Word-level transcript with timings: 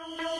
Thank 0.00 0.18
you. 0.18 0.39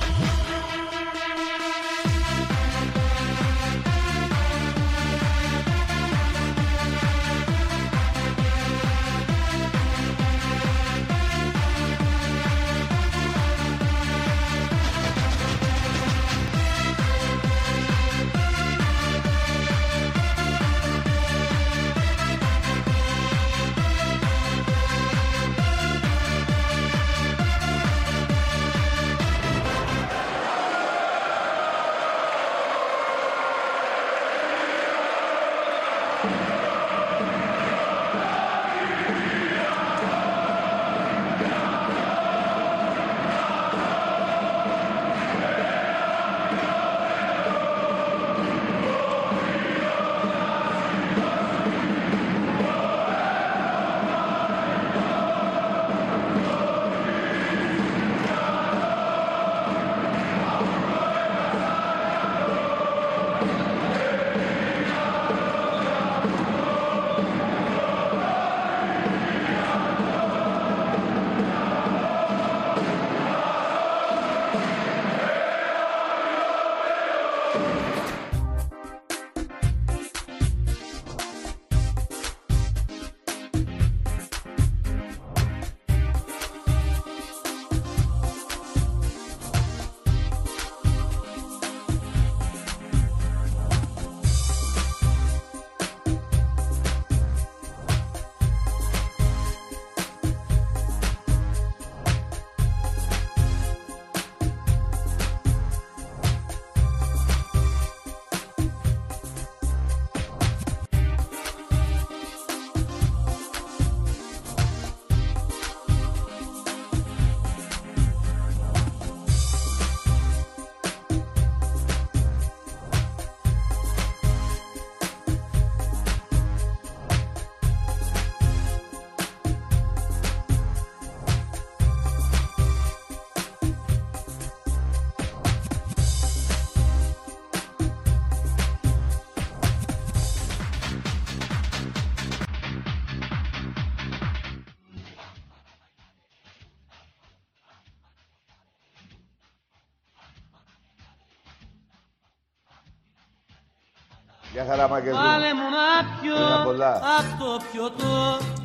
Γεια 154.62 154.68
χαρά 154.70 154.86
Μαγκελού. 154.92 155.16
Βάλε 155.16 155.50
μου 155.58 155.68
να 155.78 155.86
πιω 156.16 156.36
Είναι 156.42 156.58
πολλά. 156.68 156.92
απ' 157.18 157.32
το 157.42 157.50
πιωτό 157.66 158.16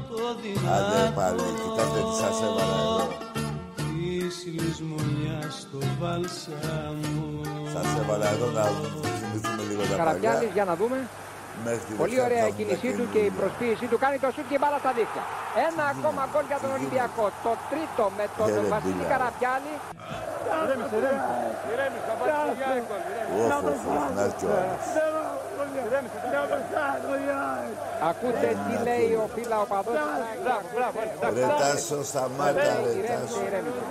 το 0.10 0.18
Άντε 0.32 0.42
δυνατό 0.44 1.12
πάλι, 1.20 1.44
κοιτάξτε 1.62 2.00
τι 2.08 2.14
σας 2.24 2.36
έβαλα 2.48 2.76
εδώ. 2.86 3.04
Της 3.90 4.36
λησμονιάς 4.58 5.54
στο 5.64 5.80
βάλσαμο 6.02 7.26
Σας 7.74 7.88
έβαλα 8.02 8.28
εδώ 8.36 8.48
να 8.58 8.64
θυμηθούμε 9.20 9.62
λίγο 9.70 9.82
τα 9.82 9.88
παλιά. 9.88 10.04
Καραπιάλης 10.04 10.52
για 10.58 10.66
να 10.70 10.74
δούμε. 10.80 10.98
Μέχρι 11.66 11.84
τη 11.88 11.94
Πολύ 12.02 12.16
Δευτέρα 12.16 12.28
ωραία 12.30 12.44
θα 12.46 12.50
η 12.50 12.54
δούμε 12.54 12.64
κίνησή 12.78 12.90
του 12.98 13.06
και 13.06 13.12
και 13.14 13.22
η 13.28 13.30
λίγο. 13.30 13.40
προσποίησή 13.40 13.86
του. 13.92 13.98
Κάνει 14.04 14.18
το 14.24 14.30
σουτ 14.36 14.46
και 14.50 14.58
η 14.58 14.62
μπάλα 14.62 14.78
στα 14.84 14.92
δίχτυα. 14.98 15.24
Ένα 15.68 15.84
ακόμα 15.94 16.22
γκολ 16.32 16.46
για 16.52 16.60
τον 16.64 16.72
Ολυμπιακό. 16.78 17.26
Το 17.46 17.52
τρίτο 17.72 18.04
με 18.18 18.26
τον 18.38 18.48
Ρε, 18.56 18.60
Βασίλη 18.74 18.94
μπίλα. 19.00 19.12
Καραπιάλη. 19.14 19.74
Ωχ, 23.44 23.64
ωχ, 23.72 23.84
ωχ, 23.94 24.06
να 24.18 24.22
έρθει 24.28 24.46
ο 24.46 24.54
άλλος. 24.60 25.25
Ακούτε 28.10 28.48
τι 28.68 28.84
λέει 28.84 29.14
ο 29.14 29.30
φίλα 29.36 29.60
ο 29.62 29.66
παδός. 29.66 29.96
Ρε 31.34 31.46
Τάσο, 31.60 32.04
σταμάτα 32.04 32.52
ρε 32.52 32.62
Ηρέμησε, 32.62 33.08
Τάσο. 33.08 33.42
ηρέμησε. 33.48 33.82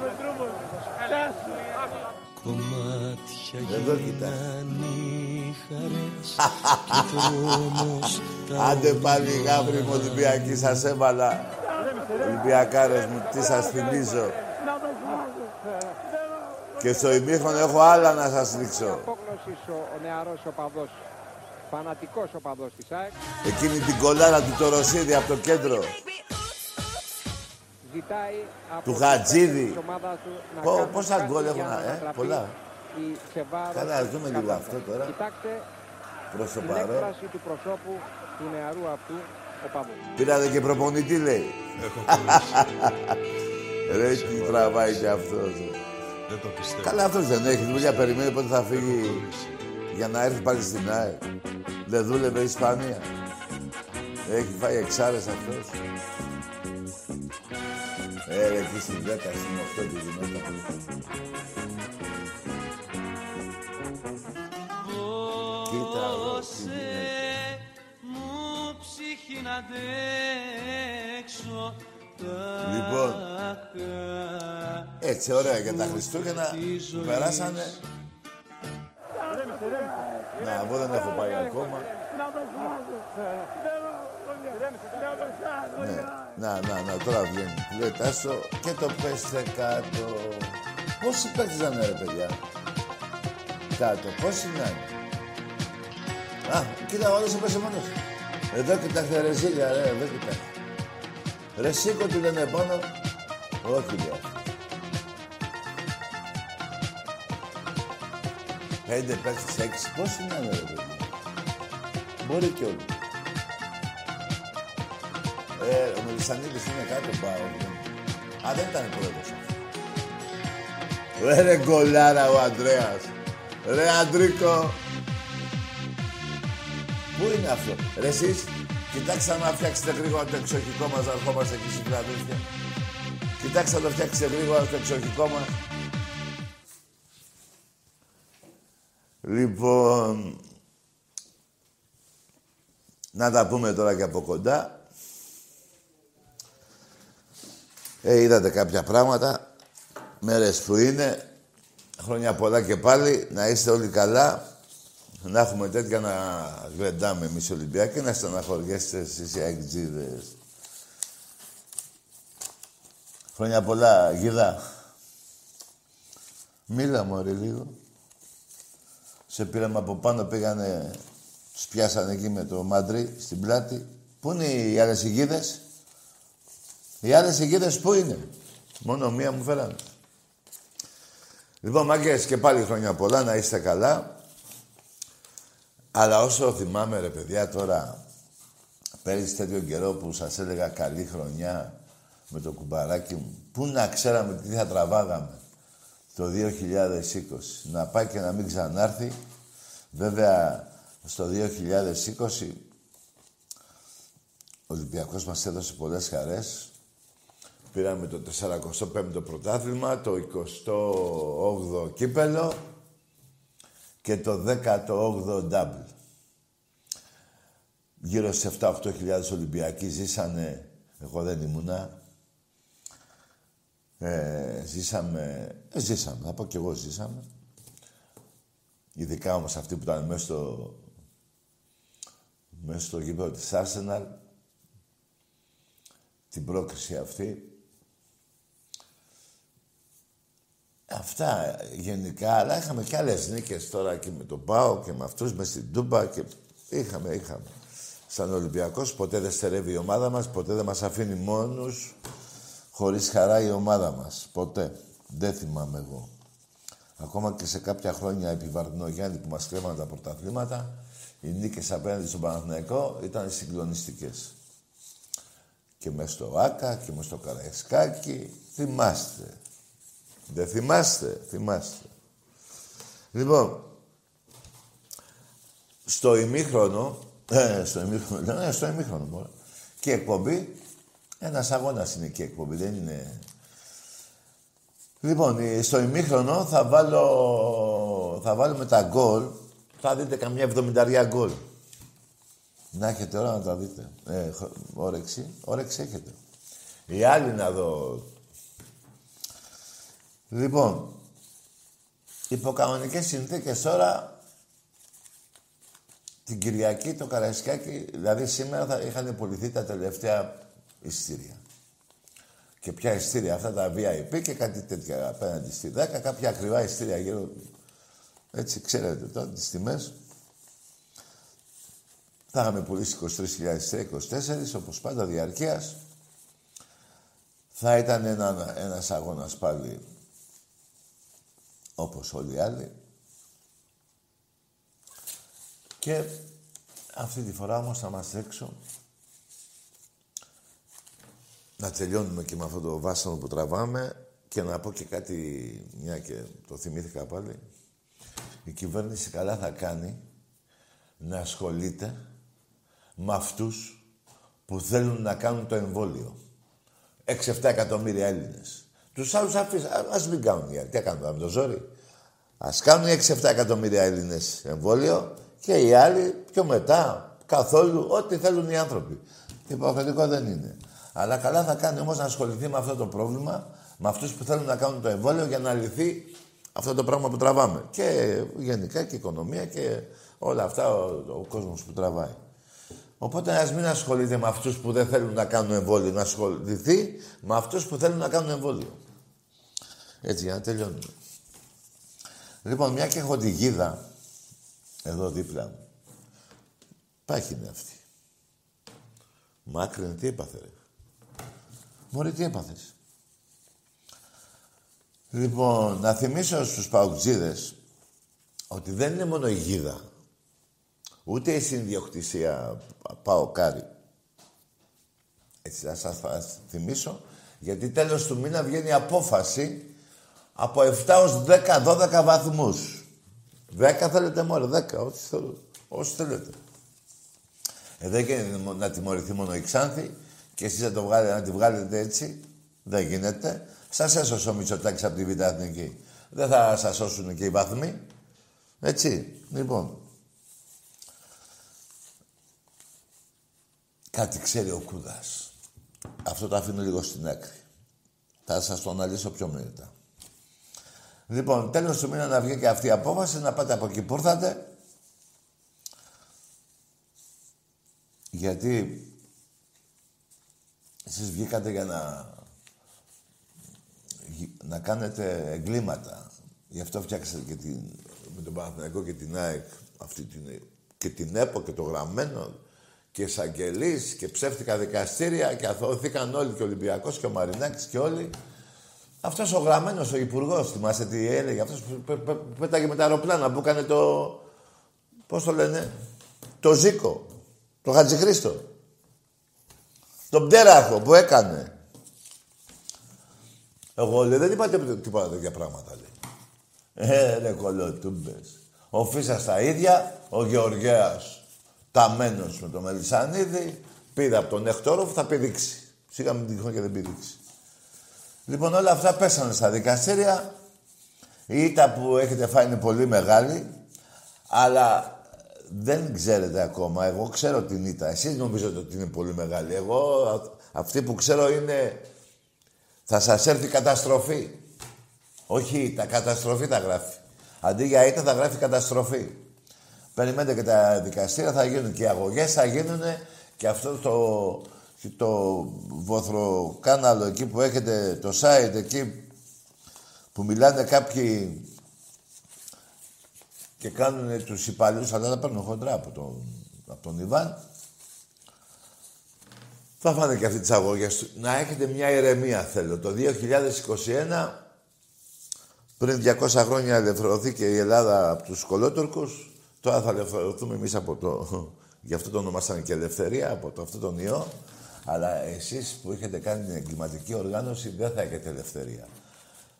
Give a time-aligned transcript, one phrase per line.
[2.45, 4.31] Κομμάτια Εδώ κοιτάς.
[4.31, 6.28] γίνανε χαρές
[6.89, 11.45] Κι δρόμος τα Άντε πάλι γάβρι μου Ολυμπιακή σας έβαλα.
[12.28, 14.31] Ολυμπιακάρες μου, τι σας θυμίζω.
[16.78, 18.84] Και στο ημίχρονο έχω άλλα να σας δείξω.
[18.93, 20.41] Απόγνωσης ο, ο νεαρός
[21.75, 21.77] οπαδός.
[21.85, 23.12] Φανατικός οπαδός της ΑΕΚ.
[23.47, 25.79] Εκείνη την κολάρα του Τωροσίδη από το κέντρο.
[27.95, 28.39] Ζητάει
[28.75, 29.65] από Του τους Χατζίδη.
[29.65, 32.17] παίκτες της ομάδας του να Πω, κάνουν πόσα κάτι γκολ για έχουν, να ε, ανατραπεί
[32.21, 32.43] πολλά.
[33.03, 34.79] η σε βάρος Καλά, της δούμε λίγο κατάστασης.
[34.79, 35.05] αυτό τώρα.
[35.11, 35.51] Κοιτάξτε
[36.37, 36.91] Προς το την παρόν.
[36.95, 37.93] έκφραση του προσώπου
[38.37, 39.16] του νεαρού αυτού
[39.66, 39.95] οπαδού.
[40.16, 41.47] Πήρατε και προπονητή λέει.
[43.98, 45.53] Ρε τι τραβάει και αυτός.
[46.28, 46.83] Δεν το πιστεύω.
[46.89, 47.93] Καλά αυτός δεν έχει δουλειά.
[48.01, 49.01] Περιμένει πότε θα φύγει
[49.97, 51.19] για να έρθει πάλι στην ΑΕ.
[51.87, 52.99] Δεν δούλευε η Ισπανία.
[54.33, 55.67] Έχει φάει εξάρες αυτός.
[58.29, 60.55] Ε, ρε, εκεί στην 10, στην 8 τη γινόταν.
[65.71, 67.59] Κοίτα εδώ, τι Δώσε γίνεται.
[68.03, 70.55] μου ψυχή να αντέξω
[72.19, 72.35] τα
[72.75, 73.11] Λοιπόν.
[73.11, 76.47] χα- Έτσι, ωραία για τα Χριστούγεννα
[76.93, 77.65] που περάσανε.
[80.45, 81.78] Να, εγώ δεν έχω πάει ακόμα.
[85.81, 86.03] Ναι,
[86.36, 87.54] να, να, να, τώρα βγαίνει.
[87.81, 90.04] Λέει Τάσο και το πέστε κάτω.
[91.04, 92.28] Πόσοι παίκτες να είναι, ρε παιδιά;
[93.78, 94.86] Κάτω, πόσοι να είναι;
[96.57, 97.84] Α, κοίτα, ο άλλος έπεσε μόνος.
[97.84, 98.01] του.
[98.57, 100.42] Εδώ κοιτάξτε ρε Ζήλια, ρε, εδώ κοιτάξτε.
[101.57, 102.75] Ρε σήκω του λένε πάνω.
[103.77, 104.21] Όχι, λέει
[108.89, 109.86] Πέντε παίχτες, έξι.
[109.97, 110.77] Πώς είναι, ρε παιδί.
[112.27, 112.84] Μπορεί και όλοι.
[115.71, 117.47] Ε, ο Μελισσανίδης είναι κάτω πάω.
[118.47, 119.57] Α, δεν ήταν πρόεδρος αυτός.
[121.25, 123.03] Ρε, ρε γκολάρα ο Ανδρέας.
[123.77, 124.72] Ρε Αντρίκο.
[127.16, 128.39] Πού είναι αυτό; Ρε εσείς,
[128.92, 132.39] κοιτάξτε να φτιάξετε γρήγορα το εξοχικό μας να ερχόμαστε εκεί στην Φιλαδέλφια.
[133.42, 135.47] Κοιτάξτε να το φτιάξετε γρήγορα το εξοχικό μας.
[139.26, 140.41] Λοιπόν,
[143.10, 144.88] να τα πούμε τώρα και από κοντά.
[148.03, 149.54] Ε, είδατε κάποια πράγματα.
[150.21, 151.28] Μέρες που είναι.
[152.00, 153.28] Χρόνια πολλά και πάλι.
[153.30, 154.59] Να είστε όλοι καλά.
[155.22, 156.44] Να έχουμε τέτοια να
[156.76, 158.00] γλεντάμε εμείς Ολυμπιακοί.
[158.00, 160.36] Να στεναχωριέστε εσείς οι αγκτζίδες.
[163.34, 164.62] Χρόνια πολλά, Γίδα.
[166.66, 167.82] Μίλα μωρή λίγο.
[169.34, 170.91] Σε πήραμε από πάνω, πήγανε,
[171.53, 173.86] τους πιάσανε εκεί με το μάντρι στην πλάτη.
[174.21, 175.60] Πού είναι οι άλλες ηγίδες;
[177.01, 178.28] Οι άλλες ηγίδες πού είναι;
[178.78, 179.75] Μόνο μία μου φέρανε.
[181.60, 184.16] Λοιπόν, μάγκες και πάλι χρόνια πολλά, να είστε καλά.
[185.91, 188.04] Αλλά όσο θυμάμαι, ρε παιδιά, τώρα,
[189.03, 191.81] πέρυσι τέτοιο καιρό που σας έλεγα καλή χρονιά
[192.28, 195.39] με το κουμπαράκι μου, πού να ξέραμε τι θα τραβάγαμε
[196.15, 197.71] το 2020.
[197.71, 199.13] Να πάει και να μην ξανάρθει.
[199.91, 200.69] Βέβαια,
[201.05, 202.51] στο 2020
[204.66, 206.69] ο Ολυμπιακός μας έδωσε πολλές χαρές.
[207.72, 210.15] Πήραμε το 45ο πρωτάθλημα, το
[210.66, 212.55] 28ο κύπελο
[214.03, 215.84] και το 18ο double.
[218.01, 220.69] Γύρω σε 7-8 χιλιάδες Ολυμπιακοί ζήσανε,
[221.01, 222.03] εγώ δεν ήμουνα,
[224.04, 227.22] ε, ζήσαμε, ε, ζήσαμε, θα πω κι εγώ ζήσαμε.
[228.95, 230.74] Ειδικά όμως αυτοί που ήταν μέσα στο,
[232.65, 234.03] μέσα στο γήπεδο της Arsenal,
[236.28, 237.48] την πρόκριση αυτή.
[240.86, 245.33] Αυτά γενικά, αλλά είχαμε και άλλες νίκες τώρα και με τον Πάο και με αυτούς,
[245.33, 246.24] με στην Τούμπα και
[246.68, 247.47] είχαμε, είχαμε.
[248.07, 251.95] Σαν Ολυμπιακός ποτέ δεν στερεύει η ομάδα μας, ποτέ δεν μας αφήνει μόνους,
[252.74, 254.28] χωρίς χαρά η ομάδα μας.
[254.32, 254.80] Ποτέ.
[255.06, 256.09] Δεν θυμάμαι εγώ.
[256.97, 260.75] Ακόμα και σε κάποια χρόνια επί Βαρδινογιάννη που μας κρέμανε τα πρωταθλήματα,
[261.21, 264.32] οι νίκες απέναντι στον Παναθηναϊκό ήταν συγκλονιστικές.
[265.78, 268.30] Και μέσα στο Άκα και μέσα στο Καραϊσκάκι.
[268.54, 269.37] Θυμάστε.
[270.35, 271.21] Δεν θυμάστε.
[271.28, 271.87] Θυμάστε.
[273.12, 273.62] Λοιπόν,
[275.85, 276.99] στο ημίχρονο,
[277.30, 279.28] ε, στο ημίχρονο, ναι, στο ημίχρονο μόνο,
[279.80, 280.56] και εκπομπή,
[281.25, 283.18] ένας αγώνας είναι και εκπομπή, δεν είναι...
[285.00, 289.25] Λοιπόν, ε, στο ημίχρονο θα βάλω, θα βάλουμε τα γκολ,
[289.80, 291.30] θα δείτε καμιά εβδομηνταριά γκολ.
[292.71, 293.90] Να έχετε ώρα να τα δείτε.
[294.06, 294.30] Ε,
[294.75, 296.11] όρεξη, όρεξη έχετε.
[296.87, 298.02] Οι άλλοι να δω.
[300.28, 300.93] Λοιπόν,
[302.28, 304.19] υπό κανονικές συνθήκες τώρα,
[306.25, 310.44] την Κυριακή το Καραϊσκάκι, δηλαδή σήμερα θα είχαν πουληθεί τα τελευταία
[310.85, 311.37] ειστήρια.
[312.61, 316.99] Και ποια ειστήρια, αυτά τα VIP και κάτι τέτοια απέναντι στη 10, κάποια ακριβά ειστήρια
[316.99, 317.31] γύρω.
[318.31, 319.93] Έτσι, ξέρετε τώρα τις τιμές.
[322.26, 323.87] Θα είχαμε πουλήσει 23.000
[324.50, 325.76] 24, όπως πάντα διαρκείας.
[327.50, 329.81] Θα ήταν ένα, ένας αγώνας πάλι,
[331.75, 332.73] όπως όλοι οι άλλοι.
[335.79, 336.05] Και
[336.95, 338.53] αυτή τη φορά όμως θα μας έξω
[341.64, 345.16] να τελειώνουμε και με αυτό το βάσανο που τραβάμε και να πω και κάτι,
[345.83, 346.14] μια και
[346.49, 347.38] το θυμήθηκα πάλι.
[348.44, 349.99] Η κυβέρνηση καλά θα κάνει
[350.97, 351.94] να ασχολείται
[352.94, 353.85] με αυτούς
[354.47, 356.16] που θέλουν να κάνουν το εμβόλιο.
[357.04, 358.64] 6-7 εκατομμύρια Έλληνες.
[358.92, 360.68] Τους άλλους αφήσει, ας μην κάνουν οι άλλοι.
[360.68, 361.68] Τι κάνουν με το ζόρι.
[362.38, 368.56] Ας κάνουν 6-7 εκατομμύρια Έλληνες εμβόλιο και οι άλλοι πιο μετά καθόλου ό,τι θέλουν οι
[368.56, 369.00] άνθρωποι.
[369.49, 370.56] Υποχρεωτικό δεν είναι.
[370.97, 373.47] Αλλά καλά θα κάνει όμως να ασχοληθεί με αυτό το πρόβλημα,
[373.77, 376.05] με αυτούς που θέλουν να κάνουν το εμβόλιο για να λυθεί
[376.53, 377.65] αυτό το πράγμα που τραβάμε.
[377.71, 379.81] Και γενικά και η οικονομία και
[380.19, 382.15] όλα αυτά ο, ο κόσμος που τραβάει.
[382.99, 387.37] Οπότε ας μην ασχολείται με αυτούς που δεν θέλουν να κάνουν εμβόλιο, να ασχοληθεί με
[387.37, 388.79] αυτούς που θέλουν να κάνουν εμβόλιο.
[390.01, 390.79] Έτσι, για να τελειώνουμε.
[392.43, 393.91] Λοιπόν, μια και έχω τη γίδα
[394.83, 395.69] εδώ δίπλα μου.
[397.05, 397.73] Πάχη είναι αυτή.
[399.43, 400.54] Μάκρυνε, τι έπαθε ρε.
[401.95, 402.75] Μωρή, τι έπαθες;
[405.11, 407.55] Λοιπόν, να θυμίσω στους παουτζίδες
[408.49, 409.81] ότι δεν είναι μόνο η γίδα,
[411.05, 412.61] ούτε η συνδιοκτησία
[413.03, 413.65] πάω κάρι.
[415.43, 417.01] Έτσι θα σας θυμίσω,
[417.39, 419.75] γιατί τέλος του μήνα βγαίνει απόφαση
[420.33, 422.85] από 7 ως 10-12 βαθμούς.
[423.59, 425.37] 10 θέλετε μόνο, 10, όσοι,
[425.69, 426.31] όσοι θέλετε.
[427.79, 428.25] Εδώ και
[428.57, 429.95] να τιμωρηθεί μόνο η Ξάνθη
[430.35, 432.21] και εσείς να, το βγάλετε, να τη βγάλετε έτσι.
[432.62, 433.49] Δεν γίνεται.
[433.71, 435.85] Σας έσωσε ο Μητσοτάκης από τη Β' Εθνική.
[436.11, 437.81] Δεν θα σας σώσουν και οι βαθμοί.
[438.61, 439.23] Έτσι.
[439.31, 439.79] Λοιπόν.
[443.91, 445.33] Κάτι ξέρει ο Κούδας.
[446.03, 447.41] Αυτό το αφήνω λίγο στην άκρη.
[448.25, 449.73] Θα σας το αναλύσω πιο μετά.
[451.07, 453.95] Λοιπόν, τέλος του μήνα να βγει και αυτή η απόφαση, να πάτε από εκεί που
[453.95, 454.57] ήρθατε.
[458.11, 458.85] Γιατί
[460.85, 462.09] εσείς βγήκατε για να,
[464.45, 466.11] να κάνετε εγκλήματα.
[466.49, 467.61] Γι' αυτό φτιάξατε και την,
[468.17, 469.45] με τον Παναθηναϊκό και την ΑΕΚ
[469.79, 470.41] αυτή την,
[470.79, 472.33] και την ΕΠΟ και το γραμμένο
[472.93, 477.79] και εισαγγελείς και ψεύτικα δικαστήρια και αθωώθηκαν όλοι και ο Ολυμπιακός και ο Μαρινάκης και
[477.79, 478.11] όλοι.
[479.00, 481.85] Αυτός ο γραμμένος, ο υπουργός, θυμάστε τι έλεγε, αυτός που
[482.38, 484.21] πέταγε με τα αεροπλάνα που έκανε το...
[485.07, 485.73] Πώς το λένε,
[486.41, 487.07] το Ζήκο,
[487.62, 488.54] το Χατζηχρήστο.
[490.14, 491.52] Τον πτέραχο που έκανε.
[493.75, 496.90] Εγώ λέει, δεν είπατε τίποτα τέτοια πράγματα, λέει.
[496.90, 498.38] Ε, ρε κολοτούμπες.
[498.71, 501.23] Ο Φίσας τα ίδια, ο Γεωργέας
[501.71, 505.62] ταμένος με το Μελισανίδη, πήρε από τον Εκτόροφ, θα πηδήξει.
[505.90, 507.18] Σίγα μην τυχόν και δεν πηδήξει.
[508.25, 510.35] Λοιπόν, όλα αυτά πέσανε στα δικαστήρια.
[511.26, 513.50] Η ήττα που έχετε φάει είναι πολύ μεγάλη,
[514.28, 514.94] αλλά
[515.59, 516.87] δεν ξέρετε ακόμα.
[516.87, 517.89] Εγώ ξέρω την ήττα.
[517.89, 519.55] Εσείς νομίζετε ότι είναι πολύ μεγάλη.
[519.55, 520.05] Εγώ,
[520.53, 521.81] αυτή που ξέρω είναι...
[522.85, 524.31] Θα σας έρθει καταστροφή.
[525.27, 526.97] Όχι τα καταστροφή θα γράφει.
[527.41, 529.09] Αντί για ήττα θα γράφει καταστροφή.
[529.95, 532.81] Περιμένετε και τα δικαστήρια, θα γίνουν και οι αγωγές, θα γίνουν
[533.37, 534.43] και αυτό το,
[534.97, 539.05] το βοθροκάναλο εκεί που έχετε, το site εκεί
[540.13, 541.41] που μιλάνε κάποιοι
[543.64, 546.23] και κάνουν τους υπαλλήλους, αλλά δεν παίρνουν χοντρά από τον,
[546.66, 547.38] από τον Ιβάν.
[549.78, 551.11] Θα φάνε και αυτή τις αγωγές.
[551.21, 552.78] Να έχετε μια ηρεμία θέλω.
[552.78, 554.33] Το 2021,
[555.78, 561.28] πριν 200 χρόνια ελευθερωθήκε η Ελλάδα από τους κολότορκους, τώρα θα ελευθερωθούμε εμείς από το...
[561.80, 564.26] Γι' αυτό το ονομάσανε και ελευθερία, από το, αυτό τον ιό.
[564.85, 568.88] Αλλά εσείς που έχετε κάνει την εγκληματική οργάνωση δεν θα έχετε ελευθερία.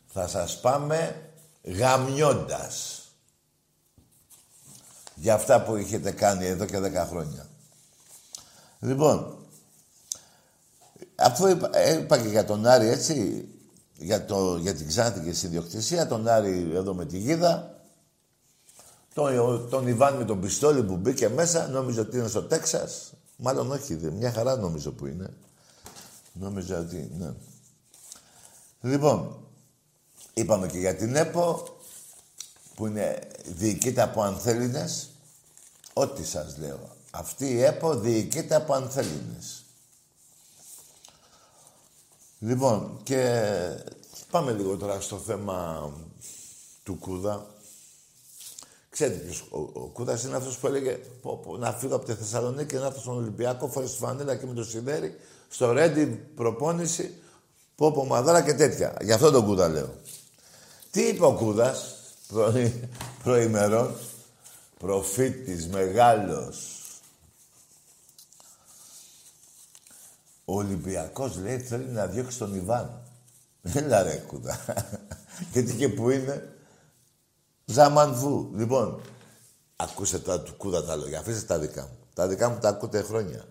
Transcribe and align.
Θα 0.07 0.29
σας 0.29 0.61
πάμε 0.61 1.17
γαμιώντας 1.63 3.04
για 5.25 5.35
αυτά 5.35 5.63
που 5.63 5.75
έχετε 5.75 6.11
κάνει 6.11 6.47
εδώ 6.47 6.65
και 6.65 6.79
10 6.79 7.07
χρόνια. 7.09 7.49
Λοιπόν, 8.81 9.37
αφού 11.15 11.47
είπα, 11.47 11.91
είπα 11.93 12.19
και 12.19 12.29
για 12.29 12.45
τον 12.45 12.67
Άρη 12.67 12.89
έτσι, 12.89 13.49
για, 13.97 14.25
το, 14.25 14.57
για 14.57 14.75
την 14.75 14.89
Ξάνθη 14.89 15.21
και 15.21 15.33
στην 15.33 15.49
ιδιοκτησία, 15.49 16.07
τον 16.07 16.29
Άρη 16.29 16.71
εδώ 16.75 16.95
με 16.95 17.07
τη 17.07 17.19
Γίδα, 17.19 17.81
τον, 19.15 19.69
τον 19.71 19.87
Ιβάν 19.87 20.17
με 20.17 20.25
τον 20.25 20.41
πιστόλι 20.41 20.83
που 20.83 20.97
μπήκε 20.97 21.29
μέσα, 21.29 21.69
νόμιζε 21.69 22.01
ότι 22.01 22.17
είναι 22.17 22.29
στο 22.29 22.43
Τέξας. 22.43 23.13
Μάλλον 23.37 23.71
όχι, 23.71 23.95
μια 23.95 24.33
χαρά 24.33 24.57
νομίζω 24.57 24.91
που 24.93 25.07
είναι. 25.07 25.29
Νόμιζα 26.33 26.79
ότι, 26.79 27.11
ναι. 27.19 27.33
Λοιπόν, 28.81 29.37
είπαμε 30.35 30.67
και 30.67 30.79
για 30.79 30.97
την 30.97 31.17
ΕΠΟ, 31.17 31.75
που 32.75 32.87
είναι 32.87 33.19
διοικείται 33.45 34.03
από 34.03 34.23
ανθέλινες. 34.23 35.09
Ό,τι 35.97 36.25
σας 36.25 36.59
λέω. 36.59 36.97
Αυτή 37.11 37.47
η 37.47 37.63
ΕΠΟ 37.63 37.95
διοικείται 37.95 38.55
από 38.55 38.75
ανθέλινες. 38.75 39.65
Λοιπόν, 42.39 43.01
και 43.03 43.51
πάμε 44.31 44.53
λίγο 44.53 44.77
τώρα 44.77 45.01
στο 45.01 45.17
θέμα 45.17 45.91
του 46.83 46.95
Κούδα. 46.95 47.47
Ξέρετε 48.91 49.19
ποιος, 49.19 49.41
ο, 49.51 49.59
ο 49.59 49.91
Κούδας 49.93 50.25
είναι 50.25 50.37
αυτός 50.37 50.59
που 50.59 50.67
έλεγε 50.67 50.93
πω, 51.23 51.37
πω, 51.37 51.57
να 51.57 51.73
φύγω 51.73 51.95
από 51.95 52.05
τη 52.05 52.15
Θεσσαλονίκη 52.15 52.67
και 52.67 52.79
να 52.79 52.87
έρθω 52.87 53.01
στον 53.01 53.17
Ολυμπιακό 53.17 53.69
φορές 53.69 53.91
τη 53.93 53.97
φανέλα 53.97 54.37
και 54.37 54.47
με 54.47 54.55
το 54.55 54.65
σιδέρι 54.65 55.17
στο 55.49 55.73
Ρέντι 55.73 56.07
προπόνηση 56.35 57.15
πω 57.77 57.93
πω 57.93 58.05
μαδάρα 58.05 58.43
και 58.43 58.55
τέτοια. 58.55 58.97
Γι' 59.01 59.13
αυτό 59.13 59.31
τον 59.31 59.45
Κούδα 59.45 59.69
λέω. 59.69 59.95
Τι 60.91 61.03
είπε 61.03 61.25
ο 61.25 61.33
Κούδας 61.33 61.95
προ, 62.29 62.53
προημερών; 63.23 63.95
Προφήτης 64.85 65.67
μεγάλος. 65.67 66.79
Ο 70.45 70.57
Ολυμπιακός 70.57 71.37
λέει 71.37 71.59
θέλει 71.59 71.87
να 71.87 72.07
διώξει 72.07 72.39
τον 72.39 72.55
Ιβάν. 72.55 73.03
Έλα 73.63 74.03
ρε 74.03 74.17
κούδα. 74.27 74.65
Γιατί 75.53 75.75
και 75.75 75.89
που 75.89 76.11
είναι; 76.11 76.57
Ζαμανβού. 77.65 78.51
Λοιπόν, 78.55 79.01
ακούσε 79.77 80.19
τα 80.19 80.41
του 80.41 80.55
κούδα 80.55 80.85
τα 80.85 80.97
λόγια. 80.97 81.19
Αφήστε 81.19 81.47
τα 81.47 81.59
δικά 81.59 81.83
μου. 81.83 81.99
Τα 82.15 82.29
δικά 82.29 82.49
μου 82.49 82.59
τα 82.59 82.69
ακούτε 82.69 83.03
χρόνια. 83.03 83.45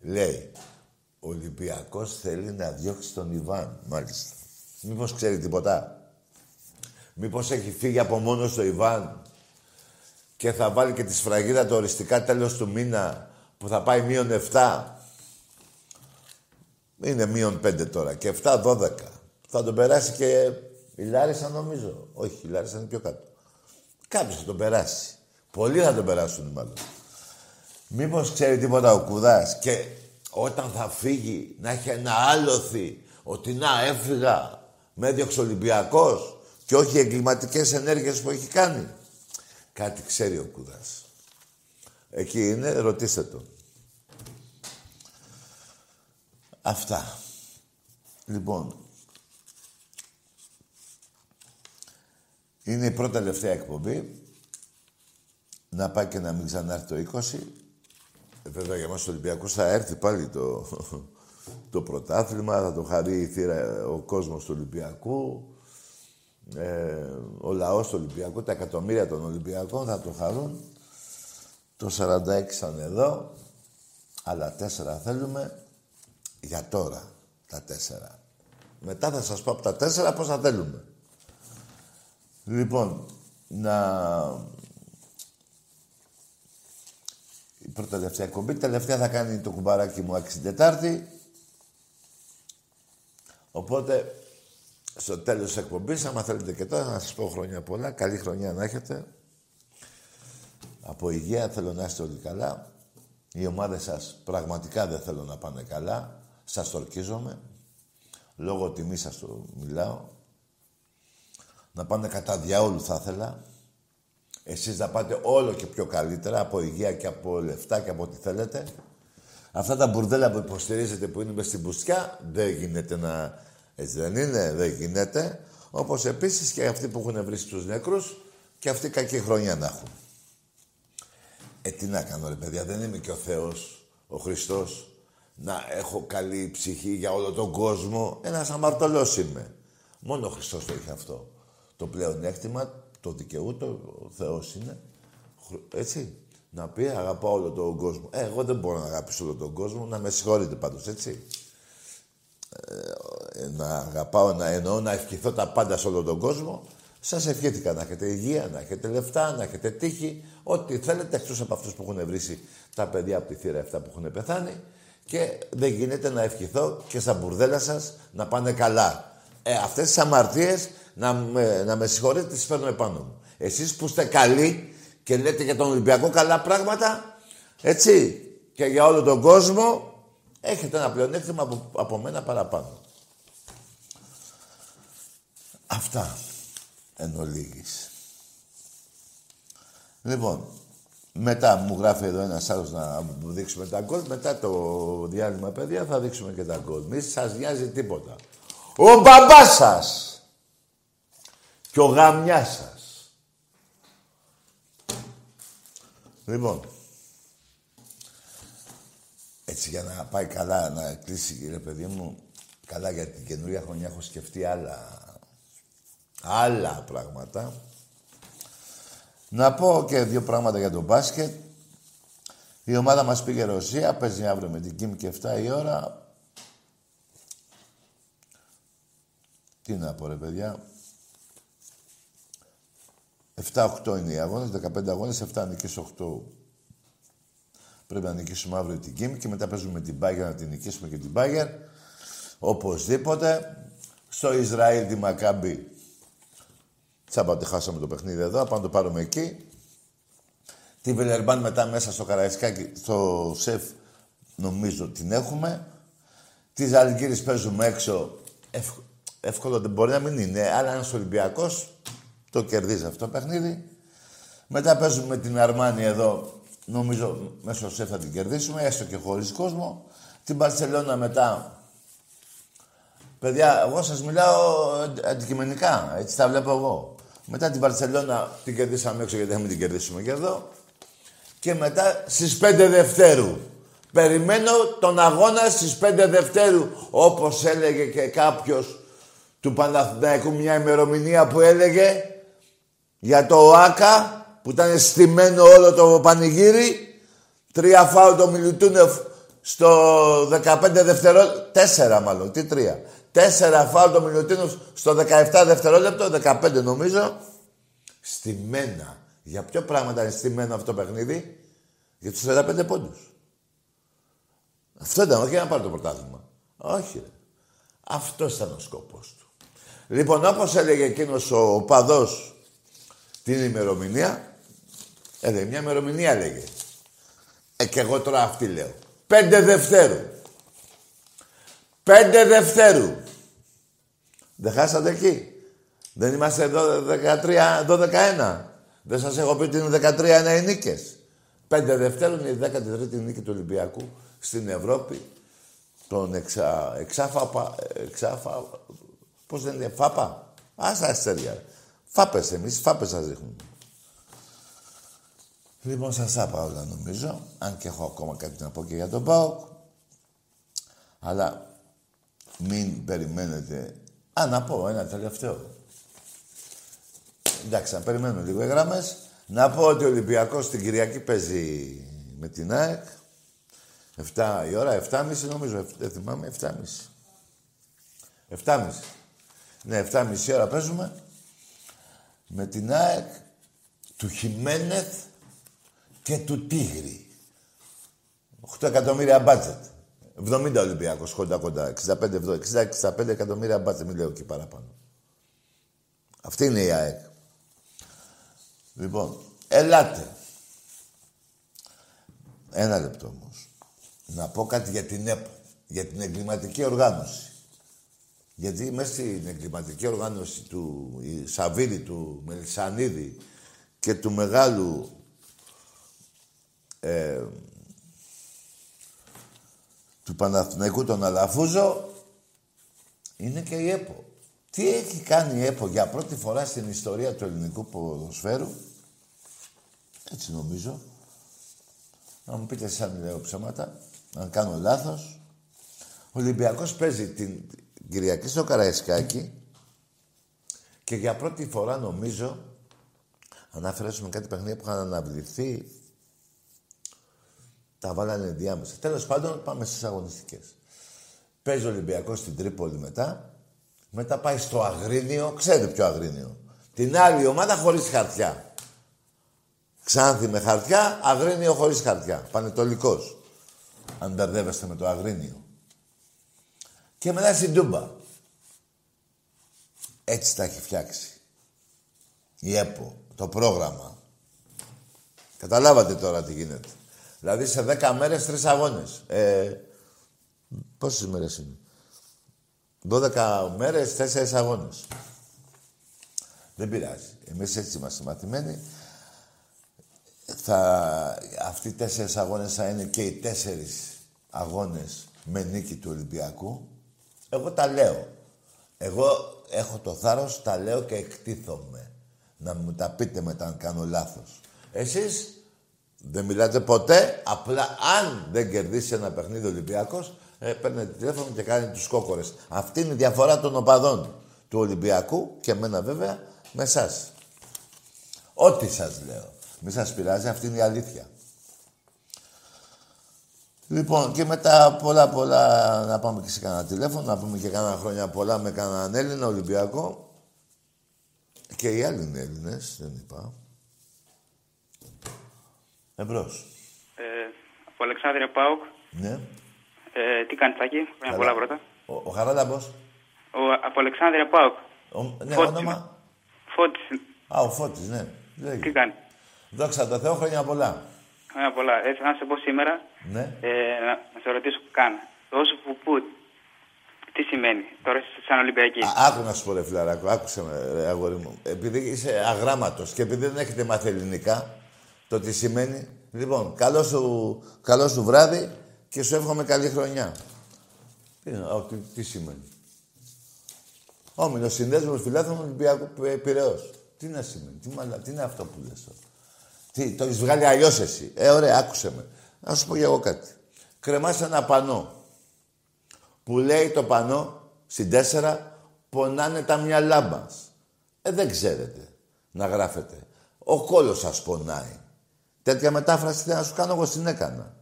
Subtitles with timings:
[0.00, 0.52] Λέει,
[1.20, 3.80] ο Ολυμπιακός θέλει να διώξει τον Ιβάν.
[3.86, 4.34] Μάλιστα.
[4.82, 6.02] Μήπως ξέρει τίποτα;
[7.14, 9.22] Μήπως έχει φύγει από μόνος το Ιβάν;
[10.38, 14.28] Και θα βάλει και τη σφραγίδα το οριστικά τέλος του μήνα που θα πάει μείον
[14.52, 14.84] 7.
[17.02, 18.90] Είναι μείον 5 τώρα και 7, 12.
[19.48, 20.50] Θα τον περάσει και
[20.94, 22.08] η Λάρισα νομίζω.
[22.14, 23.22] Όχι, η Λάρισα είναι πιο κάτω.
[24.08, 25.14] Κάποιος θα τον περάσει.
[25.50, 26.72] Πολλοί θα τον περάσουν μάλλον.
[27.88, 29.84] Μήπως ξέρει τίποτα ο Κουδάς και
[30.30, 34.62] όταν θα φύγει να έχει ένα άλοθη ότι να έφυγα
[34.94, 38.88] με έδιωξε Ολυμπιακός και όχι εγκληματικές ενέργειες που έχει κάνει.
[39.78, 41.04] Κάτι ξέρει ο Κούδας.
[42.10, 43.42] Εκεί είναι, ρωτήστε το.
[46.62, 47.18] Αυτά.
[48.26, 48.76] Λοιπόν.
[52.64, 54.22] Είναι η πρώτη τελευταία εκπομπή.
[55.68, 57.38] Να πάει και να μην ξανάρθει το 20.
[58.42, 60.66] Ε, βέβαια για μας Ολυμπιακούς θα έρθει πάλι το,
[61.70, 65.48] το πρωτάθλημα, θα το χαρεί η θύρα, ο κόσμος του Ολυμπιακού,
[66.56, 67.06] ε,
[67.40, 70.60] ο λαός του Ολυμπιακού, τα εκατομμύρια των Ολυμπιακών θα το χαρούν.
[71.76, 73.32] Το 46 ήταν εδώ,
[74.22, 75.62] αλλά τέσσερα θέλουμε
[76.40, 77.02] για τώρα
[77.46, 78.18] τα τέσσερα.
[78.80, 80.84] Μετά θα σας πω από τα τέσσερα πώς θα θέλουμε.
[82.44, 83.06] Λοιπόν,
[83.48, 84.46] να...
[87.58, 88.54] Η πρώτη τελευταία κομπή.
[88.54, 90.24] Τελευταία θα κάνει το κουμπαράκι μου
[90.58, 91.00] 64η.
[93.52, 94.17] Οπότε,
[95.00, 97.90] στο τέλος της εκπομπής, άμα θέλετε και τώρα, να σας πω χρόνια πολλά.
[97.90, 99.04] Καλή χρονιά να έχετε.
[100.82, 102.70] Από υγεία θέλω να είστε όλοι καλά.
[103.32, 106.20] Οι ομάδες σας πραγματικά δεν θέλω να πάνε καλά.
[106.44, 107.38] Σας τορκίζομαι.
[108.36, 110.00] Λόγω τιμή σας το μιλάω.
[111.72, 113.42] Να πάνε κατά διαόλου θα ήθελα.
[114.44, 118.16] Εσείς να πάτε όλο και πιο καλύτερα από υγεία και από λεφτά και από ό,τι
[118.16, 118.66] θέλετε.
[119.52, 123.38] Αυτά τα μπουρδέλα που υποστηρίζετε που είναι μες στην πουστιά δεν γίνεται να...
[123.80, 125.44] Έτσι δεν είναι, δεν γίνεται.
[125.70, 128.16] Όπως επίσης και αυτοί που έχουν βρει τους νεκρούς
[128.58, 129.88] και αυτοί κακή χρονιά να έχουν.
[131.62, 134.90] Ε, τι να κάνω ρε παιδιά, δεν είμαι και ο Θεός, ο Χριστός,
[135.34, 138.20] να έχω καλή ψυχή για όλο τον κόσμο.
[138.22, 139.54] Ένας αμαρτωλός είμαι.
[140.00, 141.30] Μόνο ο Χριστός το είχε αυτό.
[141.76, 143.66] Το πλεονέκτημα, το δικαιούτο,
[144.02, 144.78] ο Θεός είναι.
[145.74, 146.16] Έτσι.
[146.50, 148.08] Να πει αγαπάω όλο τον κόσμο.
[148.12, 151.22] Ε, εγώ δεν μπορώ να αγαπήσω όλο τον κόσμο, να με συγχωρείτε πάντως, έτσι.
[152.50, 152.92] Ε,
[153.56, 156.62] να αγαπάω, να εννοώ, να ευχηθώ τα πάντα σε όλο τον κόσμο.
[157.00, 161.54] Σας ευχήθηκα να έχετε υγεία, να έχετε λεφτά, να έχετε τύχη, ό,τι θέλετε, εκτός από
[161.54, 162.38] αυτούς που έχουν βρήσει
[162.74, 164.52] τα παιδιά από τη θύρα αυτά που έχουν πεθάνει.
[165.04, 169.12] Και δεν γίνεται να ευχηθώ και στα μπουρδέλα σας να πάνε καλά.
[169.42, 173.20] Ε, αυτές τις αμαρτίες, να με, να με συγχωρείτε, τις φέρνω επάνω μου.
[173.38, 177.18] Εσείς που είστε καλοί και λέτε για τον Ολυμπιακό καλά πράγματα,
[177.62, 178.22] έτσι,
[178.54, 179.94] και για όλο τον κόσμο,
[180.40, 182.80] έχετε ένα πλεονέκτημα από, από μένα παραπάνω.
[185.70, 186.18] Αυτά
[186.96, 187.90] εν ολίγης.
[190.02, 190.46] Λοιπόν,
[191.12, 194.02] μετά μου γράφει εδώ ένας άλλος να μου δείξουμε τα γκολ.
[194.08, 196.82] Μετά το διάλειμμα, παιδιά, θα δείξουμε και τα γκολ.
[196.82, 198.16] Μη σας νοιάζει τίποτα.
[198.76, 200.20] Ο μπαμπάς σας
[201.70, 203.12] και ο γαμιάς σας.
[206.24, 206.60] Λοιπόν,
[209.44, 212.16] έτσι για να πάει καλά, να κλείσει κύριε παιδί μου,
[212.66, 214.97] καλά για την καινούργια χρονιά έχω σκεφτεί άλλα,
[216.22, 217.52] άλλα πράγματα.
[219.28, 221.34] Να πω και δύο πράγματα για το μπάσκετ.
[222.64, 226.06] Η ομάδα μας πήγε Ρωσία, παίζει αύριο με την Κίμ και 7 η ώρα.
[229.62, 230.62] Τι να πω ρε παιδιά.
[233.52, 236.22] 7-8 είναι οι αγώνες, 15 αγώνες, 7 νικήσεις 8.
[237.86, 240.98] Πρέπει να νικήσουμε αύριο την Κίμ και μετά παίζουμε την Μπάγκερ να την νικήσουμε και
[240.98, 241.48] την Μπάγκερ.
[242.38, 243.52] Οπωσδήποτε.
[244.08, 245.77] Στο Ισραήλ τη Μακάμπη
[247.10, 249.36] Τσάμπα ότι χάσαμε το παιχνίδι εδώ, πάμε να το πάρουμε εκεί.
[250.80, 253.62] Τη Βιλερμπάν μετά μέσα στο Καραϊσκάκι, στο σεφ,
[254.36, 255.66] νομίζω την έχουμε.
[256.54, 258.18] Τη Ζαλγκύρης παίζουμε έξω.
[259.20, 261.74] Εύκολο δεν μπορεί να μην είναι, αλλά ένας Ολυμπιακός
[262.30, 263.64] το κερδίζει αυτό το παιχνίδι.
[264.46, 266.40] Μετά παίζουμε την Αρμάνη εδώ.
[266.64, 269.84] Νομίζω μέσω σεφ θα την κερδίσουμε, έστω και χωρίς κόσμο.
[270.24, 271.58] Την Παρσελώνα μετά.
[273.18, 274.70] Παιδιά, εγώ σας μιλάω
[275.04, 276.94] αντικειμενικά, έτσι τα βλέπω εγώ.
[277.30, 280.48] Μετά την Βαρσελόνα την κερδίσαμε έξω γιατί θα μην την κερδίσουμε και εδώ.
[281.38, 283.36] Και μετά στις 5 Δευτέρου.
[283.92, 286.66] Περιμένω τον αγώνα στις 5 Δευτέρου.
[286.90, 288.80] Όπως έλεγε και κάποιος
[289.40, 292.04] του Παναθηναϊκού μια ημερομηνία που έλεγε
[292.98, 296.94] για το ΟΑΚΑ που ήταν στημένο όλο το πανηγύρι.
[297.52, 298.92] Τρία φάου το Μιλουτούνεφ
[299.40, 301.40] στο 15 δευτερόλεπτο.
[301.52, 302.80] Τέσσερα μάλλον, τι τρία.
[303.12, 307.16] Τέσσερα φάουλ το Μιλουτίνο στο 17 δευτερόλεπτο, 15 νομίζω.
[308.00, 308.96] Στημένα.
[309.22, 311.40] Για ποιο πράγμα ήταν στημένο αυτό το παιχνίδι;
[311.98, 312.98] Για τους 35 πόντους.
[314.80, 316.24] Αυτό ήταν, όχι να πάρει το πρωτάθλημα.
[316.56, 317.10] Όχι, ρε.
[317.84, 319.26] Αυτός ήταν ο σκοπός του.
[319.88, 322.34] Λοιπόν, όπως έλεγε εκείνος ο παδός
[323.22, 324.36] την ημερομηνία,
[325.20, 326.42] έλεγε μια ημερομηνία έλεγε.
[327.56, 328.74] Ε, και εγώ τώρα αυτή λέω.
[329.06, 330.00] 5 Δευτέρου.
[331.88, 332.94] 5 Δευτέρου.
[334.36, 335.32] Δεν χάσατε εκεί.
[335.92, 336.50] Δεν είμαστε
[337.66, 338.44] 13-12-1.
[338.82, 340.96] Δεν σας έχω πει ότι είναι 13-1 οι νίκες.
[341.48, 345.02] 5 Δευτέρου είναι η 13η νίκη του Ολυμπιακού στην Ευρώπη.
[345.88, 348.44] Τον εξα, εξάφα, εξάφα,
[349.26, 350.32] πώς δεν είναι, φάπα.
[350.56, 351.42] Άσα αστέρια.
[351.84, 353.36] Φάπες εμείς, φάπες σας δείχνουμε.
[355.62, 359.04] Λοιπόν, σας είπα όλα νομίζω, αν και έχω ακόμα κάτι να πω και για τον
[359.04, 359.40] ΠΑΟΚ.
[361.00, 361.47] Αλλά
[362.38, 363.74] μην περιμένετε...
[364.12, 365.50] Α, να πω ένα τελευταίο.
[367.46, 368.96] Εντάξει, να περιμένω λίγο οι γραμμές.
[369.26, 371.76] Να πω ότι ο Ολυμπιακός την Κυριακή παίζει
[372.18, 372.84] με την ΑΕΚ.
[374.14, 376.50] 7 η ώρα, 7.30 νομίζω, δεν θυμάμαι, 7.30.
[378.44, 378.70] 7.30.
[379.62, 381.02] Ναι, 7.30 ώρα παίζουμε
[382.26, 383.08] με την ΑΕΚ
[383.96, 385.04] του Χιμένεθ
[386.02, 387.06] και του Τίγρη.
[388.60, 389.64] 8 εκατομμύρια μπάτζετ.
[390.26, 391.72] 70 Ολυμπιακός κοντά κοντά.
[391.86, 392.38] 65,
[392.82, 394.74] 65 εκατομμύρια μπάτζετ, μην λέω και παραπάνω.
[396.22, 397.00] Αυτή είναι η ΑΕΚ.
[398.74, 399.16] Λοιπόν,
[399.48, 400.16] ελάτε.
[402.50, 403.48] Ένα λεπτό όμως.
[404.06, 405.30] Να πω κάτι για την ΕΠΟ,
[405.66, 407.32] για την εγκληματική οργάνωση.
[408.34, 410.92] Γιατί μέσα στην εγκληματική οργάνωση του
[411.24, 413.16] Σαββίδη, του Μελισανίδη
[413.78, 414.90] και του μεγάλου
[416.80, 417.22] ε,
[420.08, 421.88] του Παναθηναϊκού τον Αλαφούζο
[423.16, 424.04] είναι και η ΕΠΟ.
[424.50, 428.48] Τι έχει κάνει η ΕΠΟ για πρώτη φορά στην ιστορία του ελληνικού ποδοσφαίρου;
[430.12, 430.80] Έτσι νομίζω.
[432.24, 433.80] Να μου πείτε σαν λέω ψέματα,
[434.14, 435.20] αν κάνω λάθος.
[436.12, 437.40] Ο Ολυμπιακός παίζει την
[437.90, 439.32] Κυριακή στο Καραϊσκάκι
[440.84, 442.38] και για πρώτη φορά νομίζω,
[443.50, 445.70] αν αφαιρέσουμε κάτι παιχνίδια που είχαν αναβληθεί,
[447.78, 448.74] τα βάλανε διάμεσα.
[448.80, 450.54] Τέλος πάντων, πάμε στις αγωνιστικές.
[451.42, 453.34] Παίζει ο Ολυμπιακός στην Τρίπολη μετά.
[453.90, 455.32] Μετά πάει στο Αγρίνιο.
[455.36, 456.36] Ξέρετε ποιο Αγρίνιο.
[456.74, 458.54] Την άλλη ομάδα χωρίς χαρτιά.
[459.84, 462.28] Ξάνθη με χαρτιά, Αγρίνιο χωρίς χαρτιά.
[462.30, 463.18] Πανετολικός.
[463.98, 465.44] Αν μπερδεύεστε με το Αγρίνιο.
[466.98, 467.90] Και μετά στην Τούμπα.
[470.04, 471.10] Έτσι τα έχει φτιάξει.
[472.40, 473.96] Η ΕΠΟ, το πρόγραμμα.
[475.38, 476.68] Καταλάβατε τώρα τι γίνεται.
[477.20, 479.02] Δηλαδή σε 10 μέρες τρεις αγώνες.
[479.06, 479.60] Ε,
[480.78, 481.56] πόσες μέρες είναι;
[482.88, 484.86] 12 μέρες, τέσσερις αγώνες.
[486.54, 487.16] Δεν πειράζει.
[487.24, 488.60] Εμείς έτσι είμαστε μαθημένοι
[490.36, 493.80] θα, αυτοί οι τέσσερις αγώνες θα είναι και οι τέσσερις
[494.30, 496.68] αγώνες με νίκη του Ολυμπιακού.
[497.28, 498.08] Εγώ τα λέω.
[498.78, 499.06] Εγώ
[499.50, 501.90] έχω το θάρρος, τα λέω και εκτίθομαι.
[502.36, 504.40] Να μου τα πείτε μετά αν κάνω λάθος.
[504.72, 505.37] Εσείς;
[505.98, 507.62] Δεν μιλάτε ποτέ, απλά
[507.98, 512.34] αν δεν κερδίσει ένα παιχνίδι ο Ολυμπιακός, ε, παίρνετε τηλέφωνο και κάνετε τους κόκορες.
[512.48, 514.14] Αυτή είναι η διαφορά των οπαδών
[514.48, 516.18] του Ολυμπιακού και εμένα βέβαια
[516.52, 517.12] με εσάς.
[518.34, 519.32] Ό,τι σας λέω.
[519.60, 521.08] Μη σας πειράζει, αυτή είναι η αλήθεια.
[523.68, 527.76] Λοιπόν, και μετά πολλά πολλά να πάμε και σε κανένα τηλέφωνο, να πούμε και κανένα
[527.76, 530.12] χρόνια πολλά με κανέναν Έλληνα Ολυμπιακό.
[531.56, 533.32] Και οι άλλοι είναι Έλληνες, δεν είπα.
[536.02, 536.44] Εμπρός.
[536.96, 537.02] Ε,
[537.68, 538.62] από Αλεξάνδρεια Πάουκ.
[538.90, 539.12] Ναι.
[540.00, 541.60] Ε, τι κάνει Τάκη, χρόνια πολλά πρώτα.
[541.86, 542.64] Ο, ο Χαράλαμπος.
[543.30, 544.56] Ο, από Αλεξάνδρεια Πάουκ.
[544.92, 545.50] Ο, ναι, Φώτης.
[545.50, 545.96] όνομα.
[546.54, 546.86] Φώτης.
[547.28, 548.02] Α, ο Φώτης, ναι.
[548.36, 548.70] Τι Λέγε.
[548.70, 548.92] κάνει;
[549.50, 550.82] Δόξα τω Θεώ, χρόνια πολλά.
[551.32, 551.86] Χρόνια πολλά.
[551.86, 552.80] Έτσι, να σε πω σήμερα,
[553.12, 553.20] Ναι.
[553.40, 554.92] ε, να, να σε ρωτήσω καν.
[555.30, 555.92] Το όσο που που,
[557.12, 558.80] τι σημαίνει; Τώρα είσαι σαν Ολυμπιακή.
[558.84, 561.38] Α, άκου να σου πω, ρε φιλαράκο, άκουσε με, ρε, αγόρι μου.
[561.44, 564.50] Επειδή είσαι αγράμματος και επειδή δεν έχετε μάθει ελληνικά,
[565.08, 565.88] το τι σημαίνει.
[566.12, 568.50] Λοιπόν, καλό σου, καλό σου βράδυ
[568.88, 570.14] και σου εύχομαι καλή χρονιά.
[571.24, 572.42] Τι, είναι, α, τι, τι σημαίνει.
[574.14, 576.70] Όμιλο συνδέσμο φιλάθλων Ολυμπιακού Πε- Πειραιώς.
[576.96, 578.98] Τι να σημαίνει, τι, μαλα, τι είναι αυτό που λες τώρα.
[579.72, 581.12] Τι, το έχεις βγάλει αλλιώς εσύ.
[581.14, 582.06] Ε, ωραία, άκουσε με.
[582.40, 583.28] Να σου πω για εγώ κάτι.
[583.80, 584.92] Κρεμάς ένα πανό
[586.24, 590.34] που λέει το πανό στην τέσσερα πονάνε τα μυαλά μας.
[591.02, 591.88] Ε, δεν ξέρετε
[592.30, 592.98] να γράφετε.
[593.38, 594.76] Ο κόλος σας πονάει.
[595.48, 597.52] Τέτοια μετάφραση θέλω να σου κάνω, εγώ την έκανα.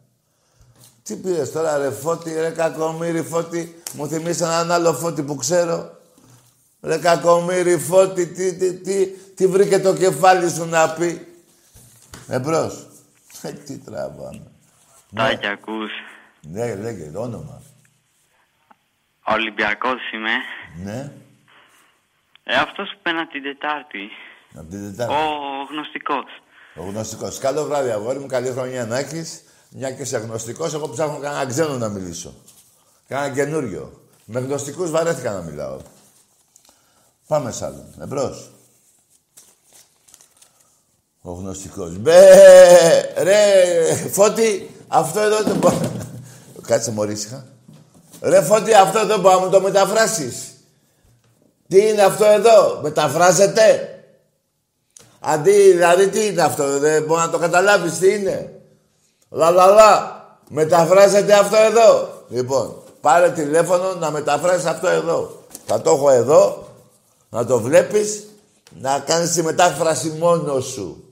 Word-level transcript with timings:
Τι 1.03 1.17
πήρες 1.17 1.53
τώρα 1.53 1.77
ρε 1.79 1.91
Φώτη, 1.91 2.33
ρε 2.41 2.51
κακομύρι 2.51 3.23
Φώτη, 3.23 3.83
μου 3.93 4.07
θυμίσαι 4.09 4.45
έναν 4.45 4.71
άλλο 4.71 4.93
Φώτη 4.93 5.23
που 5.23 5.35
ξέρω. 5.37 5.97
Ρε 6.83 6.99
κακομύρι 6.99 7.79
Φώτη, 7.79 8.27
τι, 8.27 8.57
τι, 8.57 8.75
τι, 8.75 9.07
τι 9.07 9.47
βρήκε 9.47 9.79
το 9.81 9.95
κεφάλι 9.95 10.51
σου 10.51 10.65
να 10.69 10.91
πει. 10.91 11.27
Εμπρός. 12.29 12.87
Ε, 13.43 13.53
τι 13.53 13.79
τραβάμε. 13.79 14.51
Τάκη, 15.15 15.47
ακούς. 15.47 15.91
Ναι, 16.43 16.75
λέγε, 16.75 17.11
όνομα. 17.15 17.63
Ολυμπιακός 19.25 20.11
είμαι. 20.13 20.33
Ναι, 20.85 21.13
Ε, 22.45 22.55
αυτός 22.57 22.91
που 22.91 22.99
πένα 23.03 23.27
την 23.27 23.43
Τετάρτη. 23.43 24.09
από 24.55 24.71
την 24.71 24.91
Τετάρτη. 24.91 25.15
Ο 25.15 25.19
γνωστικός. 25.71 26.25
Ο 26.77 26.83
γνωστικό. 26.83 27.29
Καλό 27.41 27.65
βράδυ, 27.65 27.91
αγόρι 27.91 28.19
μου. 28.19 28.27
Καλή 28.27 28.51
χρονιά 28.51 28.87
να 28.87 28.99
έχει. 28.99 29.25
Μια 29.71 29.91
και 29.93 30.03
είσαι 30.03 30.19
γνωστικός, 30.19 30.75
εγώ 30.75 30.89
ψάχνω 30.89 31.19
κανένα 31.19 31.47
ξένο 31.47 31.79
να 31.79 31.89
μιλήσω. 31.89 32.35
Κάνα 33.09 33.31
καινούριο. 33.31 34.01
Με 34.25 34.41
γνωστικούς 34.41 34.91
βαρέθηκα 34.91 35.33
να 35.33 35.41
μιλάω. 35.41 35.79
Πάμε 37.27 37.53
σ' 37.53 37.63
άλλον. 37.63 37.95
Εμπρός. 38.01 38.51
Ο 41.21 41.33
γνωστικός. 41.33 41.99
Μπε! 41.99 42.23
Ρε! 43.23 43.95
Φώτη! 44.13 44.71
Αυτό 44.89 45.21
εδώ 45.21 45.43
δεν 45.43 45.57
μπορώ... 45.57 45.91
Κάτσε 46.67 46.91
μωρή 46.91 47.13
ήσυχα. 47.13 47.47
Ρε 48.21 48.43
Φώτη, 48.43 48.75
αυτό 48.75 48.99
εδώ 48.99 49.19
μπορεί 49.19 49.35
να 49.35 49.41
μου 49.41 49.51
το 49.51 49.61
μεταφράσεις. 49.61 50.51
Τι 51.69 51.89
είναι 51.89 52.03
αυτό 52.03 52.25
εδώ, 52.25 52.81
μεταφράζεται; 52.83 53.96
Αντί, 55.21 55.71
δηλαδή 55.73 56.09
τι 56.09 56.27
είναι 56.27 56.43
αυτό, 56.43 56.79
δεν 56.79 57.03
μπορείς 57.03 57.25
να 57.25 57.31
το 57.31 57.39
καταλάβεις 57.39 57.99
τι 57.99 58.15
είναι. 58.15 58.61
Λαλαλα. 59.31 60.15
Μεταφράζεται 60.49 61.33
αυτό 61.33 61.57
εδώ. 61.57 62.25
Λοιπόν, 62.29 62.83
πάρε 63.01 63.31
τηλέφωνο 63.31 63.95
να 63.95 64.11
μεταφράσεις 64.11 64.65
αυτό 64.65 64.89
εδώ. 64.89 65.45
Θα 65.67 65.81
το 65.81 65.91
έχω 65.91 66.11
εδώ, 66.11 66.69
να 67.29 67.47
το 67.47 67.61
βλέπεις, 67.61 68.27
να 68.81 68.99
κάνεις 68.99 69.33
τη 69.33 69.43
μετάφραση 69.43 70.09
μόνος 70.09 70.65
σου. 70.67 71.05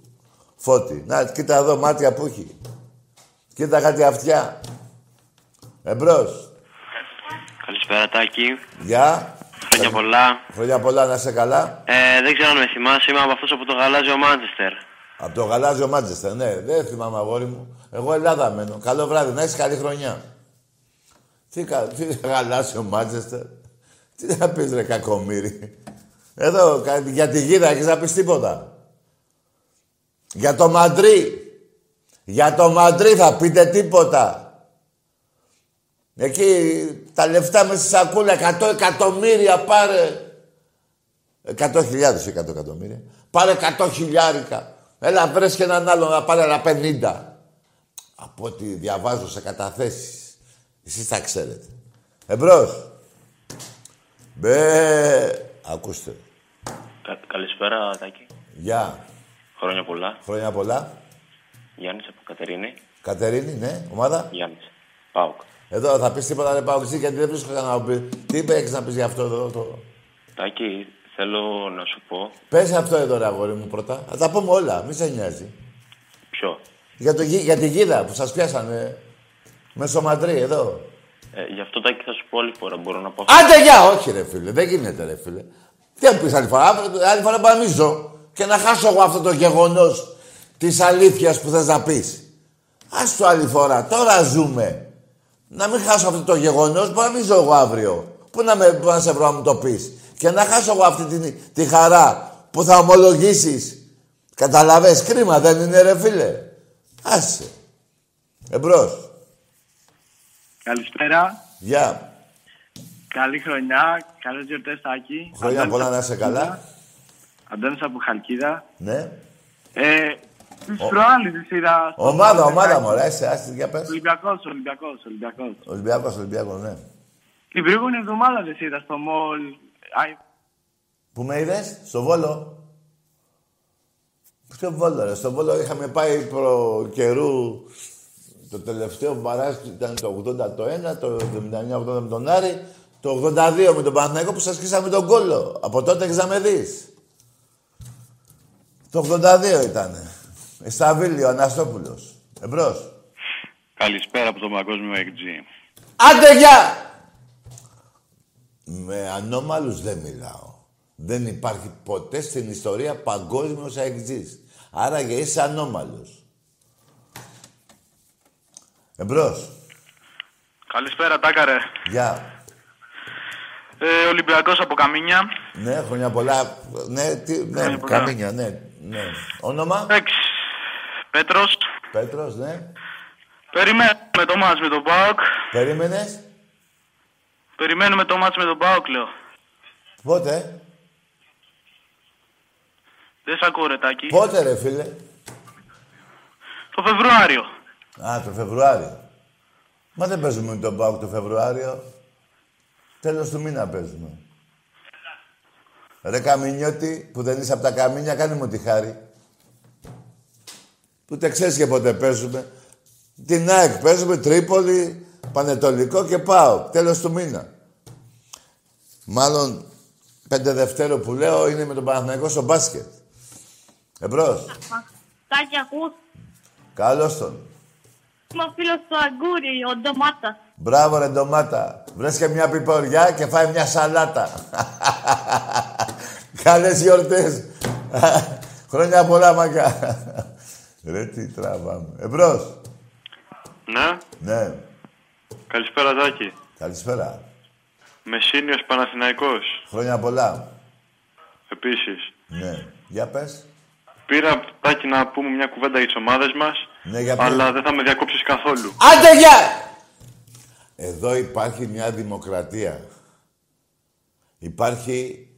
Φώτη. 0.56 1.04
Να, 1.06 1.24
κοίτα 1.24 1.56
εδώ 1.56 1.76
μάτια 1.76 2.12
που 2.12 2.26
έχει. 2.26 2.56
Κοίτα 3.54 3.80
κάτι 3.80 4.02
αυτιά. 4.02 4.60
Εμπρός. 5.82 6.52
Καλησπέρα 7.66 8.08
Τάκη. 8.08 8.58
Γεια. 8.80 9.38
Χρόνια 9.74 9.90
πολλά. 9.90 10.40
Χρόνια 10.54 10.78
πολλά 10.80 11.06
να 11.06 11.14
είσαι 11.14 11.32
καλά. 11.32 11.82
Ε, 11.84 12.22
δεν 12.22 12.34
ξέρω 12.34 12.50
αν 12.50 12.56
με 12.56 12.66
θυμάσαι, 12.66 13.10
είμαι 13.10 13.20
από 13.20 13.32
αυτούς 13.32 13.50
από 13.52 13.64
το 13.64 13.72
γαλάζιο 13.72 14.16
Μάντσεστερ. 14.16 14.72
Από 15.18 15.34
το 15.34 15.44
γαλάζιο 15.44 15.88
Μάντσεστερ, 15.88 16.34
ναι. 16.34 16.60
Δεν 16.60 16.86
θυμάμαι 16.86 17.16
αγόρι 17.16 17.44
μου. 17.44 17.76
Εγώ 17.90 18.12
Ελλάδα 18.12 18.50
μένω. 18.50 18.78
Καλό 18.84 19.06
βράδυ, 19.06 19.32
να 19.32 19.42
έχεις 19.42 19.56
καλή 19.56 19.76
χρονιά. 19.76 20.22
Τι, 21.52 21.64
κα... 21.64 21.82
τι 21.82 22.04
γαλάζιο 22.24 22.82
Μάντσεστερ. 22.82 23.40
Τι 24.16 24.36
να 24.36 24.48
πεις 24.48 24.72
ρε 24.72 24.82
κακομύρι. 24.82 25.78
Εδώ, 26.34 26.80
κα- 26.84 26.98
για 26.98 27.28
τη 27.28 27.40
γύρα 27.40 27.68
έχεις 27.68 27.86
να 27.86 27.98
πεις 27.98 28.12
τίποτα. 28.12 28.72
Για 30.34 30.54
το 30.54 30.68
Μαντρί. 30.68 31.38
Για 32.24 32.54
το 32.54 32.70
Μαντρί 32.70 33.14
θα 33.14 33.36
πείτε 33.36 33.64
τίποτα. 33.64 34.43
Εκεί 36.16 36.84
τα 37.14 37.26
λεφτά 37.26 37.64
με 37.64 37.76
στη 37.76 37.86
σακούλα, 37.88 38.32
100 38.60 38.68
εκατομμύρια 38.70 39.58
πάρε. 39.58 40.20
100 41.58 41.84
χιλιάδες, 41.88 42.26
100 42.26 42.48
εκατομμύρια. 42.48 43.00
Πάρε 43.30 43.54
100 43.78 43.88
χιλιάρικα. 43.92 44.74
Έλα 45.00 45.26
βρες 45.26 45.54
και 45.56 45.62
έναν 45.62 45.88
άλλο 45.88 46.08
να 46.08 46.22
πάρε 46.24 46.42
ένα 46.42 46.60
50. 46.64 47.36
Από 48.14 48.44
ό,τι 48.44 48.64
διαβάζω 48.64 49.28
σε 49.28 49.40
καταθέσεις. 49.40 50.36
Εσείς 50.84 51.08
τα 51.08 51.20
ξέρετε. 51.20 51.66
Εμπρός. 52.26 52.90
Μπε. 54.34 55.48
Ακούστε. 55.66 56.16
Κα- 57.02 57.20
καλησπέρα 57.26 57.96
Τάκη. 57.98 58.26
Γεια. 58.54 59.04
Χρόνια 59.58 59.84
πολλά. 59.84 60.18
Χρόνια 60.24 60.50
πολλά. 60.52 60.92
Γιάννης 61.76 62.06
από 62.08 62.20
Κατερίνη. 62.24 62.74
Κατερίνη, 63.02 63.52
ναι. 63.52 63.86
Ομάδα. 63.92 64.28
Γιάννης. 64.32 64.70
Πάουκ. 65.12 65.40
Εδώ 65.74 65.98
θα 65.98 66.10
πεις 66.12 66.26
τίποτα, 66.26 66.52
δεν 66.52 66.64
πάω 66.64 66.80
εσύ 66.82 66.98
γιατί 66.98 67.14
δεν 67.14 67.28
βρίσκω 67.28 67.48
κανένα 67.54 67.72
να 67.76 67.80
πεις. 67.82 68.00
Τι 68.26 68.38
είπε, 68.38 68.54
έχεις 68.54 68.70
να 68.72 68.82
πεις 68.82 68.94
για 68.94 69.04
αυτό 69.04 69.22
εδώ. 69.22 69.50
Το... 69.52 69.78
Τάκη, 70.34 70.86
θέλω 71.16 71.40
να 71.76 71.84
σου 71.84 72.00
πω 72.08 72.30
Πες 72.48 72.72
αυτό 72.72 72.96
εδώ, 72.96 73.18
ρε 73.18 73.24
αγόρι 73.26 73.52
μου, 73.52 73.66
πρώτα. 73.66 74.04
Θα 74.10 74.16
τα 74.16 74.30
πούμε 74.30 74.50
όλα, 74.50 74.84
μη 74.86 74.92
σε 74.92 75.06
νοιάζει. 75.06 75.46
ποιο; 76.30 76.58
Για, 76.96 77.14
το, 77.14 77.22
γη- 77.22 77.42
για 77.42 77.56
τη 77.56 77.68
γίδα 77.68 78.04
που 78.04 78.14
σας 78.14 78.32
πιάσανε. 78.32 78.96
Μέσω 79.74 80.00
Μαντρί, 80.00 80.36
εδώ. 80.40 80.80
Ε, 81.34 81.42
γι' 81.54 81.60
αυτό 81.60 81.80
Τάκη 81.80 82.02
θα 82.04 82.12
σου 82.12 82.24
πω 82.30 82.38
άλλη 82.38 82.52
φορά. 82.58 82.76
Μπορώ 82.76 83.00
να 83.00 83.10
πω. 83.10 83.24
Άντε, 83.28 83.62
γεια! 83.62 83.84
Όχι, 83.88 84.10
ρε 84.10 84.24
φίλε, 84.24 84.50
δεν 84.50 84.68
γίνεται, 84.68 85.04
ρε 85.04 85.16
φίλε. 85.24 85.44
Τι 86.00 86.06
να 86.06 86.14
πεις 86.18 86.34
άλλη 86.34 86.46
φορά, 86.46 86.62
Αύριο- 86.68 87.06
άλλη 87.06 87.22
φορά 87.22 87.40
πάω 87.40 87.56
να 87.58 87.64
ζω 87.66 88.10
και 88.32 88.44
να 88.46 88.58
χάσω 88.58 88.88
εγώ 88.88 89.02
αυτό 89.02 89.20
το 89.20 89.32
γεγονός 89.32 90.16
της 90.58 90.80
αλήθειας 90.80 91.40
που 91.40 91.48
θες 91.48 91.66
να 91.66 91.82
πεις. 91.82 92.22
Ας 92.90 93.16
το 93.16 93.26
άλλη 93.26 93.46
φορά, 93.46 93.86
τώρα 93.86 94.22
ζούμε. 94.22 94.83
Να 95.56 95.68
μην 95.68 95.80
χάσω 95.80 96.08
αυτό 96.08 96.22
το 96.22 96.34
γεγονός, 96.34 96.92
μπορώ 96.92 97.06
να 97.06 97.12
μην 97.12 97.24
ζω 97.24 97.34
εγώ 97.34 97.52
αύριο. 97.52 98.18
Πού 98.30 98.42
να, 98.42 98.56
με, 98.56 98.72
πού 98.72 98.86
να 98.86 99.00
σε 99.00 99.12
βρω 99.12 99.24
να 99.24 99.32
μου 99.32 99.42
το 99.42 99.54
πεις. 99.54 99.92
Και 100.18 100.30
να 100.30 100.44
χάσω 100.44 100.72
εγώ 100.72 100.84
αυτή 100.84 101.18
τη, 101.18 101.32
τη 101.32 101.64
χαρά 101.66 102.32
που 102.50 102.64
θα 102.64 102.78
ομολογήσεις. 102.78 103.78
Καταλαβες, 104.34 105.02
κρίμα 105.02 105.40
δεν 105.40 105.60
είναι 105.60 105.82
ρε 105.82 105.98
φίλε. 105.98 106.40
Άσε. 107.02 107.44
Εμπρός. 108.50 109.10
Καλησπέρα. 110.62 111.44
Γεια. 111.58 112.12
Καλή 113.08 113.38
χρονιά. 113.38 114.06
Καλές 114.20 114.46
γιορτές, 114.46 114.80
Τάκη. 114.80 115.32
Χρόνια 115.36 115.62
Αντώνης 115.62 115.72
πολλά 115.72 115.84
από 115.84 115.94
να 115.94 115.98
είσαι 115.98 116.16
καλά. 116.16 116.60
Αντώνης 117.48 117.82
από 117.82 117.98
Χαλκίδα. 117.98 118.64
Ναι. 118.76 119.10
Ε, 119.72 120.14
τις 120.66 120.88
προάλλες 120.88 121.32
τις 121.32 121.50
είδα... 121.50 121.90
στο 121.92 122.08
Ομάδα, 122.08 122.44
Ολυμπιακό. 122.44 122.50
ομάδα, 122.50 122.80
μωρέ. 122.80 123.06
Είσαι, 123.06 123.26
άσε, 123.26 123.52
για 123.52 123.68
πες. 123.68 123.88
Ολυμπιακός, 123.88 124.44
Ολυμπιακός, 124.44 125.04
Ολυμπιακός. 125.06 125.54
Ολυμπιακός, 125.64 126.16
Ολυμπιακός, 126.16 126.60
ναι. 126.62 126.76
Την 127.48 127.62
προηγούμενη 127.62 127.96
εβδομάδα 127.96 128.42
τις 128.42 128.60
είδα 128.60 128.78
στο 128.84 128.96
μολ. 128.96 129.40
Άι, 130.02 130.16
Πού 131.12 131.22
με 131.22 131.40
είδες, 131.40 131.78
στο 131.84 132.02
Βόλο. 132.02 132.58
Στο 134.52 134.72
Βόλο, 134.72 135.04
ρε. 135.04 135.14
Στο 135.14 135.30
Βόλο 135.30 135.60
είχαμε 135.60 135.88
πάει 135.88 136.26
προ 136.26 136.88
καιρού. 136.92 137.64
Το 138.50 138.60
τελευταίο 138.60 139.14
μπαράζ 139.14 139.54
ήταν 139.66 139.94
το 140.00 140.22
80 140.26 140.56
το 140.56 140.64
1, 140.64 140.98
το 141.00 141.16
79-80 141.16 142.00
με 142.02 142.08
τον 142.08 142.28
Άρη, 142.28 142.64
το 143.00 143.10
82 143.10 143.74
με 143.76 143.82
τον 143.82 143.92
Παναθηναϊκό 143.92 144.32
που 144.32 144.38
σας 144.38 144.56
σκίσαμε 144.56 144.88
τον 144.88 145.06
κόλλο. 145.06 145.58
Από 145.62 145.82
τότε 145.82 146.04
έχεις 146.04 146.16
να 146.16 146.26
με 146.26 146.38
δεις. 146.40 146.88
Το 148.90 148.98
82 148.98 149.64
ήτανε. 149.64 150.10
Εσταβίλιο, 150.66 151.28
Αναστόπουλος. 151.28 152.14
Εμπρός. 152.40 152.92
Καλησπέρα 153.74 154.28
από 154.28 154.38
το 154.40 154.48
Παγκόσμιο 154.48 154.92
XG. 154.94 155.44
Άντε, 155.96 156.38
γεια! 156.38 156.76
Με 158.64 159.10
ανώμαλους 159.10 159.82
δεν 159.82 159.98
μιλάω. 159.98 160.52
Δεν 160.96 161.26
υπάρχει 161.26 161.72
ποτέ 161.84 162.20
στην 162.20 162.50
ιστορία 162.50 163.02
παγκόσμιος 163.02 163.76
αεξής. 163.76 164.38
Άρα 164.70 165.02
και 165.04 165.12
είσαι 165.12 165.42
ανώμαλος. 165.42 166.24
Εμπρός. 168.96 169.48
Καλησπέρα, 170.66 171.18
Τάκαρε. 171.18 171.56
Γεια. 171.90 172.32
Ε, 173.78 174.08
Ολυμπιακός 174.08 174.58
από 174.60 174.74
Καμίνια. 174.74 175.22
Ναι, 175.52 175.74
χρόνια 175.86 176.10
πολλά. 176.10 176.58
Ναι, 176.88 177.14
τι, 177.16 177.44
ναι, 177.44 177.60
Χρόνια 177.60 177.78
πολλά. 177.78 177.98
καμίνια, 177.98 178.32
ναι, 178.32 178.60
ναι. 178.82 179.02
Όνομα; 179.40 179.86
Έξι. 179.90 180.14
Πέτρος. 181.14 181.58
Πέτρος, 181.92 182.36
ναι. 182.36 182.72
Περιμένουμε 183.50 184.24
το 184.26 184.36
μάτς 184.36 184.60
με 184.60 184.68
τον 184.68 184.82
ΠΑΟΚ. 184.82 185.18
Περίμενες. 185.50 186.20
Περιμένουμε 187.56 188.04
το 188.04 188.16
μάτς 188.16 188.36
με 188.36 188.44
τον 188.44 188.58
ΠΑΟΚ, 188.58 188.88
λέω. 188.88 189.08
Πότε; 190.02 190.60
Δεν 193.24 193.36
σ' 193.36 193.42
ακούω, 193.42 193.66
ρε, 193.66 193.78
Τάκη. 193.78 194.06
Πότε, 194.06 194.42
ρε 194.42 194.56
φίλε; 194.56 194.86
Το 196.74 196.82
Φεβρουάριο. 196.82 197.42
Α, 198.00 198.20
το 198.24 198.30
Φεβρουάριο. 198.30 199.00
Μα 199.94 200.06
δεν 200.06 200.20
παίζουμε 200.20 200.54
με 200.54 200.60
τον 200.60 200.76
Πάουκ 200.76 201.00
το 201.00 201.06
Φεβρουάριο. 201.06 201.82
Τέλος 203.00 203.30
του 203.30 203.40
μήνα 203.40 203.68
παίζουμε. 203.68 204.18
Ρε 206.02 206.20
Καμινιώτη, 206.20 207.10
που 207.12 207.22
δεν 207.22 207.40
είσαι 207.40 207.52
από 207.52 207.62
τα 207.62 207.72
Καμίνια, 207.72 208.14
κάνε 208.14 208.34
μου 208.34 208.48
τη 208.48 208.58
χάρη. 208.58 209.08
Ούτε 211.10 211.28
ξέρεις 211.28 211.56
και 211.56 211.66
πότε 211.66 211.92
παίζουμε. 211.92 212.52
Την 213.26 213.50
ΑΕΚ 213.50 213.78
παίζουμε, 213.78 214.16
Τρίπολη, 214.16 215.06
Πανετολικό 215.32 216.04
και 216.04 216.18
πάω. 216.18 216.58
Τέλος 216.60 216.98
του 217.00 217.12
μήνα. 217.12 217.48
Μάλλον 219.04 219.64
πέντε 220.28 220.52
Δευτέρο 220.52 220.98
που 220.98 221.12
λέω 221.12 221.48
είναι 221.48 221.64
με 221.64 221.74
τον 221.74 221.84
Παναθηναϊκό 221.84 222.28
στο 222.28 222.42
μπάσκετ. 222.42 222.86
Εμπρός. 224.00 224.44
Τάκη, 225.28 225.58
ακούς. 225.62 225.92
Καλώς 226.74 227.18
τον. 227.18 227.38
Είμαι 228.34 228.42
ο 228.42 228.52
φίλος 228.56 228.78
του 228.88 228.96
Αγκούρι, 228.96 229.64
ο 229.70 229.80
Ντομάτα. 229.80 230.38
Μπράβο 230.54 230.98
ρε 230.98 231.08
ντομάτα. 231.08 231.84
Βρες 231.96 232.18
και 232.18 232.28
μια 232.28 232.48
πιποριά 232.48 233.10
και 233.10 233.26
φάει 233.26 233.50
μια 233.50 233.66
σαλάτα. 233.66 234.30
Καλές 236.42 236.82
γιορτές. 236.82 237.44
Χρόνια 238.70 239.04
πολλά 239.04 239.32
μακά. 239.32 239.76
Ρε 240.86 241.06
τι 241.06 241.28
τραβάμε. 241.32 241.88
Εμπρός. 241.98 242.56
Ναι. 243.64 243.98
Ναι. 244.18 244.54
Καλησπέρα, 245.46 245.94
Τάκη. 245.94 246.32
Καλησπέρα. 246.58 247.22
Μεσίνιος 248.02 248.64
Παναθηναϊκός. 248.66 249.44
Χρόνια 249.68 249.98
πολλά. 249.98 250.48
Επίσης. 251.48 252.12
Ναι. 252.26 252.66
Για 252.88 253.06
πες. 253.06 253.46
Πήρα, 254.06 254.44
Τάκη, 254.60 254.86
να 254.86 255.06
πούμε 255.06 255.28
μια 255.28 255.46
κουβέντα 255.46 255.78
για 255.78 255.86
τις 255.86 255.96
ομάδες 255.96 256.32
μας. 256.32 256.68
Ναι, 256.82 257.00
για 257.00 257.16
πες. 257.16 257.26
αλλά 257.26 257.52
δεν 257.52 257.62
θα 257.62 257.72
με 257.74 257.82
διακόψεις 257.82 258.22
καθόλου. 258.22 258.72
Άντε 258.92 259.18
γεια! 259.18 259.62
Εδώ 260.76 261.16
υπάρχει 261.16 261.66
μια 261.66 261.90
δημοκρατία. 261.90 262.80
Υπάρχει... 264.38 265.28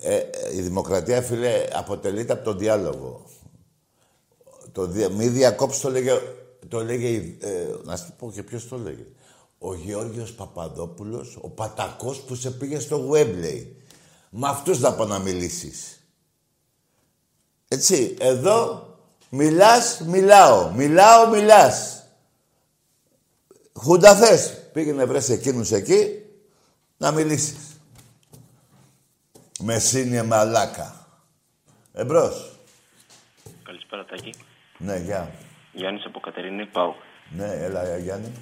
ε, 0.00 0.16
ε, 0.16 0.26
η 0.56 0.60
δημοκρατία, 0.60 1.22
φίλε, 1.22 1.64
αποτελείται 1.74 2.32
από 2.32 2.44
τον 2.44 2.58
διάλογο. 2.58 3.26
Το 4.72 4.86
δια, 4.86 5.08
μη 5.08 5.28
διακόψεις 5.28 5.80
το 5.80 5.90
λέγε... 5.90 6.12
Το 6.68 6.84
λέγε 6.84 7.36
ε, 7.40 7.74
να 7.84 7.96
σου 7.96 8.12
πω 8.18 8.30
και 8.32 8.42
ποιος 8.42 8.68
το 8.68 8.78
λέγε. 8.78 9.04
Ο 9.58 9.74
Γεώργιος 9.74 10.32
Παπαδόπουλος, 10.32 11.38
ο 11.40 11.48
πατακός 11.48 12.20
που 12.20 12.34
σε 12.34 12.50
πήγε 12.50 12.78
στο 12.78 13.10
Webley. 13.10 13.66
Με 14.30 14.48
αυτούς 14.48 14.80
να 14.80 14.94
πάω 14.94 15.06
να 15.06 15.18
μιλήσεις. 15.18 16.04
Έτσι, 17.68 18.16
εδώ 18.20 18.88
μιλάς, 19.28 20.00
μιλάω. 20.00 20.70
Μιλάω, 20.70 21.28
μιλάς. 21.28 22.04
Χούντα 23.72 24.16
θες. 24.16 24.70
Πήγαινε 24.72 25.04
βρες 25.04 25.28
εκείνους 25.28 25.70
εκεί 25.70 26.22
να 26.96 27.10
μιλήσεις. 27.10 27.80
Μεσίνιε 29.60 30.22
μαλάκα. 30.22 31.06
Εμπρός. 31.92 32.58
Καλησπέρα, 33.62 34.04
Τάκη. 34.04 34.34
Ναι, 34.82 34.96
γεια. 34.96 35.30
Γιάννης 35.72 36.04
από 36.04 36.20
Κατερίνη, 36.20 36.66
πάω. 36.66 36.94
Ναι, 37.30 37.52
έλα, 37.60 37.96
Γιάννη. 37.96 38.32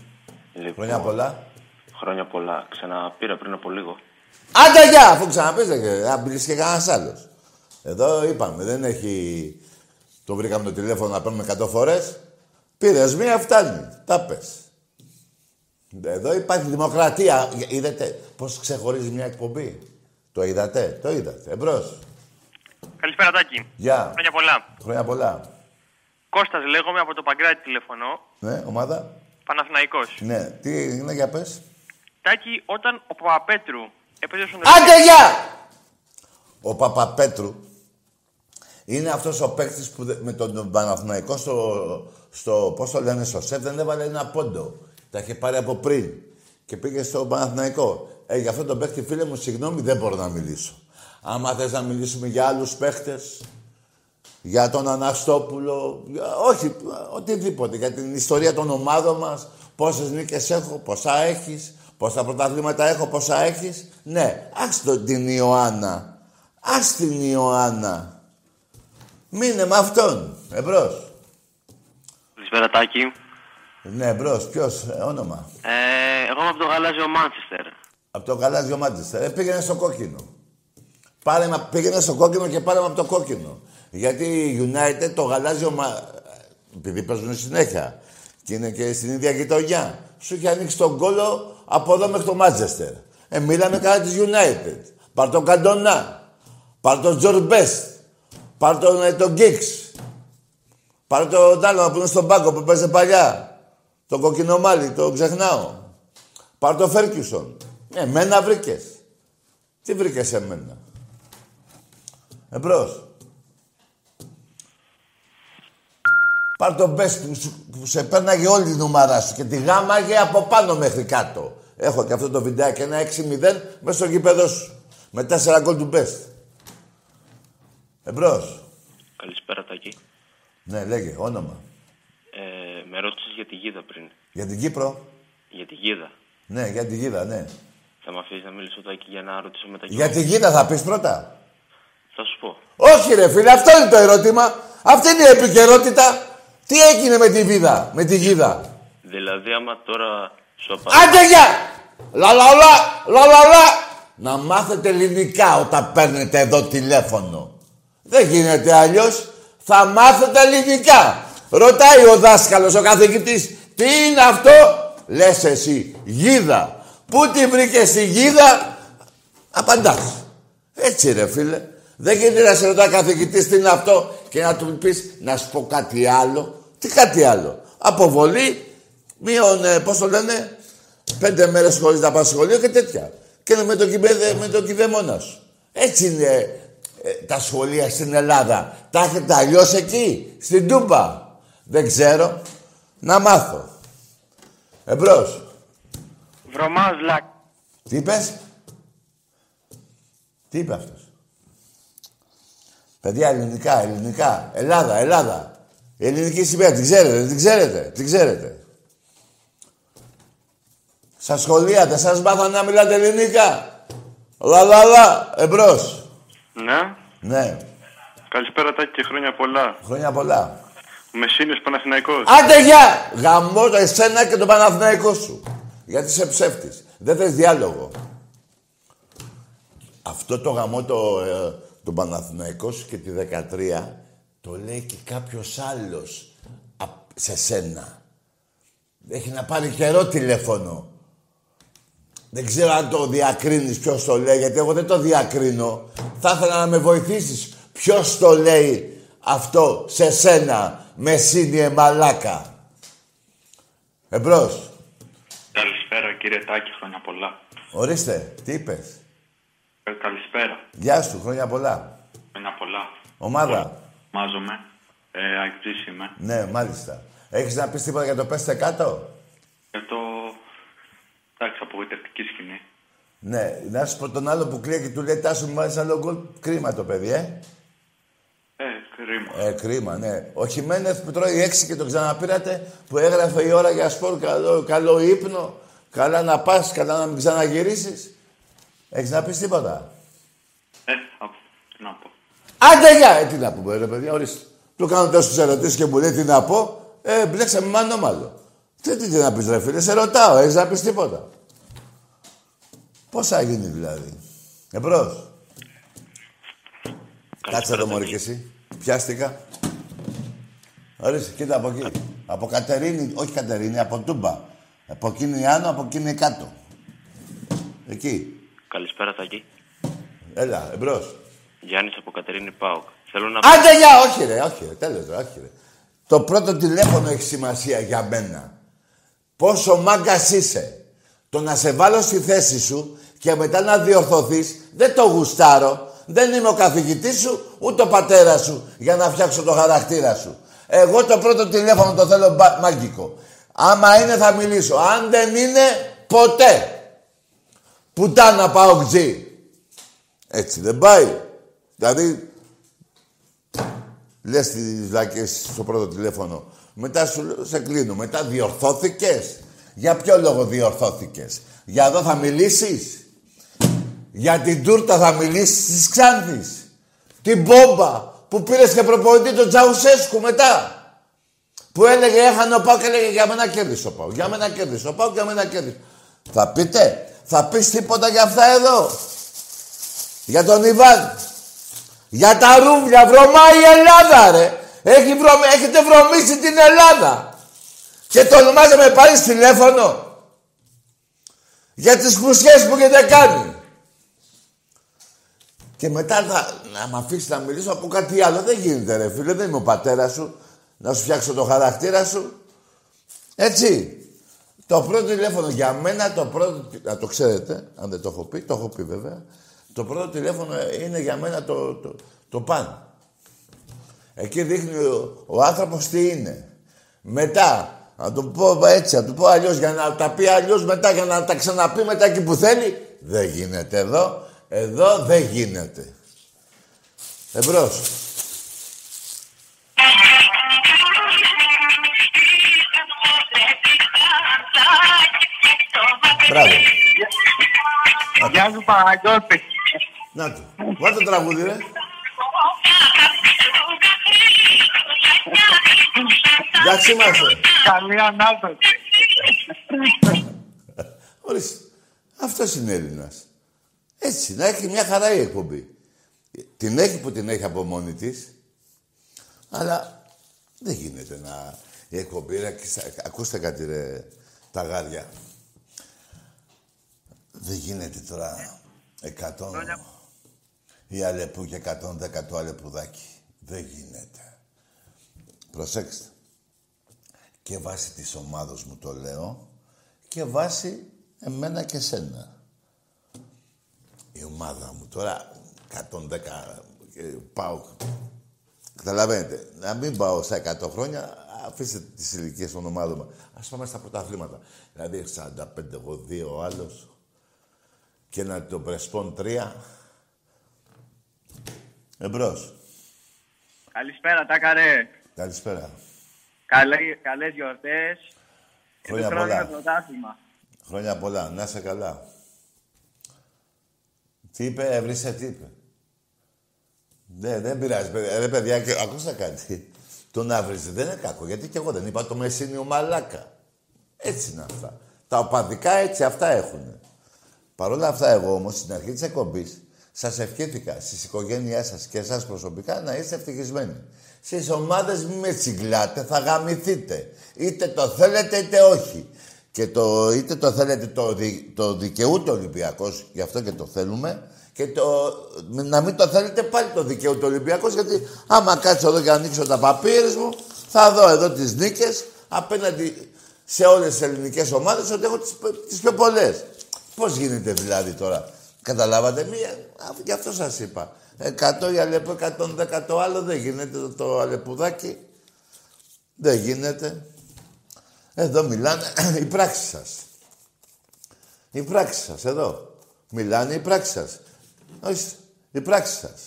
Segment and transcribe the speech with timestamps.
[0.54, 1.46] Λοιπόν, Χρόνια πολλά.
[1.94, 2.66] Χρόνια πολλά.
[2.68, 3.96] Ξαναπήρα πριν από λίγο.
[4.52, 5.08] Άντε, γεια!
[5.08, 7.28] Αφού ξαναπείς, δεν θα μιλήσει και κανένας άλλος.
[7.82, 9.54] Εδώ είπαμε, δεν έχει...
[10.24, 12.20] Το βρήκαμε το τηλέφωνο να παίρνουμε 100 φορές.
[12.78, 13.88] Πήρες μία, φτάνει.
[14.04, 14.58] Τα πες.
[16.04, 17.48] Εδώ υπάρχει δημοκρατία.
[17.68, 19.78] Είδατε πώς ξεχωρίζει μια εκπομπή;
[20.32, 21.50] Το είδατε, το είδατε.
[21.50, 21.98] Εμπρός.
[22.96, 23.66] Καλησπέρα, Τάκη.
[23.76, 24.10] Γεια.
[24.12, 24.66] Χρόνια πολλά.
[24.82, 25.57] Χρόνια πολλά.
[26.28, 28.20] Κώστας λέγομαι από το Παγκράτη τηλεφωνώ.
[28.38, 28.96] Ναι, ομάδα.
[29.44, 30.16] Παναθηναϊκός.
[30.20, 31.60] Ναι, τι είναι για πες.
[32.22, 33.80] Τάκη, όταν ο Παπαπέτρου
[34.18, 35.22] έπαιζε στον Άντε, γεια!
[36.62, 37.54] Ο Παπαπέτρου
[38.84, 41.76] είναι αυτός ο παίκτης που δε- με τον Παναθηναϊκό στο,
[42.30, 44.74] στο, πώς το λένε, στο σεφ δεν έβαλε ένα πόντο.
[45.10, 46.12] Τα είχε πάρει από πριν
[46.64, 48.08] και πήγε στο Παναθηναϊκό.
[48.26, 50.74] Ε, για αυτό τον παίκτη, φίλε μου, συγγνώμη, δεν μπορώ να μιλήσω.
[51.22, 53.42] Άμα θες να μιλήσουμε για άλλους παίχτες,
[54.42, 56.74] για τον Αναστόπουλο, για- όχι,
[57.10, 59.46] οτιδήποτε, για την ιστορία των ομάδων μας,
[59.76, 63.88] πόσες νίκες έχω, πόσα έχεις, πόσα πρωταθλήματα έχω, πόσα έχεις.
[64.02, 66.18] Ναι, ας το την Ιωάννα.
[66.60, 68.20] Ας την Ιωάννα.
[69.28, 70.36] Μείνε με αυτόν.
[70.52, 71.12] Εμπρός.
[72.34, 73.12] Καλησπέρα, Τάκη.
[73.82, 74.48] Ναι, εμπρός.
[74.48, 75.50] Ποιος, ε, όνομα.
[75.62, 77.66] Ε, εγώ είμαι από το γαλάζιο Μάντσεστερ.
[78.10, 79.22] Από το γαλάζιο Μάντσεστερ.
[79.22, 80.18] Ε, πήγαινε στο κόκκινο.
[81.24, 83.58] Πάρε, με- πήγαινε στο κόκκινο και πάρε με από το κόκκινο.
[83.90, 86.16] Γιατί η United το γαλάζιο μα...
[86.76, 88.00] Επειδή παίζουν συνέχεια
[88.44, 89.98] και είναι και στην ίδια γειτονιά.
[90.18, 92.92] Σου είχε ανοίξει τον κόλο από εδώ μέχρι το Μάντσεστερ.
[93.28, 94.92] Ε, μίλαμε κατά της United.
[95.14, 96.22] Πάρ τον Καντονά.
[96.80, 97.84] Πάρ τον Τζορ Μπέστ.
[98.58, 99.92] Πάρ τον, ε, τον Γκίξ.
[101.06, 103.58] Πάρ τον άλλο που είναι στον πάγκο που παίζει παλιά.
[104.06, 105.74] Το κοκκινομάλι, το ξεχνάω.
[106.58, 107.56] Πάρ το Φέρκιουσον.
[107.94, 108.82] Εμένα βρήκες.
[109.82, 110.76] Τι βρήκες εμένα;
[112.50, 113.07] Εμπρός.
[116.58, 120.16] Πάρ το μπες που, σου- που σε παίρναγε όλη την ομάδα σου και τη γάμαγε
[120.18, 121.56] από πάνω μέχρι κάτω.
[121.76, 124.72] Έχω και αυτό το βιντεάκι, ένα 6-0 μέσα στο γήπεδο σου.
[125.10, 126.28] Με 4 γκολ του μπες.
[128.04, 128.62] Εμπρός.
[129.16, 129.96] Καλησπέρα, Τάκη.
[130.62, 131.56] Ναι, λέγε, όνομα.
[132.30, 134.02] Ε, με ρώτησες για τη γίδα πριν.
[134.32, 135.06] Για την Κύπρο.
[135.50, 136.10] Για τη γίδα.
[136.46, 137.46] Ναι, για την Γίδα, ναι.
[138.04, 140.50] Θα με αφήσεις να μιλήσω, Τάκη, για να ρωτήσω μετά και Για εγώ; την Γίδα
[140.50, 141.36] θα πεις πρώτα.
[142.16, 142.56] Θα σου πω.
[142.76, 144.54] Όχι ρε φίλε, αυτό είναι το ερώτημα.
[144.82, 146.26] Αυτή είναι η επικαιρότητα.
[146.68, 151.02] Τι έγινε με τη Βίδα, με τη Γίδα; Δηλαδή, άμα τώρα σου απαντήσω...
[151.02, 151.46] Άντε γεια!
[152.12, 152.72] Λα λα λα,
[153.06, 153.86] λα λα λα.
[154.14, 157.58] Να μάθετε ελληνικά όταν παίρνετε εδώ τηλέφωνο.
[158.02, 159.28] Δεν γίνεται αλλιώς.
[159.58, 161.24] Θα μάθετε ελληνικά.
[161.50, 164.50] Ρωτάει ο δάσκαλος, ο καθηγητής, τι είναι αυτό;
[165.06, 166.84] Λες εσύ, γίδα.
[167.06, 168.76] Πού τη βρήκες τη γίδα;
[169.50, 170.24] Απαντάς.
[170.74, 171.62] Έτσι ρε φίλε.
[171.96, 175.48] Δεν γίνεται να σε ρωτάει καθηγητής τι είναι αυτό; Και να του πεις να σου
[175.50, 176.57] πω κάτι άλλο.
[176.78, 177.62] Τι κάτι άλλο.
[177.78, 178.72] Αποβολή,
[179.18, 180.58] μείον, ε, πώς το λένε,
[181.18, 183.12] πέντε μέρες χωρίς να πας σχολείο και τέτοια.
[183.42, 185.42] Και με το, κυβε, με το κυδεμόνα σου.
[185.72, 186.60] Έτσι είναι
[187.02, 188.76] ε, τα σχολεία στην Ελλάδα.
[188.90, 191.26] Τα έχετε αλλιώς εκεί, στην Τούμπα.
[191.64, 192.42] Δεν ξέρω.
[192.98, 193.68] Να μάθω.
[194.84, 195.42] Εμπρός.
[196.52, 197.24] Βρωμάς λακ.
[197.88, 198.32] Τι είπες;
[200.48, 201.08] Τι είπε αυτός;
[203.00, 204.50] Παιδιά, ελληνικά, ελληνικά.
[204.54, 205.57] Ελλάδα, Ελλάδα.
[206.00, 208.56] Η ελληνική σημαία, την ξέρετε, την ξέρετε, την ξέρετε.
[211.18, 213.82] Στα σχολεία δεν σας μάθανε να μιλάτε ελληνικά.
[214.38, 216.08] Λα, λα, λα, εμπρός.
[216.52, 216.94] Ναι.
[217.20, 217.56] Ναι,
[218.28, 219.76] Καλησπέρα Τάκη και χρόνια πολλά.
[219.84, 220.60] χρόνια πολλά.
[221.14, 222.24] Ο Μεσίνιος Παναθηναϊκός.
[222.42, 223.12] Άντε γεια!
[223.14, 225.42] Γαμώ το εσένα και τον Παναθηναϊκό σου.
[225.84, 226.84] Γιατί είσαι ψεύτης.
[226.98, 227.90] Δεν θες διάλογο.
[230.02, 234.07] Αυτό το γαμό το, ε, τον Παναθηναϊκό σου και τη 13
[234.48, 236.28] το λέει και κάποιος άλλος
[236.76, 238.02] απ- σε σένα.
[239.10, 240.88] Έχει να πάρει καιρό τηλέφωνο.
[242.30, 245.88] Δεν ξέρω αν το διακρίνεις ποιος το λέει, γιατί εγώ δεν το διακρίνω.
[246.20, 247.56] Θα ήθελα να με βοηθήσεις.
[247.72, 252.54] Ποιος το λέει αυτό σε σένα, Μεσίνιε Μαλάκα.
[254.08, 254.70] Εμπρός.
[255.52, 257.40] Καλησπέρα κύριε Τάκη, χρόνια πολλά.
[257.72, 258.96] Ορίστε, τι είπες;
[259.82, 261.98] Ε, καλησπέρα, Γεια σου, χρόνια πολλά.
[262.32, 262.88] χρόνια πολλά.
[263.18, 263.82] Ομάδα.
[264.18, 264.60] Μάζομαι.
[265.12, 266.10] Ε, Αγκτζής είμαι.
[266.16, 267.02] Ναι, μάλιστα.
[267.30, 269.08] Έχεις να πεις τίποτα για το πέστε κάτω.
[269.70, 269.96] Ε, το...
[271.38, 272.60] Εντάξει, απογοητευτική σκηνή.
[273.18, 275.98] Ναι, να σου πω τον άλλο που κλαίει και του λέει Τάσο μου βάζεις άλλο
[275.98, 276.16] γκολ.
[276.40, 277.40] Κρίμα το παιδί, ε.
[278.56, 278.64] Ε,
[278.96, 279.46] κρίμα.
[279.46, 280.30] Ε, κρίμα, ναι.
[280.34, 284.62] Ο Χιμένεθ που τρώει έξι και τον ξαναπήρατε, που έγραφε η ώρα για σπορ, καλό,
[284.62, 285.54] καλό ύπνο,
[285.90, 288.14] καλά να πας, καλά να μην ξαναγυρίσεις.
[288.90, 289.92] Έχεις να πεις τίποτα;
[290.84, 291.26] Ε, α,
[291.76, 292.07] τι να πω.
[292.58, 293.10] Άντε για!
[293.10, 294.46] Ε, τι να πούμε, ρε παιδιά, ορίστε.
[294.76, 296.80] Του κάνω τόσους ερωτήσεις και μου λέει τι να πω.
[297.02, 298.32] Ε, μπλέξαμε με ανώμαλο.
[298.82, 301.28] Τι, τι, τι να πεις ρε φίλε, σε ρωτάω, έχεις να πεις τίποτα.
[303.10, 304.18] Πώς θα γίνει δηλαδή.
[304.72, 305.30] Εμπρός.
[307.50, 308.50] Κάτσε εδώ μωρή και εσύ.
[308.78, 309.40] Πιάστηκα.
[310.98, 312.00] Ορίστε, κοίτα από εκεί.
[312.26, 314.38] Από Κατερίνη, όχι Κατερίνη, από Τούμπα.
[314.88, 316.52] Από εκείνη άνω, από εκείνη κάτω.
[317.88, 318.40] Εκεί.
[318.68, 319.44] Καλησπέρα, Τάκη.
[320.34, 321.16] Έλα, εμπρός.
[321.68, 322.82] Γιάννης από Κατερίνη Πάοκ.
[323.12, 325.50] Θέλω να Άντε για, όχι ρε, όχι ρε, τέλος ρε, όχι ρε.
[326.06, 328.52] Το πρώτο τηλέφωνο έχει σημασία για μένα.
[329.36, 330.80] Πόσο μάγκας είσαι.
[331.30, 335.92] Το να σε βάλω στη θέση σου και μετά να διορθωθείς, δεν το γουστάρω.
[336.06, 340.36] Δεν είμαι ο καθηγητής σου, ούτε ο πατέρας σου, για να φτιάξω το χαρακτήρα σου.
[340.66, 343.14] Εγώ το πρώτο τηλέφωνο το θέλω μπα- μάγκικο.
[343.52, 344.74] Άμα είναι θα μιλήσω.
[344.74, 345.60] Αν δεν είναι,
[346.06, 346.80] ποτέ.
[347.92, 349.26] Πουτάνα πάω ξύ.
[350.28, 351.20] Έτσι δεν πάει.
[351.80, 352.32] Δηλαδή,
[354.22, 356.44] λες τις βλάκες στο πρώτο τηλέφωνο.
[356.74, 357.94] Μετά σου λέω, σε κλείνω.
[357.94, 359.36] Μετά διορθώθηκες.
[359.74, 363.06] Για ποιο λόγο διορθώθηκες; Για εδώ θα μιλήσεις;
[364.12, 366.48] Για την τούρτα θα μιλήσεις; Της Ξάνθης;
[367.22, 367.98] Την μπόμπα
[368.28, 370.72] που πήρες και προπονητή τον Τζαουσέσκου μετά;
[371.72, 374.12] Που έλεγε έχανε ο Πάο και έλεγε για μένα κέρδισε ο Πάο.
[374.12, 375.80] Για μένα κέρδισε ο Πάο, για μένα κέρδισε.
[376.32, 378.90] Θα πείτε, θα πεις τίποτα για αυτά εδώ;
[380.24, 381.18] Για τον Ιβάν.
[382.08, 384.58] Για τα ρούβλια, βρωμάει η Ελλάδα ρε.
[384.82, 385.42] Έχει βρωμ...
[385.54, 387.38] Έχετε βρωμίσει την Ελλάδα.
[388.08, 390.06] Και τολμάτε με πάρει τηλέφωνο.
[391.74, 393.54] Για τις φουσιές που έχετε κάνει.
[395.76, 398.42] Και μετά θα, να με αφήσεις να μιλήσω από κάτι άλλο.
[398.42, 400.38] Δεν γίνεται ρε φίλε, δεν είμαι ο πατέρας σου.
[400.76, 402.32] Να σου φτιάξω το χαρακτήρα σου.
[403.34, 403.92] Έτσι.
[404.66, 406.68] Το πρώτο τηλέφωνο για μένα, το πρώτο...
[406.82, 409.22] Να το ξέρετε, αν δεν το έχω πει, το έχω πει βέβαια.
[409.78, 411.94] Το πρώτο τηλέφωνο είναι για μένα το, το,
[412.28, 412.92] το παν.
[414.14, 416.48] Εκεί δείχνει ο, ο άνθρωπος τι είναι.
[417.00, 420.90] Μετά, να το πω έτσι, να το πω αλλιώς, για να τα πει αλλιώς μετά,
[420.90, 422.86] για να τα ξαναπεί μετά εκεί που θέλει.
[423.00, 424.26] Δεν γίνεται εδώ.
[424.48, 425.92] Εδώ δεν γίνεται.
[427.32, 427.80] Εμπρός.
[436.28, 436.52] Μπράβο.
[438.32, 439.42] Γεια σου Παναγιώτη.
[440.18, 440.42] Να του.
[440.78, 441.56] Βάλτε το τραγούδι, ρε.
[446.60, 447.22] Εντάξει είμαστε.
[447.64, 448.68] Καλή ανάπτυξη.
[451.20, 451.64] Ορίστε.
[452.20, 453.26] Αυτός είναι Έλληνας.
[453.98, 455.76] Έτσι, να έχει μια χαρά η εκπομπή.
[456.56, 458.34] Την έχει που την έχει από μόνη της,
[459.50, 460.02] αλλά
[460.58, 461.58] δεν γίνεται να...
[461.88, 464.04] Η εκπομπή, ρε, κοίτα, ακούστε κάτι ρε,
[464.52, 465.08] τα γάρια.
[467.32, 468.60] Δεν γίνεται τώρα
[469.02, 469.97] 100
[470.88, 473.06] η Αλεπού και 110 το Αλεπουδάκι.
[473.38, 474.38] Δεν γίνεται.
[475.50, 476.04] Προσέξτε.
[477.42, 479.48] Και βάσει της ομάδος μου το λέω
[480.08, 480.86] και βάσει
[481.20, 482.36] εμένα και σένα.
[484.12, 485.40] Η ομάδα μου τώρα
[485.90, 486.10] 110
[486.94, 487.62] ε, πάω.
[488.74, 489.48] Καταλαβαίνετε.
[489.58, 491.16] Να μην πάω στα 100 χρόνια,
[491.46, 493.10] αφήστε τις ηλικίες των ομάδων μου.
[493.34, 494.40] Ας πάμε στα πρωταθλήματα.
[494.72, 496.88] Δηλαδή 45 εγώ 2 ο άλλος
[498.08, 499.52] και να το πρεσπών 3.
[501.98, 502.54] Εμπρός.
[503.72, 504.88] Καλησπέρα, Τάκαρε.
[505.14, 505.70] Καλησπέρα.
[506.46, 507.98] Καλέ, καλές γιορτές.
[508.82, 509.46] Χρόνια Επιστρώνουμε πολλά.
[509.46, 510.18] πρωτάθλημα.
[510.66, 511.30] Χρόνια πολλά.
[511.30, 512.02] Να είσαι καλά.
[514.32, 515.50] Τι είπε, έβρισε, τι είπε.
[517.06, 518.18] Ναι, δεν πειράζει, παιδιά.
[518.18, 519.72] Ρε, παιδιά, και, ακούστε κάτι.
[520.10, 523.32] Το να βρίζει δεν είναι κακό, γιατί και εγώ δεν είπα το μεσίνιο μαλάκα.
[523.96, 524.80] Έτσι είναι αυτά.
[525.08, 526.80] Τα οπαδικά έτσι αυτά έχουν.
[527.54, 529.62] Παρ' όλα αυτά, εγώ όμως στην αρχή της εκπομπής
[530.00, 533.74] σας ευχήθηκα στις οικογένειές σας και εσάς προσωπικά να είστε ευτυχισμένοι.
[534.22, 537.10] Στις ομάδες μην με τσιγκλάτε, θα γαμηθείτε.
[537.34, 539.08] Είτε το θέλετε είτε όχι.
[539.50, 543.66] Και το, είτε το θέλετε το, δι, το δικαιούται ο Ολυμπιακός, γι' αυτό και το
[543.66, 544.22] θέλουμε,
[544.52, 545.12] και το,
[545.48, 549.46] να μην το θέλετε πάλι το δικαιούται ο Ολυμπιακός, γιατί άμα κάτσω εδώ και ανοίξω
[549.46, 550.34] τα παπύρες μου,
[550.68, 553.08] θα δω εδώ τις νίκες απέναντι
[553.44, 555.36] σε όλες τις ελληνικές ομάδες ότι έχω τις,
[555.68, 556.44] τις πιο πολλές.
[556.94, 558.36] Πώς γίνεται δηλαδή τώρα.
[558.68, 560.92] Καταλάβατε μία, α, γι' αυτό σας είπα.
[561.18, 564.98] 100 για Αλεπού, 110 το άλλο δεν γίνεται το, το Αλεπουδάκι.
[566.14, 567.06] Δεν γίνεται.
[568.14, 568.82] Εδώ μιλάνε
[569.20, 569.90] οι πράξεις σας.
[571.50, 572.76] Οι πράξεις σας, εδώ.
[573.10, 574.20] Μιλάνε οι πράξεις σας.
[574.80, 575.04] Όχι,
[575.50, 576.20] οι πράξεις σας.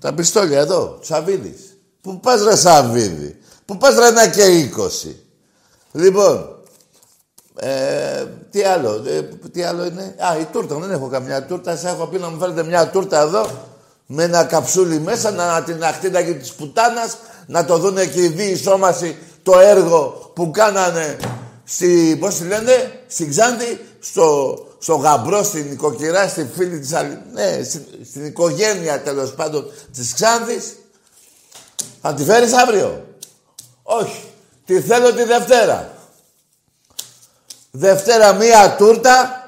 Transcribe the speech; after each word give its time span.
Τα 0.00 0.14
πιστόλια 0.14 0.58
εδώ, 0.58 0.98
Σαββίδης. 1.02 1.76
Πού 2.00 2.20
πας 2.20 2.42
ρε 2.42 2.56
Σαββίδη. 2.56 3.38
Πού 3.64 3.76
πας 3.76 3.94
ρε 3.94 4.06
ένα 4.06 4.28
και 4.28 4.44
είκοσι; 4.44 5.22
Λοιπόν, 5.92 6.53
ε, 7.56 8.24
τι 8.50 8.62
άλλο, 8.62 9.02
ε, 9.06 9.22
τι 9.52 9.62
άλλο 9.62 9.84
είναι; 9.84 10.14
Α, 10.18 10.38
η 10.40 10.44
τούρτα, 10.44 10.74
δεν 10.74 10.90
έχω 10.90 11.08
καμιά 11.08 11.44
τούρτα. 11.44 11.76
Σας 11.76 11.92
έχω 11.92 12.06
πει 12.06 12.18
να 12.18 12.28
μου 12.28 12.38
φέρετε 12.38 12.62
μια 12.62 12.88
τούρτα 12.88 13.20
εδώ 13.20 13.46
με 14.06 14.22
ένα 14.22 14.44
καψούλι 14.44 14.98
μέσα, 14.98 15.30
να 15.30 15.62
την 15.62 15.84
αχτίδα 15.84 16.22
της 16.22 16.52
πουτάνας, 16.52 17.16
να 17.46 17.64
το 17.64 17.78
δουν 17.78 17.94
και 17.94 18.22
οι 18.22 18.28
δύο 18.28 18.56
σώμαση 18.56 19.16
το 19.42 19.58
έργο 19.58 20.30
που 20.34 20.50
κάνανε 20.50 21.16
στη, 21.64 22.16
πώς 22.20 22.34
τη 22.34 22.44
λένε, 22.44 23.00
στην 23.06 23.30
Ξάντη, 23.30 23.80
στο, 24.00 24.58
στο 24.78 24.94
γαμπρό, 24.94 25.42
στην 25.42 25.72
οικοκυρά, 25.72 26.28
στη 26.28 26.48
φίλη 26.54 26.78
της 26.78 26.92
άλλη, 26.92 27.18
ναι, 27.32 27.62
στην, 27.62 27.82
στην 28.10 28.24
οικογένεια 28.24 29.02
τέλος 29.02 29.34
πάντων 29.34 29.72
της 29.92 30.14
Ξάνθης. 30.14 30.76
Θα 32.00 32.14
τη 32.14 32.24
φέρεις 32.24 32.52
αύριο; 32.52 33.04
Όχι. 33.82 34.24
Τη 34.64 34.80
θέλω 34.80 35.12
τη 35.12 35.24
Δευτέρα. 35.24 35.93
Δευτέρα 37.76 38.32
μία 38.32 38.74
τούρτα 38.76 39.42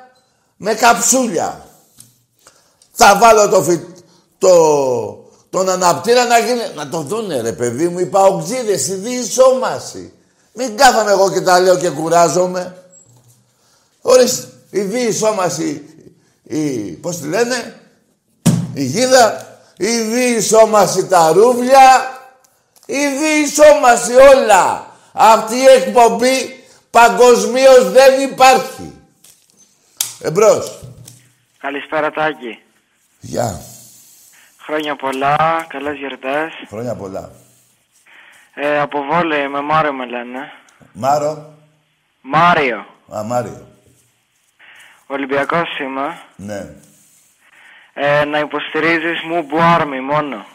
με 0.57 0.75
καψούλια. 0.75 1.67
Θα 2.93 3.17
βάλω 3.17 3.49
το, 3.49 3.63
φι... 3.63 3.81
το... 4.39 4.51
τον 5.51 5.69
αναπτήρα 5.69 6.25
να 6.25 6.39
γίνει... 6.39 6.61
Να 6.75 6.89
το 6.89 7.01
δούνε 7.01 7.41
ρε 7.41 7.53
παιδί 7.53 7.89
μου, 7.89 7.99
οι 7.99 8.07
παοξίδες, 8.07 8.89
η 8.89 8.95
διεισόμαση. 8.95 10.13
Μην 10.53 10.77
κάθομαι 10.77 11.11
εγώ 11.11 11.33
και 11.33 11.41
τα 11.41 11.61
λέω 11.61 11.77
και 11.77 11.91
κουράζομαι. 11.91 12.77
Ορίστε, 14.03 14.47
η 14.71 14.81
διεισόμαση, 14.81 15.95
η... 16.43 16.79
πώς 16.79 17.19
τη 17.19 17.27
λένε, 17.27 17.81
η 18.75 18.85
γίδα, 18.85 19.59
η 19.77 20.01
διεισόμαση 20.01 21.07
τα 21.07 21.33
ρούβλια, 21.33 22.19
η 22.87 23.07
διεισόμαση 23.07 24.13
όλα. 24.35 24.87
Αυτή 25.13 25.55
η 25.55 25.67
εκπομπή 25.67 26.56
παγκοσμίως 26.97 27.91
δεν 27.91 28.21
υπάρχει. 28.31 29.01
Εμπρός. 30.21 30.81
Καλησπέρα 31.59 32.11
Τάκη. 32.11 32.63
Γεια. 33.21 33.61
Χρόνια 34.59 34.97
πολλά, 34.97 35.67
καλές 35.69 35.97
γιορτές. 35.97 36.53
Χρόνια 36.69 36.95
πολλά. 36.95 37.31
Ε, 38.55 38.79
από 38.79 39.03
Βόλεϊ, 39.03 39.49
με 39.49 39.61
Μάριο 39.61 39.93
με 39.93 40.07
λένε. 40.07 40.53
Μάρο. 40.93 41.55
Μάριο. 42.21 42.87
Α, 43.17 43.23
Μάριο. 43.23 43.67
Ολυμπιακός 45.07 45.79
είμαι. 45.79 46.19
Ναι. 46.37 46.75
Ε, 47.95 48.25
να 48.25 48.39
υποστηρίζεις 48.39 49.23
μου 49.23 49.43
μπου 49.43 49.61
άρμι 49.61 50.01
μόνο. 50.01 50.47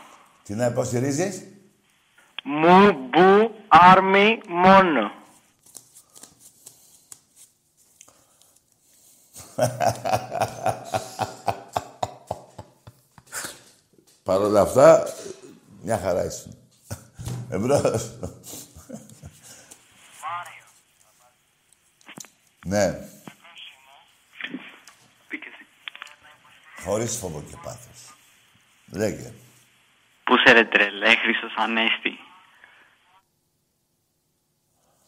Τι 0.44 0.54
να 0.54 0.66
υποστηρίζεις; 0.66 1.44
Μου 2.44 2.92
μπου 2.92 3.52
άρμι 3.68 4.42
μόνο. 4.48 5.12
Παρ' 14.24 14.41
όλα 14.41 14.62
αυτά, 14.62 15.08
μια 15.82 15.97
χαρά 15.97 16.26
ήσουν. 16.26 16.58
Εμπρός. 17.49 18.12
ναι. 22.66 23.08
Χωρίς 26.84 27.18
φόβο 27.18 27.41
και 27.41 27.58
πάθος. 27.64 28.14
Λέγε. 28.91 29.34
Πού 30.24 30.38
σε 30.45 30.54
ρε 30.54 30.66
τρελέ, 30.66 31.16
Χρήστος 31.16 31.54
Ανέστη; 31.58 32.20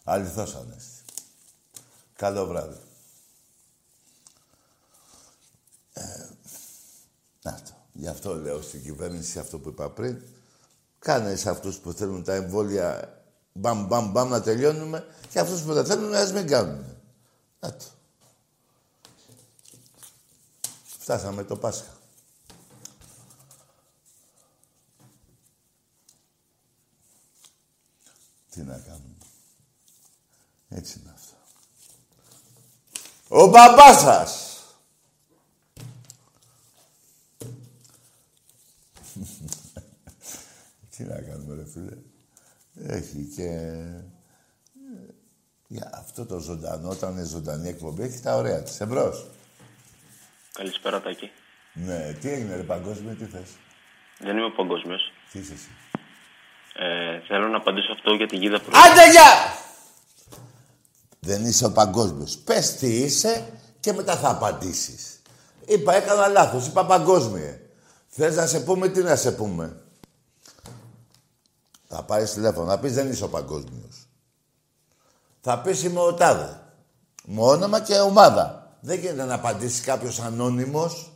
Αληθώς 0.04 0.56
Ανέστη. 0.56 1.04
Καλό 2.16 2.46
βράδυ. 2.46 2.83
Ε, 5.94 6.02
να 7.42 7.54
το. 7.54 7.72
Γι' 7.92 8.08
αυτό 8.08 8.36
λέω 8.36 8.62
στην 8.62 8.84
κυβέρνηση 8.84 9.40
αυτό 9.40 9.60
που 9.60 9.70
είπα 9.70 9.90
πριν. 9.90 10.22
Κάνε 11.00 11.36
σε 11.36 11.50
αυτούς 11.50 11.78
που 11.78 11.94
θέλουν 11.94 12.24
τα 12.24 12.34
εμβόλια 12.34 13.18
μπαμ 13.54 13.86
μπαμ 13.86 14.12
μπαμ 14.12 14.30
να 14.30 14.42
τελειώνουμε 14.42 15.06
και 15.30 15.40
αυτούς 15.40 15.62
που 15.62 15.74
δεν 15.74 15.86
θέλουν 15.86 16.14
ας 16.14 16.34
μην 16.34 16.48
κάνουν. 16.48 16.86
Να 17.60 17.74
το. 17.74 17.86
Φτάσαμε 21.00 21.44
το 21.44 21.58
Πάσχα. 21.58 21.98
Τι 28.50 28.62
να 28.62 28.78
κάνουμε. 28.78 29.16
Έτσι 30.70 31.00
είναι 31.00 31.14
αυτό. 31.16 31.36
Ο 33.28 33.48
μπαμπάς 33.48 34.00
σας. 34.00 34.53
Τι 40.98 41.04
να 41.04 41.22
κάνουμε 41.22 41.56
ρε 41.56 41.66
φίλε. 41.74 41.98
Έχει 42.96 43.32
και... 43.36 43.44
ε, 43.44 44.04
Για 45.68 45.90
αυτό 45.94 46.26
το 46.26 46.40
ζωντανό, 46.40 46.90
όταν 46.90 47.12
είναι 47.12 47.24
ζωντανή 47.24 47.70
εκπομπή, 47.70 48.04
έχει 48.04 48.20
τα 48.20 48.36
ωραία 48.36 48.64
της. 48.64 48.80
Εμπρός. 48.80 49.30
Καλησπέρα, 50.54 51.02
Τάκη. 51.02 51.32
Ναι, 51.74 52.14
τι 52.22 52.30
έγινε 52.30 52.56
ρε 52.56 52.64
παγκόσμιο, 52.64 53.16
τι 53.16 53.26
θες; 53.26 53.50
Δεν 54.20 54.38
είμαι 54.38 54.50
παγκόσμιος. 54.56 55.12
Τι 55.32 55.40
είσαι 55.40 55.54
εσύ; 55.54 55.70
Ε, 56.76 57.20
θέλω 57.28 57.48
να 57.48 57.58
απαντήσω 57.58 57.92
αυτό 57.92 58.14
για 58.14 58.28
την 58.28 58.42
γίδα 58.42 58.62
που. 58.62 58.72
Άντε 58.86 59.12
γεια! 59.12 59.32
Δεν 61.20 61.46
είσαι 61.46 61.66
ο 61.66 61.72
παγκόσμιος. 61.72 62.38
Πες 62.38 62.76
τι 62.76 62.98
είσαι 62.98 63.54
και 63.80 63.94
μετά 63.94 64.18
θα 64.18 64.30
απαντήσεις. 64.30 65.22
Είπα, 65.66 65.94
έκανα 65.94 66.28
λάθος. 66.28 66.68
Είπα 66.68 66.86
παγκόσμιε. 66.86 67.60
Θες 68.08 68.36
να 68.36 68.48
σε 68.48 68.60
πούμε, 68.60 68.90
τι 68.90 69.02
να 69.02 69.16
σε 69.16 69.32
πούμε; 69.32 69.83
Θα 71.96 72.04
πάρεις 72.04 72.34
τηλέφωνο, 72.34 72.66
να 72.66 72.80
πεις 72.80 72.94
δεν 72.94 73.10
είσαι 73.10 73.24
ο 73.24 73.30
παγκόσμιος. 73.30 74.08
Θα 75.42 75.60
πεις 75.60 75.84
είμαι 75.84 76.00
ο 76.00 76.14
τάδε. 76.14 76.62
Με 77.24 77.42
όνομα 77.42 77.80
και 77.80 78.00
ομάδα. 78.00 78.68
Δεν 78.80 79.00
γίνεται 79.00 79.24
να 79.24 79.34
απαντήσει 79.34 79.82
κάποιος 79.82 80.20
ανώνυμος, 80.20 81.12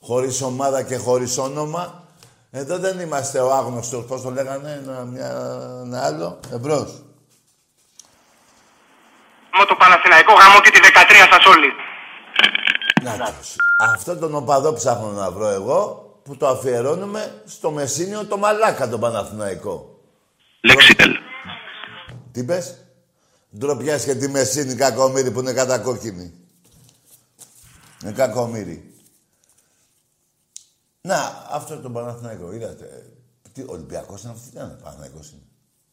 χωρίς 0.00 0.42
ομάδα 0.42 0.82
και 0.82 0.96
χωρίς 0.96 1.38
όνομα. 1.38 2.04
Εδώ 2.50 2.78
δεν 2.78 3.00
είμαστε 3.00 3.40
ο 3.40 3.52
άγνωστος, 3.52 4.04
πώς 4.04 4.22
το 4.22 4.30
λέγανε, 4.30 4.72
ένα, 4.72 5.04
μια, 5.04 5.28
ένα 5.84 6.04
άλλο. 6.04 6.40
Εμπρός. 6.52 7.02
Μου 9.54 9.64
το 9.68 9.74
Παναθηναϊκό 9.78 10.32
γάμο 10.32 10.60
και 10.60 10.70
τη 10.70 10.80
13 10.82 11.28
σας 11.30 11.44
όλοι. 11.44 11.72
Να 13.02 13.32
τους. 13.32 13.56
Αυτό 13.94 14.16
τον 14.16 14.34
οπαδό 14.34 14.72
ψάχνω 14.72 15.10
να 15.10 15.30
βρω 15.30 15.48
εγώ, 15.48 16.09
που 16.22 16.36
το 16.36 16.48
αφιερώνουμε 16.48 17.42
στο 17.46 17.70
Μεσίνιο 17.70 18.26
το 18.26 18.36
Μαλάκα 18.36 18.88
τον 18.88 19.00
Παναθηναϊκό. 19.00 20.00
Λέξιτελ. 20.60 21.10
Τι 22.32 22.44
πες; 22.44 22.84
Ντροπιάς 23.58 24.04
και 24.04 24.14
τη 24.14 24.28
Μεσίνη 24.28 24.74
κακομύρι 24.74 25.30
που 25.30 25.40
είναι 25.40 25.52
κατακόκκινη. 25.52 26.34
Είναι 28.02 28.12
κακομύρι. 28.12 28.94
Να, 31.00 31.46
αυτό 31.50 31.80
το 31.80 31.90
Παναθηναϊκό, 31.90 32.52
είδατε. 32.52 33.12
Τι, 33.52 33.64
Ολυμπιακός 33.66 34.22
είναι 34.22 34.32
αυτή, 34.32 34.50
τι 34.50 34.56
είναι, 34.56 34.78
Παναθηναϊκός 34.82 35.30
είναι. 35.30 35.42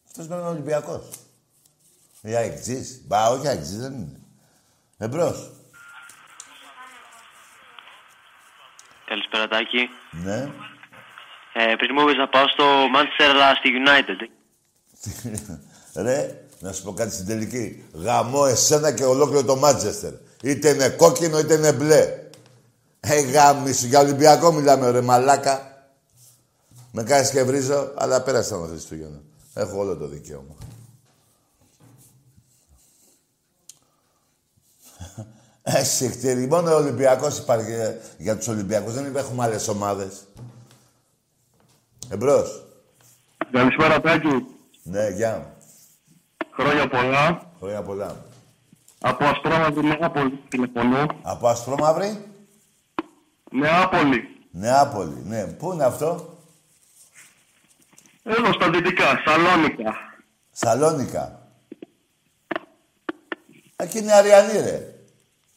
Αυτός 0.06 0.26
πρέπει 0.26 0.42
να 0.42 0.48
είναι 0.48 0.56
Ολυμπιακός. 0.56 1.08
Ή 2.20 2.34
αεξής. 2.34 3.02
Μπα, 3.06 3.30
όχι 3.30 3.48
αεξής 3.48 3.78
δεν 3.78 3.92
είναι. 3.92 4.20
Εμπρός. 4.96 5.50
Καλησπέρα 9.08 9.48
Τάκη. 9.48 9.88
Ναι. 10.24 10.48
Ε, 11.52 11.74
πριν 11.76 11.90
μου 11.94 12.00
είπες 12.00 12.16
να 12.16 12.28
πάω 12.28 12.48
στο 12.48 12.64
Manchester 12.94 13.30
αλλά 13.30 13.54
στη 13.54 13.68
United. 13.80 14.20
Ρε, 16.04 16.46
να 16.58 16.72
σου 16.72 16.82
πω 16.82 16.92
κάτι 16.92 17.14
στην 17.14 17.26
τελική. 17.26 17.84
Γαμώ 17.92 18.44
εσένα 18.48 18.92
και 18.92 19.04
ολόκληρο 19.04 19.44
το 19.44 19.56
Μάντσεστερ. 19.56 20.12
Είτε 20.42 20.68
είναι 20.68 20.88
κόκκινο 20.88 21.38
είτε 21.38 21.54
είναι 21.54 21.72
μπλε. 21.72 22.28
Ε, 23.00 23.20
γάμισου. 23.20 23.86
Για 23.86 24.00
Ολυμπιακό 24.00 24.52
μιλάμε, 24.52 24.90
ρε 24.90 25.00
μαλάκα. 25.00 25.86
Με 26.92 27.02
κάνεις 27.02 27.30
και 27.30 27.42
βρίζω, 27.42 27.92
αλλά 27.96 28.22
πέρασαν 28.22 28.62
τα 28.62 28.68
Χριστούγεννα. 28.68 29.20
Έχω 29.54 29.78
όλο 29.78 29.96
το 29.96 30.08
δικαίωμα. 30.08 30.56
Εσύ, 35.76 36.08
κτήρι, 36.08 36.46
μόνο 36.46 36.72
ο 36.72 36.76
Ολυμπιακός 36.76 37.38
υπάρχει 37.38 37.72
ε, 37.72 38.00
για 38.18 38.36
τους 38.36 38.48
Ολυμπιακούς. 38.48 38.92
Δεν 38.92 39.16
έχουμε 39.16 39.44
άλλες 39.44 39.68
ομάδες. 39.68 40.26
Εμπρός. 42.08 42.64
Καλησπέρα, 43.50 44.00
Τάκη. 44.00 44.46
Ναι, 44.82 45.08
γεια. 45.08 45.56
Χρόνια 46.52 46.88
πολλά. 46.88 47.50
Χρόνια 47.58 47.82
πολλά. 47.82 48.16
Από 49.00 49.24
Αστρόμαυρη 49.24 49.86
Νεάπολη 49.86 50.40
τηλεφωνώ. 50.48 51.06
Από 51.22 51.48
Αστρόμαυρη; 51.48 52.24
Νεάπολη. 53.52 54.28
Νεάπολη, 54.50 55.22
ναι. 55.24 55.46
Πού 55.46 55.72
είναι 55.72 55.84
αυτό; 55.84 56.38
Εδώ 58.22 58.52
στα 58.52 58.70
δυτικά, 58.70 59.04
Σαλόνικα. 59.26 59.94
Σαλόνικα. 60.50 61.48
Εκεί 63.76 63.98
είναι 63.98 64.12
Αριανή, 64.12 64.60
ρε. 64.60 64.97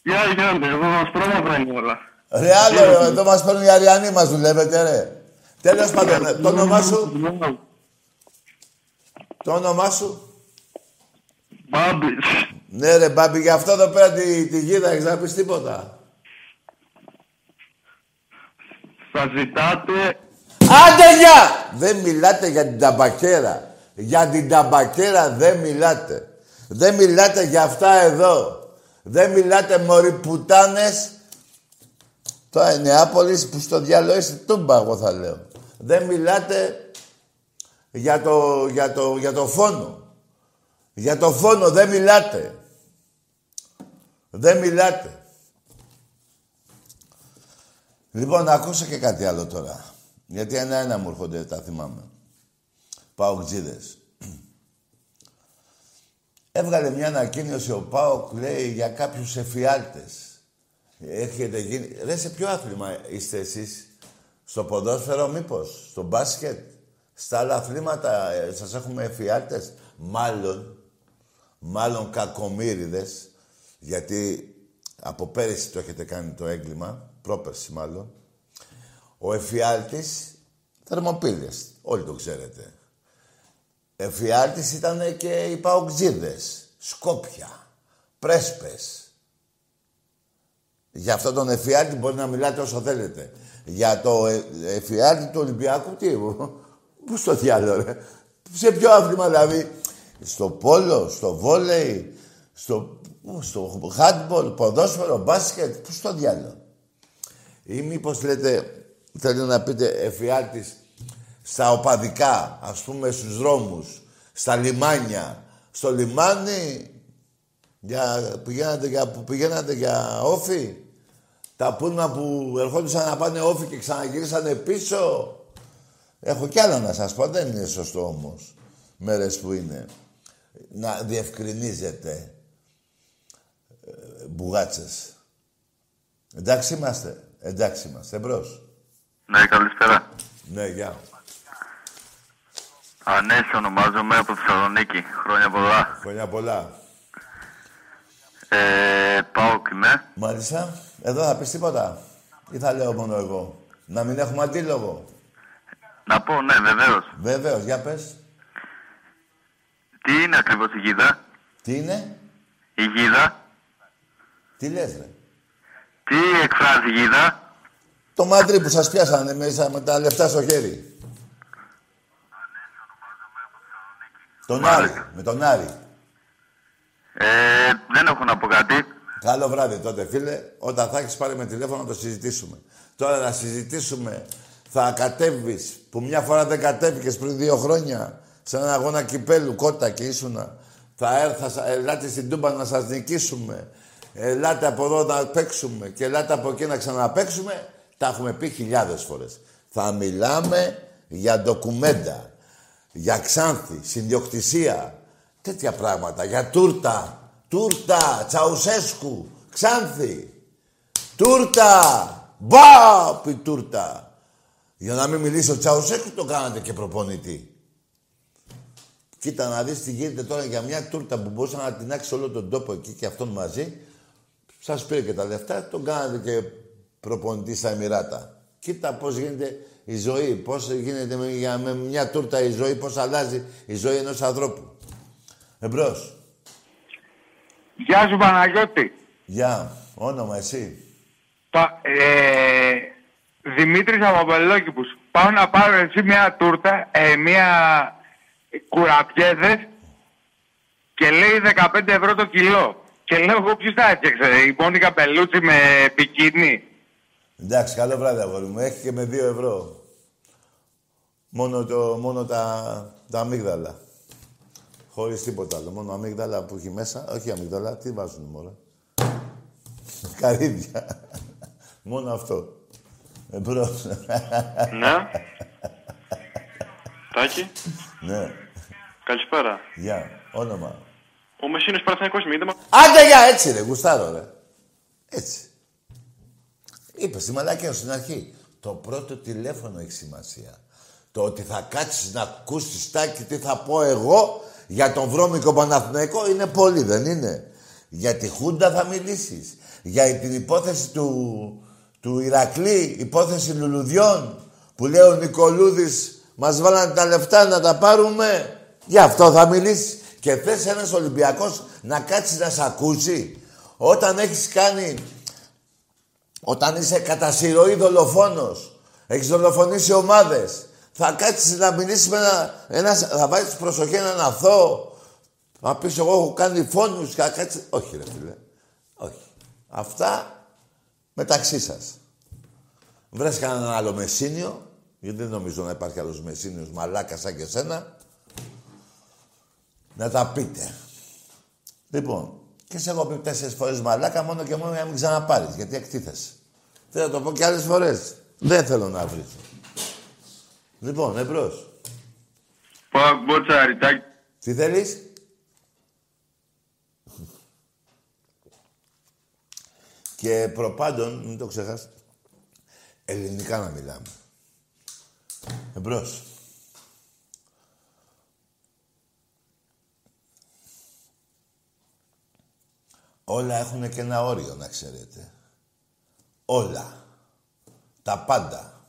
Γεια, 0.01 0.25
γίνονται, 0.25 0.67
εδώ 0.67 0.85
μας 0.85 1.11
πρόμαυρα 1.11 1.57
είναι 1.59 1.77
όλα. 1.79 1.99
Ρε 2.29 2.55
άλλο, 2.55 2.99
ρε, 2.99 3.05
εδώ 3.05 3.23
μας 3.23 3.43
παίρνουν 3.43 3.63
οι 3.63 3.69
Αριανοί 3.69 4.11
μας 4.11 4.29
δουλεύετε, 4.29 4.83
ρε. 4.83 5.21
Τέλος 5.61 5.91
πάντων, 5.91 6.25
ε, 6.25 6.33
το 6.33 6.47
όνομά 6.47 6.81
σου; 6.81 7.11
Το 9.43 9.53
όνομά 9.53 9.89
σου; 9.89 10.35
Μπάμπης. 11.69 12.25
Ναι 12.67 12.97
ρε 12.97 13.09
Μπάμπη, 13.09 13.39
γι' 13.41 13.49
αυτό 13.49 13.71
εδώ 13.71 13.87
πέρα 13.87 14.11
τη, 14.11 14.47
τη 14.47 14.59
γίδα 14.59 14.89
έχεις 14.89 15.03
να 15.03 15.17
πεις 15.17 15.33
τίποτα. 15.33 15.99
Θα 19.11 19.31
ζητάτε... 19.37 20.19
Άντε 20.59 21.17
γεια! 21.17 21.69
Δεν 21.73 21.97
μιλάτε 21.97 22.47
για 22.47 22.63
την 22.63 22.79
ταμπακέρα. 22.79 23.75
Για 23.95 24.27
την 24.27 24.49
ταμπακέρα 24.49 25.29
δεν 25.29 25.57
μιλάτε. 25.57 26.27
Δεν 26.67 26.95
μιλάτε 26.95 27.43
για 27.43 27.63
αυτά 27.63 27.93
εδώ. 27.93 28.60
Δεν 29.03 29.31
μιλάτε 29.31 29.77
μωρί 29.77 30.11
πουτάνες. 30.11 31.11
Το 32.49 32.77
Νεάπολης 32.81 33.49
που 33.49 33.59
στο 33.59 33.79
διάλογο 33.79 34.17
είσαι 34.17 34.35
τούμπα, 34.35 34.75
εγώ 34.75 34.97
θα 34.97 35.11
λέω. 35.11 35.47
Δεν 35.77 36.05
μιλάτε 36.05 36.75
για 37.91 38.21
το, 38.21 38.67
για 38.67 38.93
το, 38.93 39.17
για 39.17 39.33
το 39.33 39.47
φόνο. 39.47 40.07
Για 40.93 41.17
το 41.17 41.31
φόνο 41.31 41.69
δεν 41.69 41.89
μιλάτε. 41.89 42.55
Δεν 44.29 44.57
μιλάτε. 44.57 45.25
Λοιπόν, 48.11 48.43
να 48.43 48.53
ακούσω 48.53 48.85
και 48.85 48.97
κάτι 48.97 49.25
άλλο 49.25 49.45
τώρα. 49.45 49.85
Γιατί 50.25 50.55
ένα-ένα 50.55 50.97
μου 50.97 51.09
έρχονται, 51.09 51.43
τα 51.43 51.61
θυμάμαι. 51.61 52.03
Πάω 53.15 53.43
ξύδες. 53.43 54.00
Έβγαλε 56.51 56.89
μια 56.89 57.07
ανακοίνωση 57.07 57.71
ο 57.71 57.81
Πάοκ, 57.81 58.31
λέει, 58.33 58.71
για 58.71 58.89
κάποιους 58.89 59.37
εφιάλτες. 59.37 60.13
Έχετε 60.99 61.59
γίνει... 61.59 61.97
Ρε, 62.03 62.17
σε 62.17 62.29
ποιο 62.29 62.47
άθλημα 62.47 63.07
είστε 63.09 63.37
εσείς; 63.37 63.87
Στο 64.43 64.63
ποδόσφαιρο 64.63 65.27
μήπως, 65.27 65.87
στο 65.91 66.03
μπάσκετ; 66.03 66.59
Στα 67.13 67.39
άλλα 67.39 67.55
αθλήματα 67.55 68.31
ε, 68.31 68.53
σας 68.53 68.73
έχουμε 68.73 69.03
εφιάλτες; 69.03 69.73
Μάλλον, 69.95 70.77
μάλλον 71.59 72.11
κακομύριδες. 72.11 73.29
Γιατί 73.79 74.55
από 75.01 75.27
πέρυσι 75.27 75.69
το 75.69 75.79
έχετε 75.79 76.03
κάνει 76.03 76.31
το 76.31 76.47
έγκλημα. 76.47 77.09
Πρόπερση 77.21 77.71
μάλλον. 77.71 78.11
Ο 79.17 79.33
εφιάλτης, 79.33 80.35
θερμοπύλες. 80.83 81.71
Όλοι 81.81 82.03
το 82.03 82.13
ξέρετε. 82.13 82.73
Εφιάλτης 84.03 84.73
ήταν 84.73 85.17
και 85.17 85.43
οι 85.43 85.57
παοξίδες, 85.57 86.67
Σκόπια, 86.77 87.67
Πρέσπες. 88.19 89.13
Για 90.91 91.13
αυτό 91.13 91.33
τον 91.33 91.49
εφιάλτη 91.49 91.95
μπορεί 91.95 92.15
να 92.15 92.27
μιλάτε 92.27 92.61
όσο 92.61 92.81
θέλετε. 92.81 93.31
Για 93.65 94.01
το 94.01 94.27
ε, 94.27 94.43
εφιάλτη 94.65 95.31
του 95.31 95.39
Ολυμπιακού, 95.39 95.95
τι, 95.95 96.09
πού 97.05 97.17
στο 97.17 97.35
διάλογο, 97.35 97.83
ρε. 97.83 97.97
Σε 98.53 98.71
ποιο 98.71 98.91
άθλημα, 98.91 99.29
δηλαδή, 99.29 99.71
στο 100.21 100.49
πόλο, 100.49 101.09
στο 101.09 101.35
βόλεϊ, 101.35 102.13
στο, 102.53 102.99
στο 103.39 103.91
handball, 103.97 104.53
ποδόσφαιρο, 104.55 105.17
μπάσκετ, 105.17 105.75
πού 105.75 105.91
στο 105.91 106.13
διάλογο. 106.13 106.55
Ή 107.63 107.81
μήπως 107.81 108.23
λέτε, 108.23 108.83
θέλετε 109.19 109.45
να 109.45 109.61
πείτε 109.61 109.87
εφιάλτης 109.87 110.75
στα 111.51 111.71
οπαδικά, 111.71 112.59
ας 112.61 112.83
πούμε 112.83 113.11
στους 113.11 113.37
δρόμους, 113.37 114.01
στα 114.33 114.55
λιμάνια. 114.55 115.43
Στο 115.71 115.91
λιμάνι 115.91 116.91
για, 117.79 118.35
πηγαίνατε 118.43 118.87
για, 118.87 119.07
που 119.07 119.23
πηγαίνατε 119.23 119.73
για 119.73 120.21
όφη; 120.21 120.75
Τα 121.55 121.75
πούλμα 121.75 122.11
που 122.11 122.55
ερχόντουσαν 122.59 123.09
να 123.09 123.17
πάνε 123.17 123.41
όφη 123.41 123.65
και 123.65 123.77
ξαναγυρίσανε 123.77 124.55
πίσω. 124.55 125.35
Έχω 126.19 126.47
κι 126.47 126.59
άλλα 126.59 126.79
να 126.79 126.93
σας 126.93 127.13
πω, 127.13 127.27
δεν 127.27 127.47
είναι 127.47 127.65
σωστό 127.65 128.07
όμως. 128.07 128.55
Μέρες 128.97 129.39
που 129.39 129.53
είναι. 129.53 129.85
Να 130.71 131.01
διευκρινίζετε 131.01 132.33
ε, 133.85 134.25
μπουγάτσες. 134.27 135.13
Εντάξει 136.35 136.73
είμαστε. 136.73 137.23
Εντάξει 137.39 137.87
είμαστε. 137.87 138.15
Εμπρός. 138.15 138.61
Ναι, 139.25 139.45
καλησπέρα. 139.45 140.09
Ναι, 140.53 140.67
γεια. 140.67 140.99
Ανέσαι 143.03 143.55
ονομάζομαι 143.55 144.17
από 144.17 144.35
Θεσσαλονίκη. 144.35 145.03
Χρόνια 145.23 145.49
πολλά. 145.49 145.97
Χρόνια 146.01 146.27
πολλά. 146.27 146.69
Ε, 148.49 149.21
πάω 149.31 149.61
και 149.61 149.73
με. 149.73 150.03
Μάλιστα. 150.13 150.73
Εδώ 151.01 151.23
θα 151.23 151.35
πεις 151.35 151.49
τίποτα; 151.49 152.01
Ή 152.51 152.57
θα 152.57 152.73
λέω 152.73 152.93
μόνο 152.93 153.15
εγώ; 153.15 153.65
Να 153.85 154.03
μην 154.03 154.19
έχουμε 154.19 154.43
αντίλογο; 154.43 155.05
Να 156.03 156.21
πω, 156.21 156.41
ναι, 156.41 156.53
βεβαίως. 156.59 157.05
Βεβαίως. 157.19 157.63
Για 157.63 157.79
πες. 157.79 158.15
Τι 160.03 160.23
είναι 160.23 160.37
ακριβώς 160.37 160.73
η 160.73 160.79
γίδα; 160.79 161.19
Τι 161.61 161.77
είναι; 161.77 162.17
Η 162.73 162.83
γίδα. 162.83 163.35
Τι 164.57 164.69
λες, 164.69 164.97
ρε; 164.97 165.09
Τι 166.03 166.41
εκφράζει 166.43 166.89
η 166.89 166.99
γίδα; 166.99 167.53
Το 168.15 168.25
μαντρί 168.25 168.61
που 168.61 168.69
σας 168.69 168.89
πιάσανε 168.89 169.33
μέσα 169.33 169.69
με 169.69 169.81
τα 169.81 169.99
λεφτά 169.99 170.27
στο 170.27 170.43
χέρι. 170.43 170.90
Τον 174.51 174.65
Άρη. 174.65 174.91
Με 175.15 175.23
τον 175.23 175.43
Άρη. 175.43 175.67
Ε, 177.13 177.25
δεν 177.93 178.07
έχω 178.07 178.23
να 178.23 178.37
πω 178.37 178.47
κάτι. 178.47 178.73
Καλό 179.19 179.47
βράδυ 179.47 179.77
τότε, 179.77 180.05
φίλε. 180.05 180.41
Όταν 180.59 180.89
θα 180.89 180.99
έχεις 180.99 181.15
πάρει 181.15 181.35
με 181.35 181.45
τηλέφωνο 181.45 181.81
να 181.81 181.87
το 181.87 181.93
συζητήσουμε. 181.93 182.57
Τώρα 182.95 183.17
να 183.17 183.31
συζητήσουμε, 183.31 184.25
θα 184.69 184.91
κατέβεις, 184.91 185.79
που 185.89 186.01
μια 186.01 186.21
φορά 186.21 186.45
δεν 186.45 186.59
κατέβηκες 186.59 187.17
πριν 187.17 187.37
δύο 187.37 187.57
χρόνια, 187.57 188.19
σε 188.43 188.57
έναν 188.57 188.69
αγώνα 188.69 189.03
κυπέλου, 189.03 189.55
κότα 189.55 189.89
και 189.89 190.03
ήσουνα. 190.03 190.55
Θα 190.95 191.19
έρθα, 191.19 191.67
ελάτε 191.67 192.07
στην 192.07 192.29
Τούμπα 192.29 192.51
να 192.51 192.65
σας 192.65 192.87
νικήσουμε. 192.87 193.67
Ελάτε 194.13 194.67
από 194.67 194.85
εδώ 194.85 195.03
να 195.03 195.25
παίξουμε 195.25 195.87
και 195.87 196.03
ελάτε 196.05 196.33
από 196.33 196.49
εκεί 196.49 196.65
να 196.65 196.77
ξαναπαίξουμε. 196.77 197.67
Τα 197.97 198.07
έχουμε 198.07 198.33
πει 198.33 198.49
χιλιάδες 198.49 199.03
φορές. 199.03 199.39
Θα 199.69 199.91
μιλάμε 199.91 200.77
για 201.07 201.39
ντοκουμέντα, 201.39 202.30
για 202.91 203.17
Ξάνθη, 203.17 203.79
συνδιοκτησία, 203.81 204.99
τέτοια 205.41 205.71
πράγματα, 205.71 206.23
για 206.23 206.49
τούρτα, 206.49 207.29
τούρτα, 207.47 208.25
Τσαουσέσκου, 208.27 209.27
Ξάνθη, 209.49 210.33
τούρτα, 211.15 212.35
μπαπ 212.37 213.25
η 213.25 213.35
τούρτα. 213.35 214.15
Για 214.77 214.93
να 214.93 215.07
μην 215.07 215.19
μιλήσει 215.19 215.51
ο 215.51 215.57
Τσαουσέσκου 215.57 216.11
το 216.11 216.25
κάνατε 216.25 216.59
και 216.59 216.73
προπονητή. 216.73 217.55
Κοίτα 219.19 219.47
να 219.47 219.63
δεις 219.63 219.81
τι 219.83 219.91
γίνεται 219.91 220.23
τώρα 220.23 220.45
για 220.45 220.61
μια 220.61 220.87
τούρτα 220.87 221.19
που 221.19 221.29
μπορούσε 221.29 221.57
να 221.57 221.73
την 221.73 221.91
άξει 221.91 222.13
όλο 222.13 222.29
τον 222.29 222.49
τόπο 222.49 222.73
εκεί 222.73 222.91
και 222.91 223.05
αυτόν 223.05 223.27
μαζί. 223.27 223.77
Σας 224.59 224.85
πήρε 224.85 225.01
και 225.01 225.13
τα 225.13 225.25
λεφτά, 225.25 225.67
τον 225.67 225.83
κάνατε 225.83 226.17
και 226.17 226.47
προπονητή 226.99 227.55
στα 227.55 227.69
Εμμυράτα. 227.69 228.41
Κοίτα 228.59 228.93
πώς 228.93 229.17
γίνεται 229.17 229.65
η 229.85 229.97
ζωή, 229.97 230.35
πώς 230.35 230.71
γίνεται 230.71 231.15
με, 231.15 231.29
για, 231.29 231.57
με 231.57 231.75
μια 231.75 232.09
τούρτα 232.09 232.41
η 232.41 232.51
ζωή, 232.51 232.75
πώς 232.75 232.97
αλλάζει 232.97 233.43
η 233.65 233.75
ζωή 233.75 233.95
ενός 233.95 234.21
ανθρώπου. 234.21 234.77
Εμπρός. 235.59 236.13
Γεια 237.75 238.07
σου 238.09 238.17
Παναγιώτη. 238.17 238.93
Γεια. 239.25 239.71
Όνομα 239.95 240.37
εσύ. 240.37 240.77
Πα, 241.49 241.79
ε, 241.81 242.73
Δημήτρης 243.55 244.05
από 244.05 244.25
Πελόκηπους. 244.25 244.97
Πάω 245.11 245.31
να 245.31 245.49
πάρω 245.49 245.75
εσύ 245.75 246.03
μια 246.03 246.35
τούρτα, 246.39 246.87
ε, 246.91 247.15
μια 247.15 247.47
κουραπιέδες 248.69 249.57
και 250.93 251.09
λέει 251.09 251.39
15 251.39 251.93
ευρώ 251.93 252.15
το 252.15 252.25
κιλό. 252.25 252.85
Και 253.03 253.17
λέω 253.17 253.37
εγώ 253.39 253.55
ποιος 253.55 253.73
τα 253.73 253.89
έφτιαξε, 253.89 254.41
η 254.47 254.55
Μόνικα 254.59 254.91
Πελούτσι 254.91 255.41
με 255.41 255.53
πικίνι. 255.95 256.63
Εντάξει, 257.41 257.75
καλό 257.75 257.97
βράδυ, 257.97 258.21
αγόρι 258.21 258.45
μου. 258.45 258.59
Έχει 258.59 258.81
και 258.81 258.91
με 258.91 259.05
δύο 259.05 259.27
ευρώ. 259.27 259.85
Μόνο, 261.29 261.65
το, 261.65 261.97
μόνο 262.01 262.25
τα, 262.25 262.95
τα 263.11 263.19
αμύγδαλα. 263.19 263.75
Χωρίς 264.89 265.23
τίποτα 265.23 265.57
άλλο. 265.57 265.69
Μόνο 265.69 265.93
αμύγδαλα 265.93 266.43
που 266.43 266.55
έχει 266.55 266.69
μέσα. 266.69 267.07
Όχι 267.09 267.31
αμύγδαλα, 267.31 267.77
τι 267.77 267.91
βάζουν 267.91 268.23
μόνο. 268.23 268.55
Καρύδια. 270.19 270.99
μόνο 271.81 272.13
αυτό. 272.13 272.47
Εμπρός. 273.31 273.85
Ναι. 274.71 275.09
Τάκη. 277.13 277.51
ναι. 278.01 278.31
Καλησπέρα. 279.03 279.59
Γεια. 279.75 280.09
Όνομα. 280.33 280.75
Ο 281.41 281.47
Μεσίνος 281.47 281.81
Παναθηναϊκός 281.83 282.23
είμαι. 282.23 282.35
είδαμε. 282.35 282.53
Άντε 282.69 283.07
για 283.07 283.19
έτσι 283.19 283.51
ρε, 283.51 283.59
γουστάρω 283.61 284.11
ρε. 284.11 284.23
Έτσι. 285.09 285.50
Είπε 287.01 287.19
στη 287.19 287.31
μαλακία 287.31 287.71
σου 287.71 287.77
στην 287.77 287.91
αρχή. 287.91 288.33
Το 288.59 288.69
πρώτο 288.69 289.17
τηλέφωνο 289.17 289.79
έχει 289.79 289.91
σημασία. 289.91 290.57
Το 291.11 291.21
ότι 291.21 291.41
θα 291.41 291.67
κάτσεις 291.69 292.13
να 292.13 292.21
ακούσεις 292.21 292.91
τάκι 292.91 293.23
τι 293.23 293.37
θα 293.37 293.57
πω 293.57 293.81
εγώ 293.81 294.41
για 294.67 294.93
τον 294.93 295.09
βρώμικο 295.09 295.53
Παναθηναϊκό 295.53 296.29
είναι 296.29 296.45
πολύ, 296.45 296.83
δεν 296.83 297.05
είναι; 297.05 297.51
Για 297.89 298.15
τη 298.15 298.27
Χούντα 298.27 298.71
θα 298.71 298.85
μιλήσεις. 298.85 299.57
Για 299.83 300.15
την 300.19 300.33
υπόθεση 300.33 300.89
του, 300.89 301.63
του 301.99 302.19
Ηρακλή, 302.19 302.95
υπόθεση 302.99 303.51
λουλουδιών, 303.51 304.35
που 304.75 304.85
λέει 304.87 305.01
ο 305.01 305.15
Νικολούδης, 305.15 306.21
μας 306.35 306.61
βάλανε 306.61 306.93
τα 306.93 307.05
λεφτά 307.05 307.45
να 307.45 307.59
τα 307.59 307.75
πάρουμε. 307.75 308.59
Γι' 308.85 308.99
αυτό 308.99 309.31
θα 309.31 309.47
μιλήσεις. 309.47 309.97
Και 310.19 310.35
θες 310.35 310.65
ένας 310.65 310.93
Ολυμπιακός 310.93 311.63
να 311.81 311.99
κάτσεις 311.99 312.39
να 312.39 312.49
σε 312.49 312.63
ακούσει. 312.63 313.41
Όταν 313.77 314.17
έχεις 314.17 314.47
κάνει... 314.47 314.95
Όταν 316.43 316.75
είσαι 316.75 316.99
κατά 316.99 317.31
συρροή 317.31 317.75
δολοφόνος, 317.75 318.79
έχεις 319.07 319.27
δολοφονήσει 319.27 319.93
ομάδες, 319.93 320.65
θα 320.91 321.11
κάτσεις 321.11 321.57
να 321.57 321.71
μιλήσεις 321.71 322.09
με 322.09 322.17
ένα... 322.17 322.65
ένα 322.67 322.95
θα 322.95 323.27
βάλεις 323.27 323.55
προσοχή 323.55 323.95
έναν 323.95 324.19
αθώο, 324.19 324.97
να 325.59 325.75
πεις 325.75 325.97
εγώ 325.97 326.11
έχω 326.11 326.33
κάνει 326.33 326.63
φόνους 326.63 327.15
και 327.15 327.21
θα 327.21 327.29
κάτσεις... 327.29 327.63
Όχι 327.69 327.97
ρε 327.97 328.03
φίλε. 328.03 328.35
Όχι. 328.93 329.23
Αυτά 329.67 330.43
μεταξύ 331.13 331.59
σας. 331.59 331.95
Βρες 333.09 333.39
κανέναν 333.39 333.69
άλλο 333.69 333.93
μεσίνιο, 333.93 334.67
γιατί 334.99 335.17
δεν 335.17 335.29
νομίζω 335.29 335.63
να 335.63 335.71
υπάρχει 335.71 335.99
άλλος 335.99 336.21
μεσίνιος 336.21 336.69
μαλάκα 336.69 337.17
σαν 337.17 337.37
και 337.37 337.45
σένα, 337.45 337.95
να 339.95 340.09
τα 340.09 340.27
πείτε. 340.27 340.75
Λοιπόν, 341.89 342.40
και 342.71 342.77
σε 342.77 342.89
έχω 342.89 343.05
πει 343.05 343.17
τέσσερις 343.17 343.55
φορές 343.55 343.81
μαλάκα 343.81 344.23
μόνο 344.23 344.43
και 344.43 344.55
μόνο 344.55 344.71
για 344.71 344.79
να 344.79 344.85
μην 344.85 344.95
ξαναπάρεις, 344.95 345.55
γιατί 345.55 345.75
εκτίθεσαι. 345.75 346.31
Θέλω 346.89 347.05
να 347.05 347.11
το 347.11 347.21
πω 347.21 347.31
και 347.31 347.45
άλλες 347.45 347.63
φορές. 347.63 348.15
Δεν 348.39 348.65
θέλω 348.65 348.89
να 348.89 349.05
βρεις. 349.05 349.25
Λοιπόν, 350.79 351.17
εμπρός. 351.17 351.69
Πάω 352.91 353.15
μπότσα 353.25 353.65
ρητάκι. 353.65 354.03
Τι 354.39 354.53
θέλεις; 354.53 354.97
Και 360.15 360.51
προπάντων, 360.53 361.27
μην 361.27 361.37
το 361.37 361.47
ξεχάσει, 361.47 361.89
ελληνικά 363.05 363.57
να 363.57 363.69
μιλάμε. 363.69 364.07
Εμπρός. 365.75 366.30
Όλα 373.33 373.55
έχουν 373.55 373.89
και 373.89 374.01
ένα 374.01 374.25
όριο, 374.25 374.55
να 374.55 374.67
ξέρετε. 374.67 375.31
Όλα. 376.45 377.05
Τα 378.03 378.19
πάντα. 378.19 378.85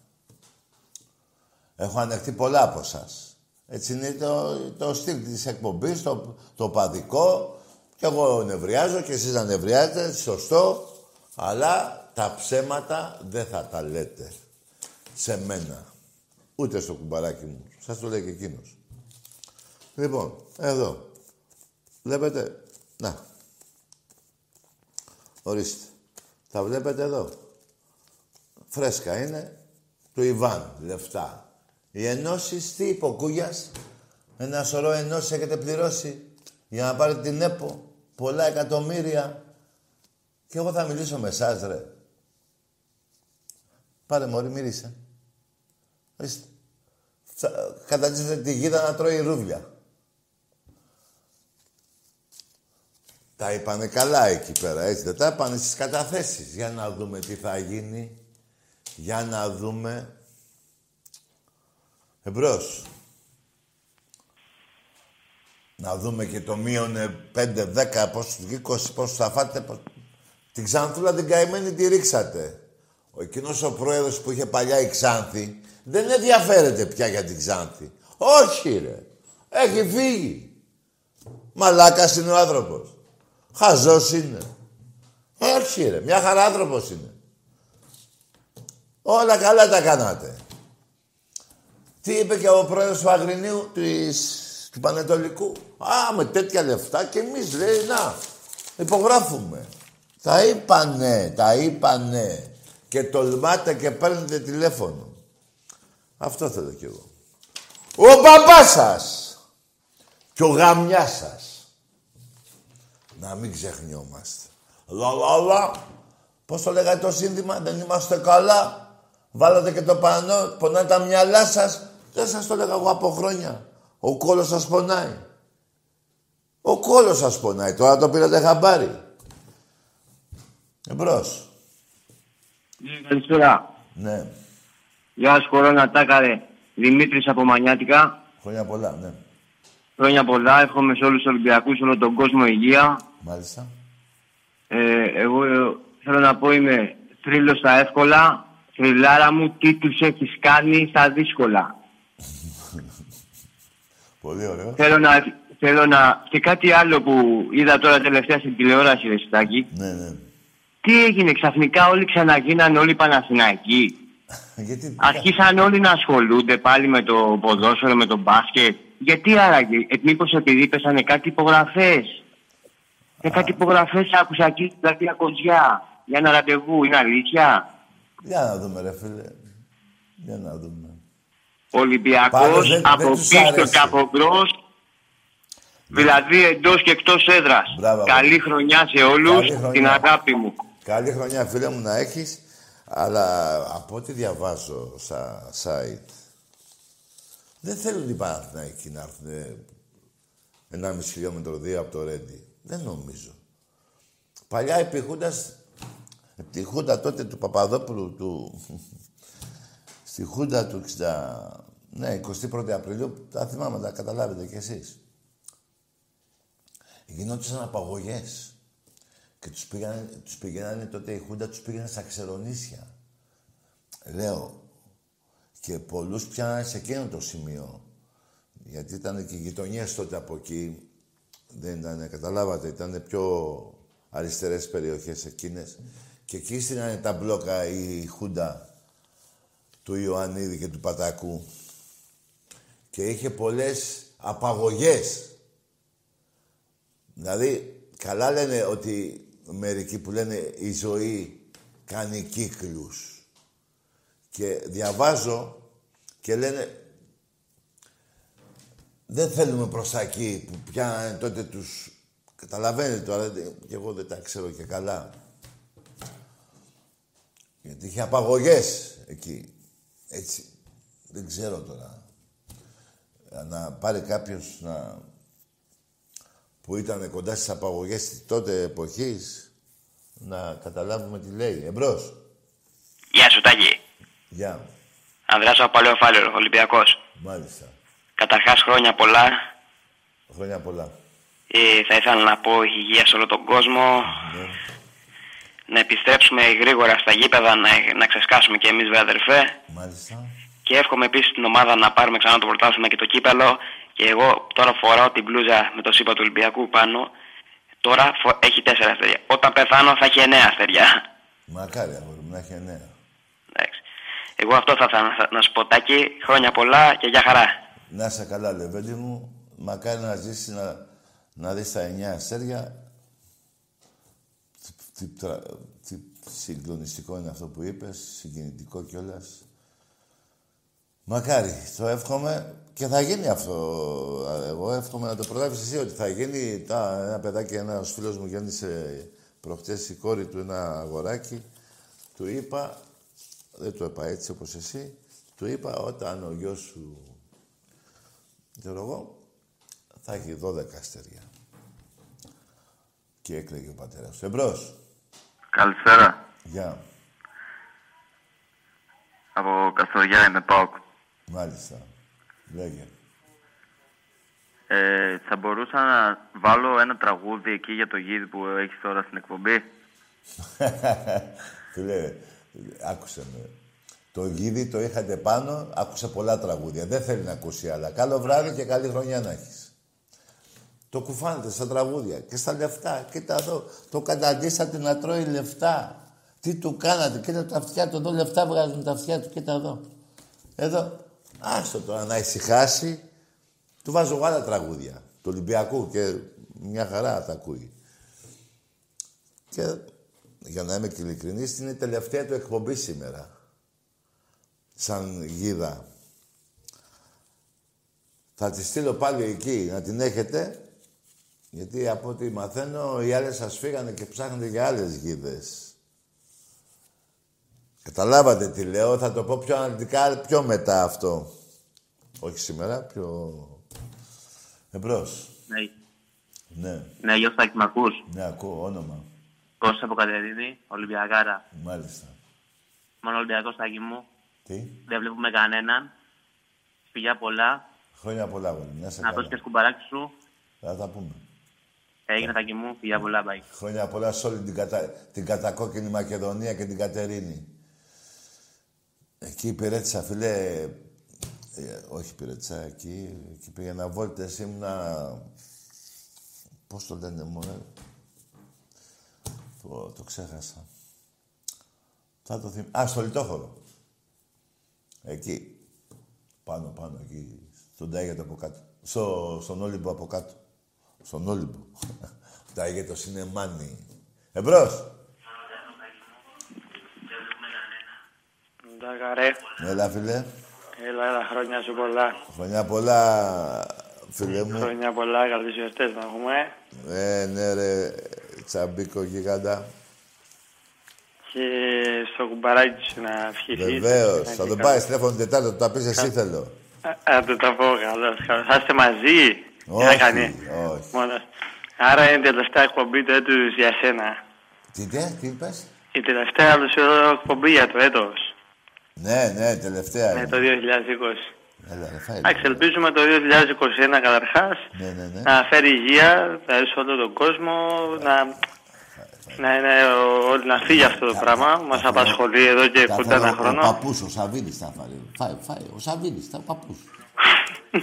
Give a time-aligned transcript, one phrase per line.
[1.76, 3.08] Έχω ανεχτεί πολλά από εσά.
[3.66, 7.58] Έτσι είναι το, το στυλ της εκπομπής, το, το παδικό.
[7.96, 10.88] Κι εγώ νευριάζω και εσείς να νευριάζετε, σωστό.
[11.34, 14.32] Αλλά τα ψέματα δεν θα τα λέτε.
[15.14, 15.84] Σε μένα.
[16.54, 17.64] Ούτε στο κουμπαράκι μου.
[17.78, 18.76] Σας το λέει και εκείνος.
[19.94, 21.06] Λοιπόν, εδώ.
[22.02, 22.64] Βλέπετε.
[22.96, 23.30] Να.
[25.42, 25.86] Ορίστε.
[26.50, 27.30] Τα βλέπετε εδώ.
[28.68, 29.56] Φρέσκα είναι.
[30.14, 30.76] Του Ιβάν.
[30.80, 31.52] Λεφτά.
[31.90, 33.06] Οι ενώσεις τι είπε
[34.36, 36.22] Ένα σωρό ενώσεις έχετε πληρώσει
[36.68, 37.84] για να πάρετε την ΕΠΟ.
[38.14, 39.44] Πολλά εκατομμύρια.
[40.46, 41.84] Και εγώ θα μιλήσω με εσάς, ρε.
[44.06, 44.94] Πάρε μωρή, μύρισε.
[46.16, 46.46] Ορίστε.
[47.86, 49.71] Κατατίθεται τη γίδα να τρώει ρούβλια.
[53.36, 55.02] Τα είπανε καλά εκεί πέρα, έτσι.
[55.02, 56.54] Δεν τα είπανε στις καταθέσεις.
[56.54, 58.18] Για να δούμε τι θα γίνει.
[58.96, 60.16] Για να δούμε.
[62.22, 62.84] Εμπρός.
[65.76, 66.96] Να δούμε και το μείον
[67.34, 69.60] 5, 10, πώς, 20, πώς θα φάτε.
[69.60, 69.78] Πώς...
[70.52, 72.60] Την Ξανθούλα την καημένη τη ρίξατε.
[73.10, 77.92] Ο εκείνος ο πρόεδρος που είχε παλιά η Ξάνθη δεν ενδιαφέρεται πια για την Ξάνθη.
[78.16, 79.06] Όχι ρε.
[79.48, 80.52] Έχει φύγει.
[81.52, 82.91] Μαλάκας είναι ο άνθρωπος.
[83.54, 84.38] Χαζός είναι.
[85.38, 86.00] Όχι ρε.
[86.00, 87.14] Μια χαρά άνθρωπος είναι.
[89.02, 90.36] Όλα καλά τα κάνατε.
[92.00, 94.38] Τι είπε και ο πρόεδρος του Αγρινίου της,
[94.72, 98.14] του Πανετολικού; Α, με τέτοια λεφτά και εμείς λέει να
[98.76, 99.66] υπογράφουμε.
[100.22, 102.46] Τα είπανε, τα είπανε.
[102.88, 105.08] Και τολμάτε και παίρνετε τηλέφωνο.
[106.18, 107.10] Αυτό θέλω κι εγώ.
[107.96, 109.36] Ο μπαμπάς σας
[110.32, 111.51] και ο γαμιάς σας.
[113.22, 114.48] Να μην ξεχνιόμαστε.
[114.86, 115.70] Λα,
[116.46, 118.90] Πώς το λέγατε το σύνθημα, δεν είμαστε καλά.
[119.30, 121.86] Βάλατε και το πανό, πονάνε τα μυαλά σας.
[122.12, 123.66] Δεν σας το λέγα εγώ από χρόνια.
[124.00, 125.16] Ο κόλος σας πονάει.
[126.60, 127.74] Ο κόλος σας πονάει.
[127.74, 129.00] Τώρα το πήρατε χαμπάρι.
[130.90, 131.48] Εμπρός.
[132.78, 133.74] Ναι, καλησπέρα.
[133.94, 134.26] Ναι.
[135.14, 136.42] Γεια σου, κορώνα τάκαρε.
[136.74, 138.22] Δημήτρης από Μανιάτικα.
[138.42, 139.12] Χρόνια πολλά, ναι.
[139.96, 140.60] Χρόνια πολλά.
[140.60, 142.98] Εύχομαι σε όλους τους Ολυμπιακούς, όλο τον κόσμο υγεία.
[143.22, 143.66] Μάλιστα.
[144.68, 148.46] Ε, εγώ ε, θέλω να πω είμαι θρύλος στα εύκολα.
[148.74, 151.76] Θρυλάρα μου, τι τους έχεις κάνει στα δύσκολα.
[154.20, 154.72] Πολύ ωραίο.
[154.76, 155.10] Θέλω να,
[155.58, 156.22] θέλω να...
[156.30, 159.66] Και κάτι άλλο που είδα τώρα τελευταία στην τηλεόραση, Ρεσιτάκη.
[159.74, 160.14] Ναι, ναι.
[160.80, 163.96] Τι έγινε ξαφνικά, όλοι ξαναγίναν όλοι Παναθηναϊκοί;
[164.66, 164.96] Γιατί...
[164.98, 168.76] Αρχίσαν όλοι να ασχολούνται πάλι με το ποδόσφαιρο, με το μπάσκετ.
[168.98, 172.21] Γιατί άραγε, ε, μήπως επειδή πέσανε κάτι υπογραφές;
[173.22, 175.82] Και κάτι υπογραφές άκουσα εκεί στην πλατεία Κοντζιά.
[176.04, 177.74] Για ένα ραντεβού, είναι αλήθεια.
[178.22, 179.22] Για να δούμε ρε φίλε.
[180.16, 180.88] Για να δούμε.
[181.70, 183.70] Ολυμπιακός δεν- από δεν τους πίσω άρεσε.
[183.72, 184.64] και από μπρος.
[185.86, 187.74] Δηλαδή εντός και εκτός έδρας.
[187.78, 188.04] Μπράβο.
[188.04, 189.70] Καλή χρονιά σε όλους, Καλή χρονιά.
[189.72, 190.54] την αγάπη μου.
[190.84, 192.38] Καλή χρονιά φίλε μου να έχεις.
[192.84, 196.08] Αλλά από ό,τι διαβάζω στα site,
[197.60, 199.28] δεν θέλουν οι Παναθηναϊκοί να έρθουν
[200.70, 202.44] ένα μισή χιλιόμετρο δύο από το Ρέντι.
[202.62, 203.34] Δεν νομίζω.
[204.48, 205.56] Παλιά επί Χούντας,
[206.36, 208.60] επί τη Χούντα τότε του Παπαδόπουλου, του,
[210.04, 210.82] στη Χούντα του
[211.90, 215.00] Ναι, 21 Απριλίου, τα θυμάμαι, τα καταλάβετε κι εσείς.
[217.06, 218.54] Γινόντουσαν απαγωγές.
[219.38, 222.94] Και τους, πήγανε, τους πηγαίνανε τότε η Χούντα, τους πήγαινε στα ξερονίσια.
[224.04, 224.62] Λέω,
[225.60, 227.84] και πολλούς πιάνανε σε εκείνο το σημείο.
[228.64, 230.91] Γιατί ήταν και οι γειτονιές τότε από εκεί.
[231.60, 233.74] Δεν ήταν, καταλάβατε, ήταν πιο
[234.10, 235.78] αριστερές περιοχές εκείνες.
[236.24, 238.74] Και εκεί στείλανε τα μπλόκα η Χούντα
[239.82, 241.44] του Ιωαννίδη και του Πατακού.
[242.90, 245.36] Και είχε πολλές απαγωγές.
[247.14, 251.40] Δηλαδή, καλά λένε ότι μερικοί που λένε η ζωή
[251.84, 253.26] κάνει κύκλους.
[254.30, 255.70] Και διαβάζω
[256.20, 256.81] και λένε
[259.06, 261.90] δεν θέλουμε προς τα εκεί που πιάνανε τότε τους...
[262.34, 263.28] Καταλαβαίνετε τώρα,
[263.68, 265.10] και εγώ δεν τα ξέρω και καλά.
[267.62, 269.54] Γιατί είχε απαγωγές εκεί.
[270.08, 270.44] Έτσι.
[271.08, 272.02] Δεν ξέρω τώρα.
[273.48, 274.98] Να πάρει κάποιος να...
[276.60, 279.52] που ήταν κοντά στις απαγωγές τότε εποχής
[280.14, 281.64] να καταλάβουμε τι λέει.
[281.64, 282.14] Εμπρός.
[283.12, 283.80] Γεια σου, Τάκη.
[284.28, 284.66] Γεια.
[285.26, 286.98] Ανδρέας από Παλαιοφάλιο, Ολυμπιακός.
[287.22, 287.71] Μάλιστα.
[288.22, 289.26] Καταρχάς, χρόνια πολλά.
[290.34, 290.86] Χρόνια πολλά.
[291.46, 291.58] Ε,
[291.88, 293.84] θα ήθελα να πω υγεία σε όλο τον κόσμο.
[294.34, 294.46] Ναι.
[295.66, 299.40] Να επιστρέψουμε γρήγορα στα γήπεδα, να, να ξεσκάσουμε κι εμείς, βέβαια, αδερφέ.
[299.66, 300.24] Μάλιστα.
[300.62, 303.58] Και εύχομαι επίσης την ομάδα να πάρουμε ξανά το πρωτάθλημα και το κύπελο.
[303.92, 307.10] Και εγώ τώρα φοράω την μπλούζα με το σύμπα του Ολυμπιακού πάνω.
[307.80, 309.18] Τώρα φο- έχει τέσσερα αστέρια.
[309.26, 311.16] Όταν πεθάνω θα έχει εννέα αστέρια.
[311.44, 312.80] Μακάρι αγόρι μου να έχει εννέα.
[313.52, 313.80] Εντάξει.
[314.36, 316.10] Εγώ αυτό θα ήθελα να, να σου πω, Τάκη.
[316.24, 317.61] Χρόνια πολλά και για χαρά.
[317.94, 319.32] Να είσαι καλά, Λεβέντη μου.
[319.56, 320.86] Μακάρι να ζήσει να,
[321.34, 322.90] να δεις τα εννιά αστέρια.
[324.62, 325.42] Τι, τι, τρα-
[325.88, 325.98] τι
[326.30, 329.42] συγκλονιστικό είναι αυτό που είπες, συγκινητικό κιόλας.
[331.04, 333.52] Μακάρι, το εύχομαι και θα γίνει αυτό.
[334.46, 338.26] Εγώ εύχομαι να το προλάβεις εσύ ότι θα γίνει τα, ένα παιδάκι, ένας φίλος μου
[338.26, 341.42] γέννησε προχτές η κόρη του ένα αγοράκι.
[342.16, 342.80] Του είπα,
[343.56, 344.94] δεν το είπα έτσι όπως εσύ,
[345.36, 346.96] του είπα όταν ο γιος σου
[348.62, 349.18] ξέρω εγώ,
[350.00, 351.22] θα έχει 12 αστέρια.
[353.22, 354.24] Και έκλαιγε ο πατέρας του.
[354.24, 354.74] Εμπρός.
[355.50, 356.28] Καλησπέρα.
[356.44, 356.78] Γεια.
[359.32, 360.74] Από Καστοριά είμαι ΠΑΟΚ.
[361.26, 361.76] Μάλιστα.
[362.54, 362.86] Λέγε.
[364.66, 369.16] Ε, θα μπορούσα να βάλω ένα τραγούδι εκεί για το γίδι που έχεις τώρα στην
[369.16, 369.64] εκπομπή;
[371.72, 372.14] Φίλε,
[372.86, 373.61] άκουσε με.
[374.12, 376.86] Το γίδι το είχατε πάνω, άκουσε πολλά τραγούδια.
[376.86, 377.90] Δεν θέλει να ακούσει άλλα.
[377.90, 379.74] Καλό βράδυ και καλή χρονιά να έχεις.
[380.88, 383.06] Το κουφάνετε στα τραγούδια και στα λεφτά.
[383.10, 385.96] Κοίτα εδώ, το καταντήσατε να τρώει λεφτά.
[386.40, 389.80] Τι του κάνατε, κοίτα τα αυτιά του, εδώ λεφτά βγάζουν τα αυτιά του, κοίτα εδώ.
[390.56, 390.96] Εδώ,
[391.38, 393.02] άστο τώρα να ησυχάσει.
[393.84, 396.14] Του βάζω εγώ άλλα τραγούδια, του Ολυμπιακού και
[396.60, 397.72] μια χαρά τα ακούει.
[399.48, 399.74] Και
[400.38, 403.30] για να είμαι και ειλικρινής, είναι η τελευταία του εκπομπή σήμερα.
[404.74, 405.86] Σαν γίδα.
[408.34, 410.66] Θα τη στείλω πάλι εκεί, να την έχετε.
[411.50, 415.74] Γιατί από ό,τι μαθαίνω, οι άλλες σας φύγανε και ψάχνετε για άλλες γίδες.
[417.82, 421.32] Καταλάβατε τι λέω, θα το πω πιο αναλυτικά, πιο μετά αυτό.
[422.20, 423.32] Όχι σήμερα, πιο...
[424.70, 425.28] Εμπρός.
[425.46, 425.70] Ναι,
[426.48, 429.04] Ναι, ναι γιο Στάκη, μ' ακούς; ναι, ακούω όνομα.
[429.58, 432.06] Κώστα από Κατερίνη, Ολυμπιακάρα; Μάλιστα.
[433.00, 434.04] Μόνο Ολυμπιακός Στάκη μου.
[434.42, 434.54] Τι,
[434.86, 435.90] Δεν βλέπουμε κανέναν.
[436.92, 437.68] Φιλιά πολλά.
[437.94, 438.68] χρόνια πολλά, αγόρι.
[438.80, 439.16] Να σε Να καλά.
[439.16, 440.10] δώσει και σκουμπαράκι σου.
[440.60, 441.14] Θα τα πούμε.
[442.06, 442.76] Έγινε Στάκη μου.
[442.80, 443.42] Φιλιά πολλά, bye.
[443.52, 444.88] Χρόνια πολλά σε όλη την, κατα...
[444.88, 447.46] την κατακόκκινη Μακεδονία και την Κατερίνη.
[449.18, 450.62] Εκεί υπηρέτησα, φίλε...
[451.56, 454.96] Ε, όχι υπηρέτησα, εκεί, εκεί πήγαινα βόλτες, ήμουνα...
[456.66, 457.58] Πώς το λένε, μωρέ;
[459.62, 460.66] Το, το ξέχασα.
[462.22, 462.64] Θα το θυμ...
[462.78, 463.61] Α, στο Λιτόχωρο.
[465.02, 465.56] Εκεί.
[466.44, 467.48] Πάνω, πάνω, εκεί.
[467.74, 468.58] Στον Τάγετο από κάτω.
[468.82, 470.32] Στο, στον Όλυμπο από κάτω.
[471.02, 471.58] Στον Όλυμπο.
[472.48, 473.78] Ο Τάγετος είναι μάνι.
[474.32, 474.92] Εμπρός.
[478.74, 479.68] Εντάξει, ρε.
[479.70, 480.24] Έλα, φίλε.
[480.88, 482.12] Έλα, έλα, χρόνια σου πολλά.
[482.34, 483.66] Χρονιά πολλά,
[484.10, 484.58] φίλε μου.
[484.58, 486.52] Χρόνια πολλά, καλές γιορτές να έχουμε.
[486.88, 487.94] Ε, ναι, ρε.
[488.44, 489.64] Τσαμπίκο γίγαντα.
[491.32, 491.44] Και
[492.14, 493.80] στο κουμπαράκι σου να ευχηθείς.
[493.80, 494.24] Βεβαίως.
[494.28, 494.62] Να Θα και τον καλά.
[494.68, 496.40] πάρει τηλέφωνο την Τετάρτη, θα το τα πεις εσύ θέλω.
[496.88, 498.46] Α, Α, το τα πω, καλώς, καλώς.
[498.48, 499.18] Θα είστε μαζί.
[499.78, 500.24] Τι θα κάνει;
[500.72, 500.88] όχι.
[500.92, 501.22] Μόνος.
[501.90, 504.08] Άρα είναι η τελευταία εκπομπή του έτους για σένα.
[504.72, 505.56] Τι, τι, τι είπες;
[505.92, 508.34] Η τελευταία αλουσιοδό εκπομπή για το έτος.
[508.94, 510.12] Ναι, ναι, τελευταία.
[510.12, 510.28] Ναι, είναι.
[510.28, 511.18] το 2020.
[511.72, 512.16] Έλα, ρε, φάει.
[512.18, 515.20] Εντάξει, ελπίζουμε το 2021 καταρχάς Ναι, ναι, ναι.
[515.24, 517.54] να φέρει υγεία δηλαδή, σε όλο τον κόσμο,
[518.06, 518.14] να,
[519.36, 521.62] να, είναι, ο- να φύγει αυτό το πράγμα.
[521.68, 523.60] Μας απασχολεί εδώ και Τα κοντά φέρω ένα Ο χρόνο.
[523.60, 524.86] παππούς, ο Σαββίδης τα φάει.
[525.16, 525.66] Φάει, φάει.
[525.76, 526.76] Ο Σαββίδης, τα παππούς.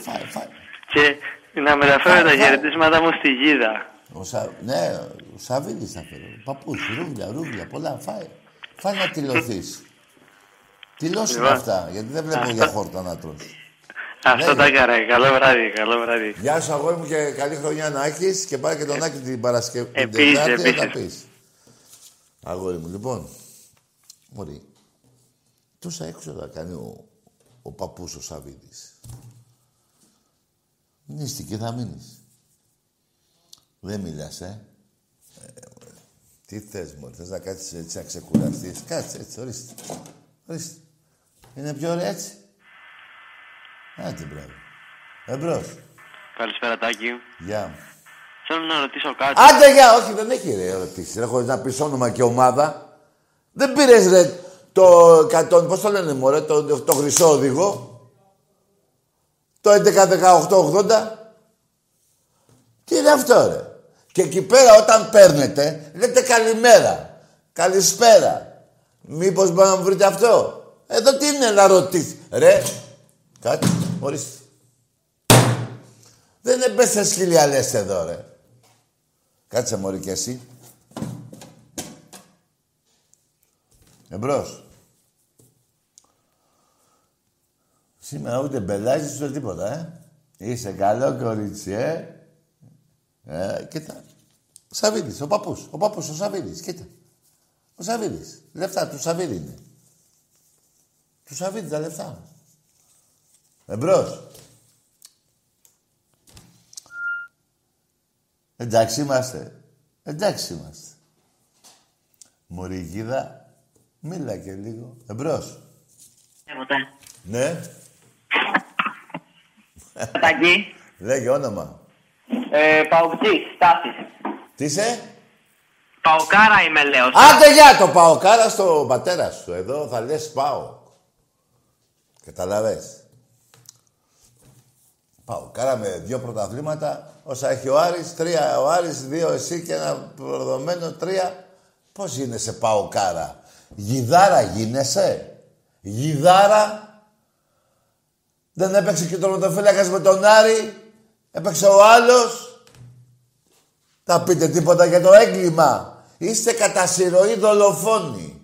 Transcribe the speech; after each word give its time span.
φάει, 0.05 0.23
φάει. 0.27 0.47
Και 0.93 1.15
να 1.61 1.75
μεταφέρω 1.75 2.13
Φάει, 2.15 2.23
τα 2.23 2.29
φάει. 2.29 2.37
χαιρετίσματά 2.37 3.01
μου 3.01 3.09
στη 3.19 3.29
γίδα. 3.31 3.85
Ο 4.13 4.23
Σα... 4.23 4.39
Ναι, 4.41 4.99
ο 5.35 5.37
Σαββίδης 5.37 5.93
τα 5.93 6.03
φέρω. 6.09 6.23
Παππούς, 6.43 6.79
ρούβλια, 6.97 7.27
ρούβλια, 7.31 7.67
πολλά. 7.67 7.97
Φάει. 8.01 8.27
Φάει 8.75 8.95
να 8.95 9.09
τυλωθείς. 9.09 9.83
Τυλώσου 10.97 11.33
Λοιπόν. 11.33 11.51
αυτά, 11.51 11.89
γιατί 11.91 12.07
δεν 12.11 12.23
βλέπω 12.23 12.39
Αυτό- 12.39 12.53
για 12.53 12.67
χόρτα 12.67 13.01
να 13.01 13.17
τρως. 13.17 13.53
Αυτό 14.23 14.55
τα 14.55 14.65
έκανα. 14.65 15.05
Καλό 15.05 15.33
βράδυ, 15.33 15.71
καλό 15.75 15.99
βράδυ. 15.99 16.35
Γεια 16.41 16.61
σου 16.61 16.73
αγόρι 16.73 16.95
μου 16.95 17.05
και 17.05 17.31
καλή 17.37 17.55
χρονιά 17.55 17.89
να 17.89 18.05
έχεις 18.05 18.45
και 18.45 18.57
πάρε 18.57 18.75
και 18.75 18.85
τον 18.85 19.03
Άκη 19.03 19.17
την 19.17 19.41
Παρασκευή. 19.41 19.85
την 19.91 20.01
Επίσης, 20.03 20.33
Τετάρτη, 20.43 20.69
να 20.69 20.75
τα 20.75 20.83
επίσης. 20.83 21.03
πεις. 21.05 21.23
Αγόρι 22.43 22.77
μου, 22.77 22.87
λοιπόν. 22.87 23.27
Μωρή. 24.29 24.61
Τόσα 25.79 26.05
έξοδα 26.05 26.47
κάνει 26.47 26.73
ο, 26.73 27.09
ο 27.61 27.71
παππούς 27.71 28.15
ο 28.15 28.21
Σαββίδης. 28.21 28.99
Νίστηκε, 31.05 31.57
θα 31.57 31.71
μείνεις. 31.71 32.21
Δεν 33.79 33.99
μιλάς, 33.99 34.41
ε. 34.41 34.65
Ε, 35.39 35.49
Τι 36.45 36.59
θες, 36.59 36.93
μωρή, 36.95 37.13
θες 37.15 37.29
να 37.29 37.39
κάτσεις 37.39 37.73
έτσι 37.73 37.97
να 37.97 38.03
ξεκουραστείς. 38.03 38.83
Κάτσε 38.83 39.17
έτσι, 39.17 39.39
ορίστε. 39.39 39.73
Ορίστε. 40.45 40.79
Είναι 41.55 41.73
πιο 41.73 41.91
ωραία 41.91 42.07
έτσι. 42.07 42.33
Άντε, 43.95 44.25
μπράβο. 44.25 44.51
Εμπρός. 45.25 45.75
Καλησπέρα, 46.37 46.77
Τάκη. 46.77 47.09
Γεια. 47.39 47.75
Θέλω 48.51 48.65
να 48.65 48.79
ρωτήσω 48.79 49.15
κάτι. 49.15 49.33
Άντε, 49.35 49.73
γεια, 49.73 49.95
όχι, 49.95 50.13
δεν 50.13 50.29
έχει 50.29 50.55
ρε 50.55 50.67
ερωτήσεις. 50.67 51.15
Ρε, 51.15 51.25
χωρίς 51.25 51.47
να 51.47 51.59
πεις 51.59 51.79
όνομα 51.79 52.09
και 52.09 52.23
ομάδα. 52.23 52.97
Δεν 53.51 53.73
πήρες 53.73 54.07
ρε 54.07 54.39
το 54.71 55.17
100, 55.17 55.67
πώς 55.67 55.81
το 55.81 55.89
λένε 55.89 56.13
μωρέ, 56.13 56.41
το, 56.41 56.63
το, 56.63 56.81
το 56.81 56.93
χρυσό 56.93 57.31
οδηγό; 57.31 57.99
Το 59.61 59.71
11-18-80. 59.71 59.75
Τι 62.83 62.97
είναι 62.97 63.09
αυτό 63.09 63.47
ρε; 63.47 63.61
Και 64.11 64.21
εκεί 64.21 64.41
πέρα 64.41 64.75
όταν 64.77 65.09
παίρνετε, 65.09 65.91
λέτε 65.95 66.21
καλημέρα, 66.21 67.19
καλησπέρα. 67.53 68.63
Μήπως 69.01 69.51
μπορεί 69.51 69.67
να 69.67 69.75
μου 69.75 69.83
βρείτε 69.83 70.05
αυτό; 70.05 70.63
Εδώ 70.87 71.17
τι 71.17 71.27
είναι 71.27 71.51
να 71.51 71.67
ρωτήσεις. 71.67 72.15
Ρε, 72.31 72.63
κάτι, 73.41 73.67
ορίστε. 73.99 74.37
Δεν 76.41 76.61
έπεσε 76.61 77.05
σκυλιά 77.05 77.47
λες 77.47 77.73
εδώ 77.73 78.05
ρε. 78.05 78.28
Κάτσε 79.49 79.77
μωρή 79.77 79.99
και 79.99 80.11
εσύ. 80.11 80.41
Εμπρός. 84.09 84.63
Σήμερα 87.99 88.39
ούτε 88.39 88.59
μπελάζεις 88.59 89.15
ούτε 89.15 89.31
τίποτα, 89.31 89.73
ε. 89.73 90.51
Είσαι 90.51 90.71
καλό 90.71 91.17
κορίτσι, 91.17 91.71
ε. 91.71 92.15
Ε, 93.25 93.67
κοίτα. 93.69 94.03
Ο 94.71 94.75
Σαββίδης, 94.75 95.21
ο 95.21 95.27
παππούς. 95.27 95.67
Ο 95.71 95.77
παππούς, 95.77 96.09
ο 96.09 96.13
Σαββίδης, 96.13 96.61
κοίτα. 96.61 96.87
Ο 97.75 97.83
Σαββίδης. 97.83 98.41
Λεφτά 98.53 98.87
του 98.87 98.99
Σαββίδη 98.99 99.35
είναι. 99.35 99.57
Του 101.25 101.35
Σαββίδη 101.35 101.69
τα 101.69 101.79
λεφτά. 101.79 102.23
Εμπρός. 103.65 104.27
Εντάξει 108.61 109.01
είμαστε. 109.01 109.61
Εντάξει 110.03 110.53
είμαστε. 110.53 110.95
Μωρή 112.47 113.05
μίλα 113.99 114.37
και 114.37 114.51
λίγο. 114.51 114.97
Εμπρός. 115.09 115.59
Τίποτα. 116.45 116.75
Ναι. 117.23 117.61
Τακί. 120.21 120.75
Λέγε 120.97 121.29
όνομα. 121.29 121.79
Ε, 122.51 122.83
Παουκτής, 122.89 123.39
Στάσης. 123.55 123.95
Τι 124.55 124.65
είσαι; 124.65 124.99
Παοκάρα 126.01 126.61
είμαι, 126.61 126.83
λέω. 126.83 127.05
Άντε 127.05 127.53
για 127.53 127.77
το 127.79 127.87
παοκάρα 127.87 128.49
στο 128.49 128.85
πατέρα 128.87 129.31
σου. 129.31 129.53
Εδώ 129.53 129.87
θα 129.87 130.01
λες 130.01 130.31
πάω. 130.31 130.77
Καταλαβες. 132.25 133.03
Παοκάρα 135.25 135.75
με 135.75 135.97
δύο 135.97 136.19
πρωταθλήματα. 136.19 137.18
Όσα 137.31 137.49
έχει 137.49 137.69
ο 137.69 137.79
Άρης, 137.79 138.15
τρία 138.15 138.59
ο 138.59 138.69
Άρης, 138.69 139.07
δύο 139.07 139.31
εσύ 139.31 139.63
και 139.63 139.73
ένα 139.73 140.11
προδομένο 140.15 140.91
τρία. 140.91 141.45
Πώς 141.91 142.15
γίνεσαι 142.15 142.53
παοκάρα. 142.53 143.39
Γιδάρα 143.75 144.41
γίνεσαι; 144.41 145.37
Γιδάρα; 145.81 146.93
Δεν 148.53 148.75
έπαιξε 148.75 149.05
και 149.05 149.17
τον 149.17 149.31
ρωτοφύλακας 149.31 149.89
με 149.89 149.99
τον 149.99 150.25
Άρη; 150.25 150.73
Έπαιξε 151.31 151.67
ο 151.67 151.83
άλλος; 151.83 152.61
Θα 154.03 154.21
πείτε 154.21 154.47
τίποτα 154.47 154.85
για 154.85 155.01
το 155.01 155.13
έγκλημα. 155.13 156.03
Είστε 156.17 156.51
κατά 156.51 156.87
συρροή 156.87 157.35
δολοφόνοι. 157.35 158.41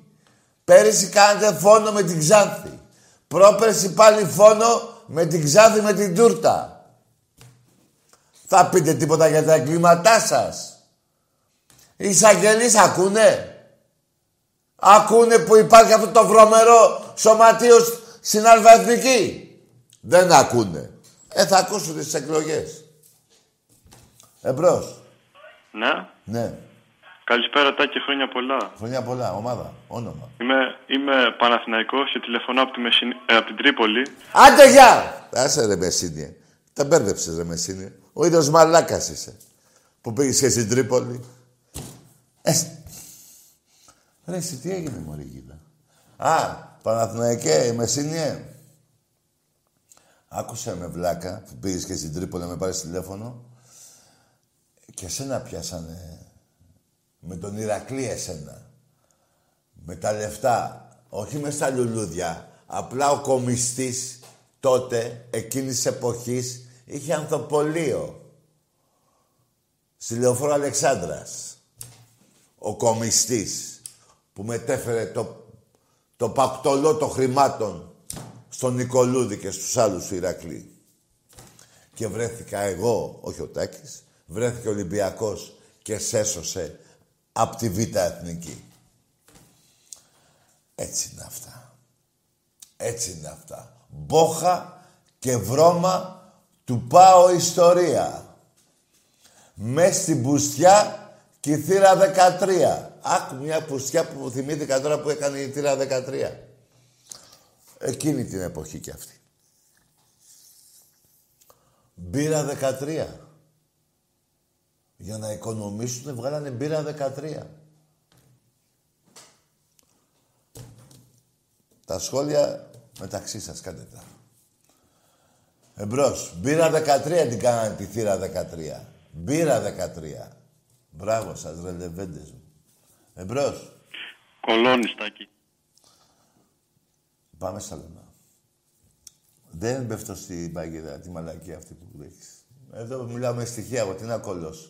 Πέρυσι 0.64 1.08
κάνατε 1.08 1.54
φόνο 1.54 1.92
με 1.92 2.04
την 2.04 2.20
Ξάνθη. 2.20 2.80
Πρόπερσι 3.28 3.94
πάλι 3.94 4.26
φόνο 4.26 4.90
με 5.06 5.26
την 5.26 5.44
Ξάνθη 5.46 5.82
με 5.82 5.94
την 5.94 6.16
Τούρτα. 6.16 6.75
Θα 8.48 8.70
πείτε 8.70 8.94
τίποτα 8.94 9.28
για 9.28 9.44
τα 9.44 9.54
εγκλήματά 9.54 10.20
σας. 10.20 10.80
Οι 11.98 12.08
εισαγγελείς 12.08 12.76
ακούνε. 12.76 13.56
Ακούνε 14.76 15.38
που 15.38 15.56
υπάρχει 15.56 15.94
αυτό 15.94 16.08
το 16.08 16.26
βρωμερό 16.26 17.14
σωματείο 17.16 17.76
στην 18.22 18.48
Αλφαεθνική. 18.48 19.50
Δεν 20.02 20.32
ακούνε. 20.32 20.90
Ε, 21.28 21.46
θα 21.46 21.58
ακούσουν 21.58 21.98
τις 21.98 22.14
εκλογές. 22.14 22.84
Εμπρός. 24.42 25.02
Ναι. 25.72 26.08
Ναι. 26.24 26.54
Καλησπέρα, 27.24 27.74
Τάκη, 27.74 28.00
χρόνια 28.00 28.28
πολλά. 28.28 28.72
Χρόνια 28.78 29.02
πολλά. 29.02 29.34
Ομάδα. 29.34 29.74
Όνομα. 29.88 30.30
Είμαι, 30.42 30.76
είμαι 30.88 31.36
Παναθηναϊκός 31.38 32.12
και 32.12 32.20
τηλεφωνώ 32.20 32.62
από, 32.62 32.72
τη 32.72 32.80
Μεσίνη, 32.80 33.14
ε, 33.26 33.36
από 33.36 33.46
την 33.46 33.56
Τρίπολη. 33.56 34.08
Άντε 34.32 34.72
γεια! 34.72 35.28
Άσε 35.34 35.66
ρε 35.66 35.76
Μεσίνη. 35.76 36.36
Τα 36.74 36.86
μπέρδεψες 36.86 37.38
ρε 37.38 37.44
Μεσίνη. 37.44 37.94
Ο 38.18 38.26
ίδιος 38.26 38.50
μαλάκας 38.50 39.10
είσαι. 39.10 39.38
Που 40.02 40.14
πήγες 40.14 40.40
και 40.40 40.50
στην 40.50 40.70
Τρίπολη. 40.70 41.24
Ε, 42.42 42.54
σ- 42.54 42.68
ρε 44.26 44.36
εσύ 44.38 44.56
τι 44.56 44.72
έγινε 44.72 44.98
μωρή 45.06 45.24
γίδα. 45.24 45.60
Α, 46.18 46.56
Παναθηναϊκέ, 46.82 47.74
Μεσίνη. 47.76 48.46
Άκουσε 50.28 50.76
με 50.76 50.88
βλάκα 50.88 51.44
που 51.48 51.56
πήγες 51.56 51.86
και 51.86 51.96
στην 51.96 52.14
Τρίπολη 52.14 52.44
να 52.44 52.50
με 52.50 52.58
πάρεις 52.58 52.82
τηλέφωνο. 52.82 53.44
Και 54.94 55.08
σένα 55.10 55.40
πιάσανε 55.40 56.20
με 57.20 57.36
τον 57.36 57.58
Ηρακλή 57.58 58.06
εσένα. 58.10 58.70
Με 59.86 59.96
τα 59.96 60.12
λεφτά, 60.12 60.90
όχι 61.10 61.38
μες 61.38 61.54
στα 61.54 61.70
λουλούδια. 61.70 62.50
Απλά 62.66 63.12
ο 63.12 63.22
κομιστής 63.22 64.20
τότε, 64.60 65.28
εκείνης 65.30 65.76
της 65.76 65.86
εποχής, 65.86 66.65
είχε 66.86 67.14
ανθοπολείο. 67.14 68.32
Στη 69.98 70.16
Λεωφόρο 70.16 70.54
Αλεξάνδρας. 70.54 71.58
Ο 72.58 72.76
κομιστής 72.76 73.82
που 74.34 74.44
μετέφερε 74.44 75.06
το, 75.06 75.46
το 76.18 76.30
πακτολό 76.30 76.96
των 76.96 77.10
χρημάτων 77.10 77.96
στον 78.50 78.76
Νικολούδη 78.76 79.38
και 79.38 79.52
στους 79.52 79.78
άλλους 79.78 80.06
του 80.06 80.16
Ηρακλή. 80.16 80.70
Και 81.94 82.08
βρέθηκα 82.08 82.60
εγώ, 82.60 83.20
όχι 83.22 83.42
ο 83.42 83.48
Τάκης, 83.48 84.04
βρέθηκε 84.26 84.68
ο 84.68 84.72
Ολυμπιακός 84.72 85.56
και 85.82 85.98
σέσωσε 85.98 86.80
από 87.32 87.56
τη 87.56 87.70
Β' 87.70 87.96
Εθνική. 87.96 88.64
Έτσι 90.76 91.10
είναι 91.14 91.24
αυτά. 91.26 91.78
Έτσι 92.78 93.12
είναι 93.12 93.28
αυτά. 93.28 93.78
Μπόχα 93.88 94.86
και 95.20 95.38
βρώμα 95.38 96.25
του 96.66 96.88
πάω 96.88 97.34
ιστορία. 97.34 98.36
Μες 99.54 99.96
στην 99.96 100.24
πουστιά 100.24 101.00
και 101.40 101.52
η 101.52 101.58
θύρα 101.58 101.98
13. 102.40 102.90
Άκου 103.02 103.36
μια 103.36 103.66
πουστιά 103.66 104.08
που 104.08 104.30
θυμήθηκα 104.30 104.82
τώρα 104.82 105.00
που 105.00 105.10
έκανε 105.10 105.40
η 105.40 105.52
θύρα 105.52 105.78
13. 105.78 106.32
Εκείνη 107.78 108.26
την 108.26 108.42
εποχή 108.42 108.80
κι 108.80 108.92
αυτή. 108.92 109.20
Μπύρα 111.94 112.46
13. 112.46 113.08
Για 114.98 115.18
να 115.18 115.32
οικονομήσουν 115.32 116.16
βγάλανε 116.16 116.50
μπύρα 116.50 116.84
13. 116.84 117.42
Τα 121.86 122.00
σχόλια 122.00 122.70
μεταξύ 123.00 123.40
σας 123.40 123.62
κάντε 123.62 123.88
τα. 123.94 124.15
Εμπρός. 125.78 126.34
Μπύρα 126.38 126.72
13 126.72 127.28
την 127.30 127.40
κάνανε 127.40 127.76
τη 127.76 127.86
θύρα 127.86 128.18
13. 128.18 128.86
Μπύρα 129.12 129.62
13. 129.62 130.32
Μπράβο 130.90 131.36
σας, 131.36 131.62
ρε 131.64 131.72
λεβέντες 131.72 132.32
μου. 132.32 132.44
Εμπρός. 133.14 133.72
Κολώνεις, 134.42 134.92
Στάκη. 134.92 135.30
Πάμε 137.38 137.60
στα 137.60 137.76
λεμά. 137.76 138.14
Δεν 139.52 139.88
πέφτω 139.88 140.16
στην 140.16 140.54
παγίδα, 140.54 141.00
τη 141.00 141.10
μαλακή 141.10 141.54
αυτή 141.54 141.74
που 141.74 142.02
έχεις. 142.04 142.30
Εδώ 142.74 143.04
μιλάμε 143.04 143.46
στοιχεία 143.46 143.80
εγώ. 143.80 143.94
Τι 143.94 144.04
να 144.04 144.18
κολλώσω. 144.18 144.70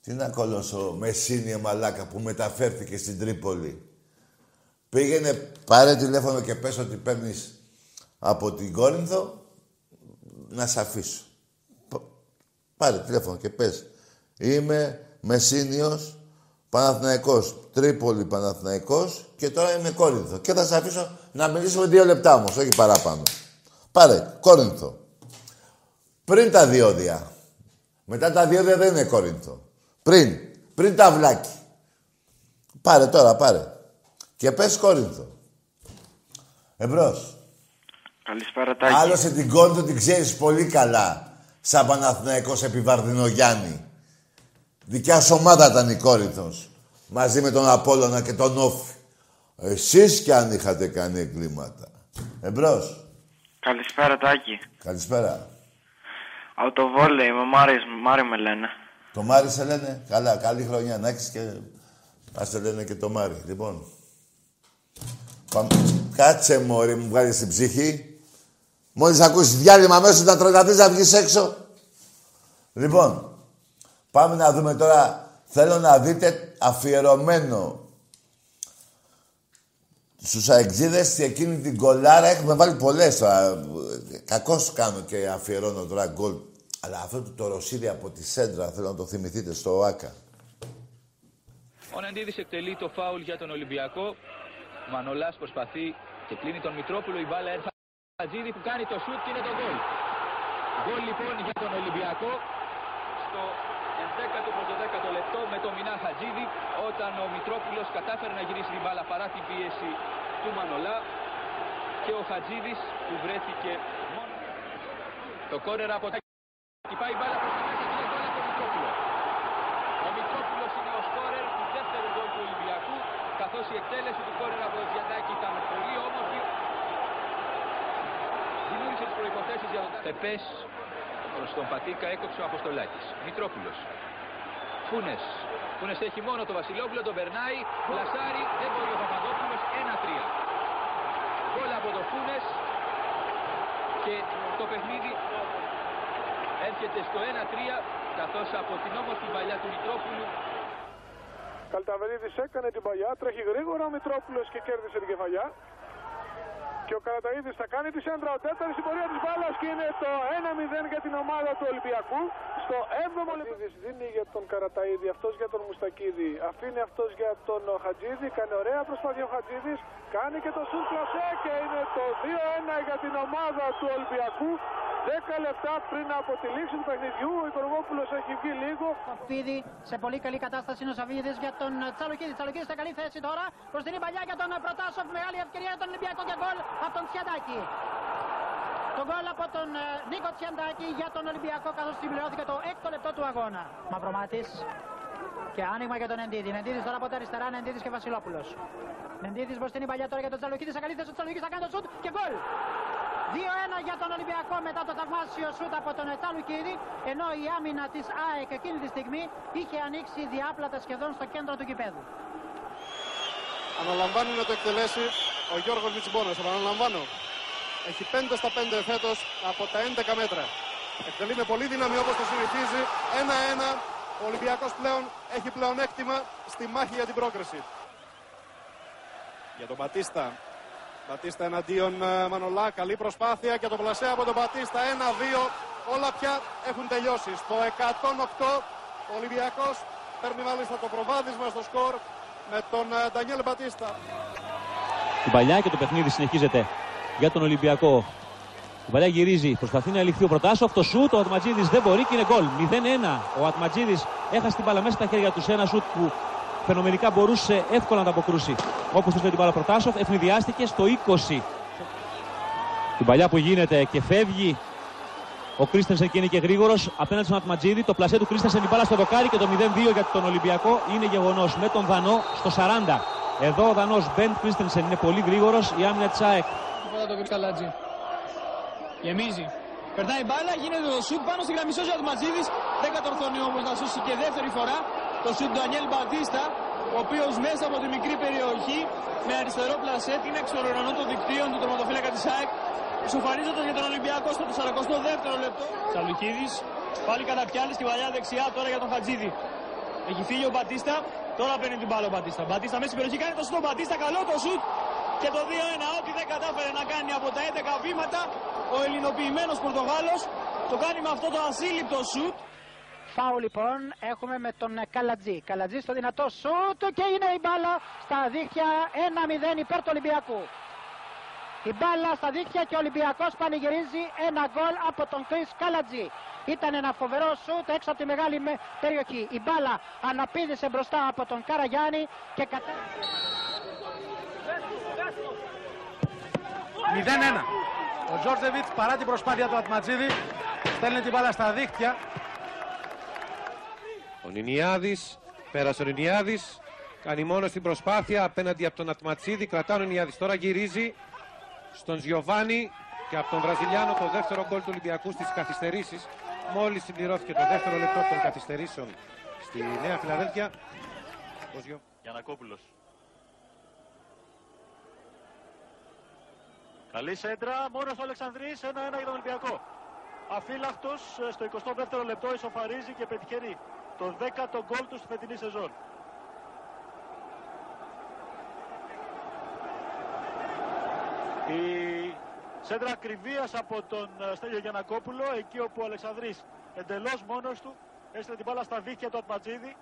Τι 0.00 0.12
να 0.12 0.28
κολλώσω 0.28 0.94
Μεσίνη 0.98 1.56
μαλάκα 1.56 2.06
που 2.06 2.20
μεταφέρθηκε 2.20 2.96
στην 2.96 3.18
Τρίπολη. 3.18 3.82
Πήγαινε, 4.88 5.52
πάρε 5.66 5.96
τηλέφωνο 5.96 6.40
και 6.40 6.54
πες 6.54 6.78
ότι 6.78 6.96
παίρνεις 6.96 7.62
από 8.18 8.52
την 8.52 8.72
Κόρινθο 8.72 9.41
να 10.54 10.66
σε 10.66 10.80
αφήσω. 10.80 11.22
Π- 11.88 12.00
Πάρε 12.76 12.98
τηλέφωνο 12.98 13.36
και 13.36 13.48
πες. 13.50 13.86
Είμαι 14.38 15.06
Μεσίνιος, 15.20 16.18
Παναθηναϊκός, 16.68 17.56
Τρίπολη 17.72 18.24
Παναθηναϊκός 18.24 19.24
και 19.36 19.50
τώρα 19.50 19.78
είμαι 19.78 19.90
Κόρινθο. 19.90 20.38
Και 20.38 20.54
θα 20.54 20.64
σε 20.64 20.76
αφήσω 20.76 21.18
να 21.32 21.48
μιλήσουμε 21.48 21.86
δύο 21.86 22.04
λεπτά 22.04 22.34
όμως, 22.34 22.56
όχι 22.56 22.76
παραπάνω. 22.76 23.22
Πάρε, 23.92 24.36
Κόρινθο. 24.40 24.98
Πριν 26.24 26.50
τα 26.52 26.66
διόδια. 26.66 27.32
Μετά 28.04 28.32
τα 28.32 28.46
διόδια 28.46 28.76
δεν 28.76 28.88
είναι 28.88 29.04
Κόρινθο. 29.04 29.60
Πριν. 30.02 30.38
Πριν 30.74 30.96
τα 30.96 31.10
βλάκι. 31.12 31.50
Πάρε 32.82 33.06
τώρα, 33.06 33.36
πάρε. 33.36 33.72
Και 34.36 34.52
πες 34.52 34.76
Κόρινθο. 34.76 35.26
Εμπρός. 36.76 37.36
Καλησπέρα, 38.22 38.76
Τάκη. 38.76 38.94
Άλλωστε 38.94 39.30
την 39.30 39.48
Κόρινθο 39.48 39.82
την 39.82 39.96
ξέρεις 39.96 40.36
πολύ 40.36 40.66
καλά. 40.66 41.32
Σαν 41.60 41.86
Παναθηναϊκός 41.86 42.62
επί 42.62 42.80
Βαρδινογιάννη. 42.80 43.84
Δικιά 44.84 45.20
σου 45.20 45.36
ομάδα 45.40 45.70
ήταν 45.70 45.88
η 45.88 45.96
Κόρινθος. 45.96 46.70
Μαζί 47.08 47.40
με 47.40 47.50
τον 47.50 47.68
Απόλλωνα 47.68 48.22
και 48.22 48.32
τον 48.32 48.58
Όφη. 48.58 48.92
Εσείς 49.56 50.20
κι 50.22 50.32
αν 50.32 50.52
είχατε 50.52 50.88
κάνει 50.88 51.20
εγκλήματα. 51.20 51.88
Εμπρός. 52.40 53.06
Καλησπέρα, 53.60 54.18
Τάκη. 54.18 54.60
Καλησπέρα. 54.84 55.48
Από 56.54 56.72
το 56.72 56.88
βόλεϊ, 56.88 57.26
είμαι 57.26 57.40
ο 57.40 57.44
Μάρης, 57.44 57.82
Μάρη 58.02 58.22
με 58.22 58.36
λένε. 58.36 58.68
Το 59.12 59.22
Μάρι 59.22 59.50
σε 59.50 59.64
λένε. 59.64 60.04
Καλά, 60.08 60.36
καλή 60.36 60.64
χρονιά 60.64 60.98
να 60.98 61.08
έχεις 61.08 61.30
και... 61.30 61.52
Ας 62.34 62.48
σε 62.48 62.58
λένε 62.58 62.84
και 62.84 62.94
το 62.94 63.08
Μάρι. 63.08 63.42
Λοιπόν. 63.46 63.82
Πάμε. 65.54 65.68
Κάτσε 66.16 66.60
μωρή 66.60 66.94
μου 66.94 67.08
βγάλεις 67.08 67.38
την 67.38 67.48
ψυχή. 67.48 68.11
Μόλις 68.92 69.20
ακούσεις 69.20 69.58
διάλειμμα 69.58 70.00
μέσα 70.00 70.22
να 70.22 70.36
τρελαθείς 70.36 70.76
να 70.76 70.90
βγεις 70.90 71.12
έξω. 71.12 71.56
Λοιπόν. 72.72 73.36
Πάμε 74.10 74.34
να 74.34 74.52
δούμε 74.52 74.74
τώρα. 74.74 75.30
Θέλω 75.44 75.78
να 75.78 75.98
δείτε 75.98 76.54
αφιερωμένο 76.58 77.80
στους 80.22 80.48
αεξίδες 80.48 81.14
και 81.14 81.24
εκείνη 81.24 81.58
την 81.58 81.76
κολάρα 81.76 82.26
έχουμε 82.26 82.54
βάλει 82.54 82.74
πολλές 82.74 83.18
τώρα. 83.18 83.64
Κακώς 84.24 84.72
κάνω 84.72 85.00
και 85.00 85.28
αφιερώνω 85.28 85.84
τώρα 85.84 86.06
γκολ. 86.06 86.34
Αλλά 86.80 86.98
αυτό 86.98 87.22
το, 87.22 87.30
το 87.30 87.46
Ρωσίδι 87.46 87.88
από 87.88 88.10
τη 88.10 88.24
Σέντρα 88.24 88.70
θέλω 88.70 88.88
να 88.88 88.94
το 88.94 89.06
θυμηθείτε 89.06 89.54
στο 89.54 89.78
ΟΑΚΑ. 89.78 90.12
Ο 91.94 92.00
Ναντίδης 92.00 92.38
εκτελεί 92.38 92.76
το 92.76 92.88
φάουλ 92.88 93.22
για 93.22 93.38
τον 93.38 93.50
Ολυμπιακό. 93.50 94.16
Μανολάς 94.92 95.36
προσπαθεί 95.36 95.94
και 96.28 96.34
κλείνει 96.40 96.60
τον 96.60 96.74
Μητρόπουλο. 96.74 97.18
Η 97.18 97.26
μπάλα 97.30 97.50
έρθει 97.50 97.71
Χατζίδη 98.24 98.52
που 98.56 98.64
κάνει 98.70 98.84
το 98.92 98.96
σουτ 99.04 99.20
και 99.24 99.30
είναι 99.32 99.44
το 99.48 99.52
γκολ. 99.58 99.76
Γκολ 100.84 101.02
λοιπόν 101.10 101.34
για 101.46 101.56
τον 101.62 101.72
Ολυμπιακό 101.80 102.32
στο 103.26 103.42
11ο 104.06 104.50
προς 104.56 104.66
το 104.70 104.74
10ο 104.82 105.10
λεπτό 105.18 105.40
με 105.52 105.58
τον 105.64 105.72
Μινά 105.76 105.94
Χατζίδη 106.02 106.44
όταν 106.88 107.10
ο 107.24 107.26
Μητρόπουλος 107.34 107.86
κατάφερε 107.96 108.32
να 108.38 108.42
γυρίσει 108.46 108.70
την 108.74 108.82
μπάλα 108.84 109.02
παρά 109.12 109.26
την 109.34 109.42
πίεση 109.48 109.90
του 110.42 110.50
Μανολά 110.56 110.96
και 112.04 112.12
ο 112.20 112.22
Χατζίδης 112.30 112.80
που 113.06 113.14
βρέθηκε 113.24 113.72
μόνο. 114.16 114.34
Το 115.52 115.56
κόρερα 115.66 115.94
από 116.00 116.06
τα 116.12 116.16
Χτυπάει 116.86 117.12
η 117.16 117.18
μπάλα 117.20 117.36
προς 117.42 117.52
τα 117.56 117.62
μέσα 117.68 117.84
και 117.88 117.94
είναι 117.96 118.06
γκολ 118.10 118.24
από 118.28 118.36
τον 118.38 118.44
Μητρόπουλο. 118.48 118.90
Ο 120.06 120.08
Μητρόπουλος 120.16 120.70
είναι 120.78 120.92
ο 120.98 121.00
σκόρερ 121.08 121.44
του 121.54 121.62
δεύτερου 121.76 122.08
γκολ 122.14 122.28
του 122.34 122.40
Ολυμπιακού, 122.46 122.96
καθώς 123.40 123.64
η 123.72 123.74
εκτέλεση 123.80 124.20
του 124.26 124.34
κόρερ 124.38 124.60
από 124.66 124.74
τον 124.78 124.86
Διαντάκη 124.92 125.32
ήταν 125.40 125.54
πολύ 125.70 125.94
όμορφη. 126.08 126.40
Δημιούργησε 128.72 129.04
τις 129.08 129.16
προϋποθέσεις 129.20 129.68
για 129.74 129.82
τον 129.84 129.92
Πεπές 130.06 130.42
προς 131.34 131.50
τον 131.58 131.66
Πατίκα 131.72 132.06
έκοψε 132.16 132.38
ο 132.42 132.44
Αποστολάκης. 132.50 133.04
Μητρόπουλος. 133.26 133.76
Φούνες. 134.88 135.22
Φούνες 135.78 135.98
έχει 136.08 136.20
μόνο 136.28 136.40
τον 136.48 136.54
Βασιλόπουλο, 136.60 137.00
τον 137.08 137.14
περνάει. 137.18 137.58
Πλασάρι, 137.88 138.42
δεν 138.60 138.70
μπορεί 138.74 138.90
ο 138.96 138.98
Παπαδόπουλος. 139.02 139.60
1-3. 139.80 140.22
Γκολ 141.52 141.70
από 141.80 141.88
τον 141.96 142.04
Φούνες 142.10 142.44
και 144.04 144.14
το 144.58 144.64
παιχνίδι 144.70 145.12
έρχεται 146.68 147.00
στο 147.08 147.18
1-3 147.30 147.76
καθώς 148.20 148.48
από 148.60 148.72
την 148.82 148.92
όμορφη 149.00 149.26
παλιά 149.34 149.56
του 149.60 149.68
Μητρόπουλου 149.74 150.26
Καλταβερίδης 151.72 152.36
έκανε 152.46 152.68
την 152.76 152.82
παλιά, 152.86 153.10
τρέχει 153.20 153.42
γρήγορα 153.50 153.82
ο 153.88 153.90
Μητρόπουλος 153.96 154.46
και 154.52 154.60
κέρδισε 154.66 154.98
την 155.02 155.08
κεφαλιά. 155.12 155.46
Και 156.92 157.00
ο 157.04 157.08
Καραταίδης 157.10 157.54
θα 157.62 157.66
κάνει 157.74 157.88
τη 157.94 158.00
σέντρα 158.06 158.30
ο 158.38 158.40
τέταρτος 158.44 158.74
στην 158.76 158.84
πορεία 158.86 159.08
της 159.12 159.20
μπάλας 159.22 159.54
και 159.60 159.66
είναι 159.72 159.88
το 160.02 160.10
1-0 160.38 160.92
για 160.92 161.02
την 161.06 161.14
ομάδα 161.24 161.50
του 161.58 161.66
Ολυμπιακού. 161.70 162.22
Στο 162.64 162.76
7ο 163.06 163.32
λεπτό 163.40 163.54
δίνει 163.84 164.08
για 164.16 164.26
τον 164.34 164.44
Καραταίδη, 164.50 165.06
αυτός 165.14 165.32
για 165.40 165.48
τον 165.52 165.60
Μουστακίδη. 165.66 166.30
Αφήνει 166.50 166.80
αυτός 166.88 167.10
για 167.20 167.32
τον 167.48 167.62
Χατζίδη, 167.82 168.28
κάνει 168.38 168.54
ωραία 168.62 168.80
προσπάθεια 168.88 169.24
ο 169.28 169.30
Χατζίδης. 169.34 169.78
Κάνει 170.16 170.38
και 170.44 170.52
το 170.58 170.62
σουτ 170.70 170.84
πλασέ 170.90 171.28
και 171.42 171.52
είναι 171.64 171.82
το 171.96 172.04
2-1 172.22 172.76
για 172.86 172.96
την 173.02 173.12
ομάδα 173.26 173.64
του 173.78 173.86
Ολυμπιακού. 173.96 174.50
10 175.06 175.46
λεπτά 175.46 175.74
πριν 175.90 176.08
από 176.20 176.32
τη 176.40 176.48
λήξη 176.56 176.74
του 176.80 176.86
παιχνιδιού, 176.88 177.32
ο 177.42 177.44
Υπουργόπουλος 177.52 178.08
έχει 178.18 178.32
βγει 178.40 178.52
λίγο. 178.64 178.86
Σαφίδη 179.10 179.58
σε 179.90 179.96
πολύ 180.04 180.18
καλή 180.24 180.38
κατάσταση 180.46 180.78
είναι 180.82 180.92
ο 180.94 180.96
Σαββίδης 181.00 181.36
για 181.44 181.52
τον 181.60 181.72
Τσαλοκίδη. 181.96 182.32
Τσαλοκίδη 182.38 182.66
σε 182.72 182.76
καλή 182.80 182.92
θέση 183.00 183.18
τώρα. 183.28 183.44
Προς 183.72 183.82
την 183.84 183.92
παλιά 184.04 184.22
για 184.28 184.36
τον 184.40 184.50
Προτάσοφ. 184.64 185.06
Μεγάλη 185.18 185.38
ευκαιρία 185.46 185.70
για 185.72 185.80
τον 185.82 185.88
Ολυμπιακό 185.92 186.22
και 186.28 186.36
γκολ 186.40 186.56
από 186.84 186.94
τον 186.98 187.04
Τσιαντάκη. 187.08 187.60
Το 188.98 189.02
γκολ 189.08 189.26
από 189.34 189.44
τον 189.56 189.68
ε, 189.82 189.86
Νίκο 190.10 190.30
Τσιαντάκη 190.36 190.86
για 191.00 191.08
τον 191.16 191.24
Ολυμπιακό 191.30 191.68
καθώς 191.78 191.94
συμπληρώθηκε 192.02 192.44
το 192.50 192.56
έκτο 192.70 192.88
λεπτό 192.94 193.10
του 193.16 193.24
αγώνα. 193.30 193.62
Μαυρομάτης 193.92 194.48
και 195.56 195.62
άνοιγμα 195.74 195.96
για 196.00 196.08
τον 196.12 196.18
Εντίδη. 196.24 196.50
Εντίδης 196.60 196.82
τώρα 196.86 196.96
από 197.00 197.08
τα 197.10 197.16
αριστερά, 197.20 197.46
Εντίδης 197.60 197.82
και 197.84 197.90
Βασιλόπουλος. 197.96 198.46
Εντίδης 199.28 199.56
μπροστά 199.60 199.76
την 199.82 199.88
παλιά 199.90 200.06
τώρα 200.10 200.20
για 200.24 200.32
τον 200.32 200.38
Τσαλοκίδη. 200.40 200.70
Σε 200.76 200.80
καλή 200.84 200.94
θέση 200.98 201.10
ο 201.12 201.14
Τσαλοκίδης 201.16 201.44
θα 201.46 201.50
κάνει 201.52 201.62
το 201.66 201.70
σουτ 201.74 201.84
και 202.04 202.10
γκολ. 202.14 202.34
2-1 203.34 203.86
για 203.88 203.96
τον 204.02 204.10
Ολυμπιακό 204.16 204.56
μετά 204.68 204.82
το 204.88 204.92
θαυμάσιο 204.98 205.48
σούτ 205.58 205.72
από 205.80 205.90
τον 205.98 206.06
Τσαλουκίδη, 206.20 206.74
ενώ 207.12 207.26
η 207.42 207.44
άμυνα 207.56 207.84
της 207.94 208.06
ΑΕΚ 208.28 208.48
εκείνη 208.58 208.78
τη 208.82 208.88
στιγμή 208.94 209.22
είχε 209.60 209.78
ανοίξει 209.88 210.20
διάπλατα 210.34 210.78
σχεδόν 210.84 211.10
στο 211.16 211.24
κέντρο 211.34 211.52
του 211.58 211.64
κηπέδου. 211.70 212.02
Αναλαμβάνει 213.82 214.32
να 214.40 214.44
το 214.48 214.52
εκτελέσει 214.56 215.04
ο 215.54 215.56
Γιώργος 215.64 215.90
Μιτσιμπόνος. 215.94 216.36
Επαναλαμβάνω. 216.42 217.02
Έχει 217.90 218.04
5 218.12 218.36
στα 218.40 218.50
5 218.56 218.82
φέτος 218.90 219.16
από 219.50 219.62
τα 219.72 219.78
11 219.80 220.14
μέτρα. 220.22 220.44
Εκτελεί 221.08 221.34
με 221.40 221.44
πολύ 221.52 221.66
δύναμη 221.72 221.96
όπως 222.02 222.14
το 222.20 222.24
συνηθίζει. 222.30 222.82
1-1. 223.22 223.68
Ο 224.22 224.24
Ολυμπιακός 224.30 224.72
πλέον 224.80 225.02
έχει 225.36 225.48
πλεονέκτημα 225.56 226.16
στη 226.54 226.64
μάχη 226.74 226.94
για 226.94 227.06
την 227.08 227.14
πρόκριση. 227.14 227.60
Για 229.58 229.66
τον 229.66 229.76
Μπατίστα. 229.76 230.24
Μπατίστα 231.08 231.44
εναντίον 231.44 231.92
ε, 232.02 232.28
Μανολά. 232.30 232.70
Καλή 232.70 232.96
προσπάθεια 232.96 233.56
και 233.56 233.68
το 233.72 233.76
πλασέ 233.76 234.06
από 234.14 234.24
τον 234.24 234.34
Μπατίστα. 234.38 234.78
1-2. 235.36 235.94
Όλα 235.94 236.08
πια 236.18 236.32
έχουν 236.70 236.84
τελειώσει. 236.94 237.32
Στο 237.42 237.56
108 238.38 238.62
ο 239.10 239.14
Ολυμπιακός 239.18 239.76
παίρνει 240.20 240.42
μάλιστα 240.48 240.74
το 240.82 240.88
προβάδισμα 240.94 241.46
στο 241.54 241.62
σκορ 241.68 241.92
με 242.52 242.58
τον 242.72 242.86
ε, 242.98 243.10
Ντανιέλ 243.12 243.40
Μπατίστα. 243.46 243.88
Την 245.22 245.32
παλιά 245.36 245.56
και 245.60 245.70
το 245.74 245.76
παιχνίδι 245.76 246.10
συνεχίζεται 246.16 246.60
για 247.18 247.30
τον 247.30 247.42
Ολυμπιακό. 247.42 247.94
Η 248.88 248.90
παλιά 248.90 249.06
γυρίζει, 249.06 249.50
προσπαθεί 249.62 249.90
να 249.90 249.98
ελιχθεί 249.98 250.24
ο 250.24 250.28
Προτάσοφ. 250.28 250.72
Το 250.72 250.82
σουτ, 250.82 251.12
ο 251.14 251.18
Ατματζίδη 251.18 251.62
δεν 251.74 251.82
μπορεί 251.82 252.02
και 252.04 252.14
είναι 252.14 252.26
γκολ. 252.30 252.44
0-1. 252.70 253.20
Ο 253.40 253.46
Ατματζίδη 253.46 253.96
έχασε 254.32 254.54
την 254.56 254.64
μπάλα 254.64 254.80
μέσα 254.82 254.96
στα 254.96 255.06
χέρια 255.06 255.30
του 255.30 255.40
σε 255.40 255.52
ένα 255.52 255.66
σουτ 255.66 255.82
που 255.94 256.12
φαινομενικά 256.66 257.10
μπορούσε 257.10 257.64
εύκολα 257.72 258.02
να 258.02 258.10
ανταποκρούσει. 258.10 258.54
Όπως 258.92 259.14
του 259.14 259.20
την 259.20 259.32
μπάλα 259.36 259.52
Προτάσοφ, 259.52 259.96
ευνηδιάστηκε 259.96 260.66
στο 260.66 260.84
20. 261.06 261.42
Την 262.96 263.06
παλιά 263.06 263.28
που 263.28 263.36
γίνεται 263.36 263.84
και 263.92 264.00
φεύγει 264.02 264.56
ο 265.56 265.66
Κρίστενσεν 265.66 266.10
και 266.10 266.18
είναι 266.18 266.26
και 266.26 266.38
γρήγορος 266.38 266.90
απέναντι 266.96 267.26
στον 267.26 267.38
Ατματζίδη. 267.38 267.82
Το 267.82 267.94
πλασέ 267.94 268.18
του 268.18 268.26
Κρίστενσεν 268.26 268.60
την 268.60 268.70
μπάλα 268.70 268.84
στο 268.84 268.96
δοκάρι 268.96 269.28
και 269.28 269.36
το 269.36 269.48
0-2 269.88 269.92
για 269.92 270.06
τον 270.12 270.24
Ολυμπιακό 270.24 270.80
είναι 270.94 271.06
γεγονός 271.06 271.56
με 271.56 271.68
τον 271.68 271.84
Δανό 271.86 272.22
στο 272.38 272.50
40. 272.56 273.00
Εδώ 273.40 273.68
ο 273.68 273.72
Δανός 273.72 274.04
Μπεντ 274.16 274.30
Κρίστενσεν 274.42 274.84
είναι 274.84 274.96
πολύ 274.96 275.22
γρήγορος. 275.26 275.74
Η 275.80 275.84
άμυνα 275.84 276.08
της 276.08 276.20
ΑΕΚ 276.20 276.44
Τώρα 276.92 277.06
το 277.06 277.14
βρει 277.18 277.28
Καλάτζη. 277.34 277.68
Γεμίζει. 279.04 279.46
Περνάει 279.96 280.20
η 280.24 280.26
μπάλα, 280.28 280.52
γίνεται 280.62 280.86
το 280.96 281.02
σουτ 281.08 281.22
πάνω 281.28 281.40
στη 281.46 281.52
γραμμή 281.56 281.72
σώζει 281.76 281.90
ο 281.94 281.96
Ατματζίδης. 281.98 282.46
Δεν 282.82 282.90
κατορθώνει 282.96 283.38
όμως 283.48 283.62
να 283.68 283.72
σώσει 283.80 283.98
και 284.06 284.14
δεύτερη 284.24 284.50
φορά 284.56 284.76
το 285.24 285.30
σουτ 285.36 285.50
του 285.54 285.60
Ανιέλ 285.66 285.86
Μπατίστα, 285.92 286.42
ο 286.94 286.98
οποίος 287.04 287.32
μέσα 287.46 287.64
από 287.70 287.76
τη 287.82 287.86
μικρή 287.94 288.14
περιοχή 288.24 288.80
με 289.26 289.32
αριστερό 289.40 289.74
πλασέ 289.82 290.14
την 290.24 290.32
εξ 290.40 290.46
ουρανών 290.54 290.94
των 290.98 291.06
δικτύων 291.12 291.46
του 291.52 291.58
τερματοφύλακα 291.62 292.10
της 292.16 292.24
ΑΕΚ 292.34 292.50
Ισοφαρίζοντας 293.08 293.64
για 293.68 293.76
τον 293.78 293.84
Ολυμπιακό 293.90 294.28
στο 294.36 294.44
42ο 294.58 295.36
λεπτό. 295.44 295.64
Σαλουκίδης, 295.92 296.52
πάλι 297.08 297.22
καταπιάνει 297.30 297.72
στη 297.76 297.84
βαλιά 297.88 298.08
δεξιά 298.14 298.44
τώρα 298.56 298.68
για 298.72 298.80
τον 298.82 298.88
Χατζίδη. 298.92 299.30
Έχει 300.10 300.22
φύγει 300.28 300.44
ο 300.50 300.52
Μπατίστα, 300.54 300.94
τώρα 301.40 301.54
παίρνει 301.60 301.76
την 301.82 301.88
μπάλα 301.90 302.06
ο 302.10 302.12
Μπατίστα. 302.14 302.42
Μπατίστα 302.50 302.76
μέσα 302.80 302.90
στην 302.90 302.98
περιοχή 303.00 303.18
κάνει 303.24 303.34
το 303.38 303.44
σουτ, 303.46 303.56
ο 303.60 303.62
Μπατίστα 303.66 303.96
καλό 304.04 304.20
το 304.30 304.36
σουτ 304.44 304.60
και 305.22 305.28
το 305.34 305.40
2-1. 305.48 305.88
Ό,τι 305.98 306.10
δεν 306.18 306.26
κατάφερε 306.32 306.70
να 306.78 306.84
κάνει 306.92 307.10
από 307.18 307.28
τα 307.34 307.40
11 307.50 307.74
βήματα, 307.84 308.20
ο 308.74 308.78
ελληνοποιημένος 308.86 309.56
Πορτογάλος 309.64 310.20
το 310.70 310.76
κάνει 310.84 310.98
με 311.06 311.10
αυτό 311.16 311.26
το 311.34 311.40
ασύλληπτο 311.48 311.98
σουτ. 312.12 312.34
Φάου 313.14 313.38
λοιπόν 313.38 313.78
έχουμε 314.00 314.38
με 314.38 314.52
τον 314.58 314.72
Καλατζή. 314.90 315.40
Καλατζή 315.46 315.80
στο 315.80 315.92
δυνατό 315.92 316.26
σουτ 316.28 316.80
και 316.94 317.04
είναι 317.14 317.28
η 317.36 317.38
μπάλα 317.42 317.72
στα 318.04 318.18
δίχτυα 318.34 318.64
1-0 319.54 319.58
υπέρ 319.58 319.78
του 319.78 319.90
Ολυμπιακού. 319.94 320.40
Η 321.64 321.72
μπάλα 321.78 322.10
στα 322.14 322.30
δίχτυα 322.30 322.64
και 322.68 322.74
ο 322.74 322.78
Ολυμπιακός 322.78 323.32
πανηγυρίζει 323.38 324.02
ένα 324.28 324.42
γκολ 324.52 324.74
από 324.88 325.06
τον 325.06 325.26
Κρίς 325.28 325.48
Καλατζή. 325.58 326.10
Ήταν 326.44 326.74
ένα 326.74 326.92
φοβερό 326.92 327.28
σουτ 327.44 327.68
έξω 327.76 327.90
από 327.90 327.98
τη 328.00 328.06
μεγάλη 328.06 328.40
με- 328.40 328.58
περιοχή. 328.80 329.22
Η 329.30 329.40
μπάλα 329.44 329.80
αναπήδησε 330.10 330.68
μπροστά 330.68 331.06
από 331.08 331.26
τον 331.26 331.44
Καραγιάννη 331.48 332.02
και 332.34 332.44
κατά... 332.44 332.72
0-1. 336.94 337.40
Ο 338.14 338.18
Τζόρτζεβιτς 338.20 338.68
παρά 338.76 338.96
την 338.96 339.06
προσπάθεια 339.06 339.46
του 339.48 339.56
Ατματζίδη 339.56 340.06
στέλνει 340.76 341.00
την 341.00 341.10
μπάλα 341.10 341.32
στα 341.32 341.52
δίχτυα. 341.52 341.96
Ο 344.24 344.28
Νινιάδης, 344.30 345.18
πέρασε 345.52 345.82
ο 345.82 345.84
Νινιάδης, 345.84 346.60
κάνει 347.02 347.24
μόνο 347.24 347.48
στην 347.48 347.62
προσπάθεια 347.62 348.24
απέναντι 348.24 348.66
από 348.66 348.76
τον 348.76 348.88
Ατματσίδη, 348.88 349.46
κρατάνε 349.46 349.82
ο 349.82 349.86
Νινιάδης, 349.86 350.16
τώρα 350.18 350.34
γυρίζει 350.34 350.94
στον 351.72 352.00
Ζιωβάνι 352.00 352.70
και 353.10 353.16
από 353.16 353.30
τον 353.30 353.40
Βραζιλιάνο 353.40 353.92
το 353.92 354.08
δεύτερο 354.12 354.46
γκολ 354.48 354.58
του 354.58 354.68
Ολυμπιακού 354.68 355.12
στις 355.12 355.32
καθυστερήσεις. 355.34 356.08
Μόλις 356.54 356.84
συμπληρώθηκε 356.84 357.32
το 357.32 357.46
δεύτερο 357.50 357.76
λεπτό 357.76 358.00
των 358.10 358.20
καθυστερήσεων 358.22 358.88
στη 359.42 359.58
Νέα 359.82 359.98
Φιλαδέλφια. 359.98 360.50
Ο 361.56 361.60
Ζιο... 361.60 361.80
Γιανακόπουλος. 362.02 362.60
Καλή 366.92 367.14
σέντρα, 367.14 367.54
μόνος 367.72 367.98
ο 367.98 368.02
Αλεξανδρής, 368.02 368.60
1-1 368.60 368.64
για 368.96 369.04
τον 369.04 369.12
Ολυμπιακό. 369.12 369.60
Αφύλακτος 370.36 371.00
ε, 371.28 371.32
στο 371.32 371.44
22ο 371.52 372.04
λεπτό 372.04 372.34
ισοφαρίζει 372.34 372.92
και 372.98 373.06
πετυχαίνει 373.06 373.56
το 374.02 374.14
10ο 374.18 374.60
γκολ 374.66 374.86
τους 374.88 374.98
στη 374.98 375.06
φετινή 375.08 375.36
σεζόν. 375.36 375.70
Η 381.48 382.14
σέντρα 382.62 382.90
ακριβίας 382.90 383.54
από 383.54 383.82
τον 383.82 384.08
ε, 384.20 384.34
Στέλιο 384.34 384.58
Γιανακόπουλο, 384.58 385.24
εκεί 385.36 385.60
όπου 385.60 385.80
ο 385.82 385.84
Αλεξανδρής 385.84 386.44
εντελώς 386.74 387.22
μόνος 387.22 387.60
του 387.60 387.74
έστειλε 388.12 388.36
την 388.36 388.44
μπάλα 388.48 388.62
στα 388.62 388.80
δίχτυα 388.80 389.10
του 389.10 389.18
Ατματζίδη. 389.18 389.76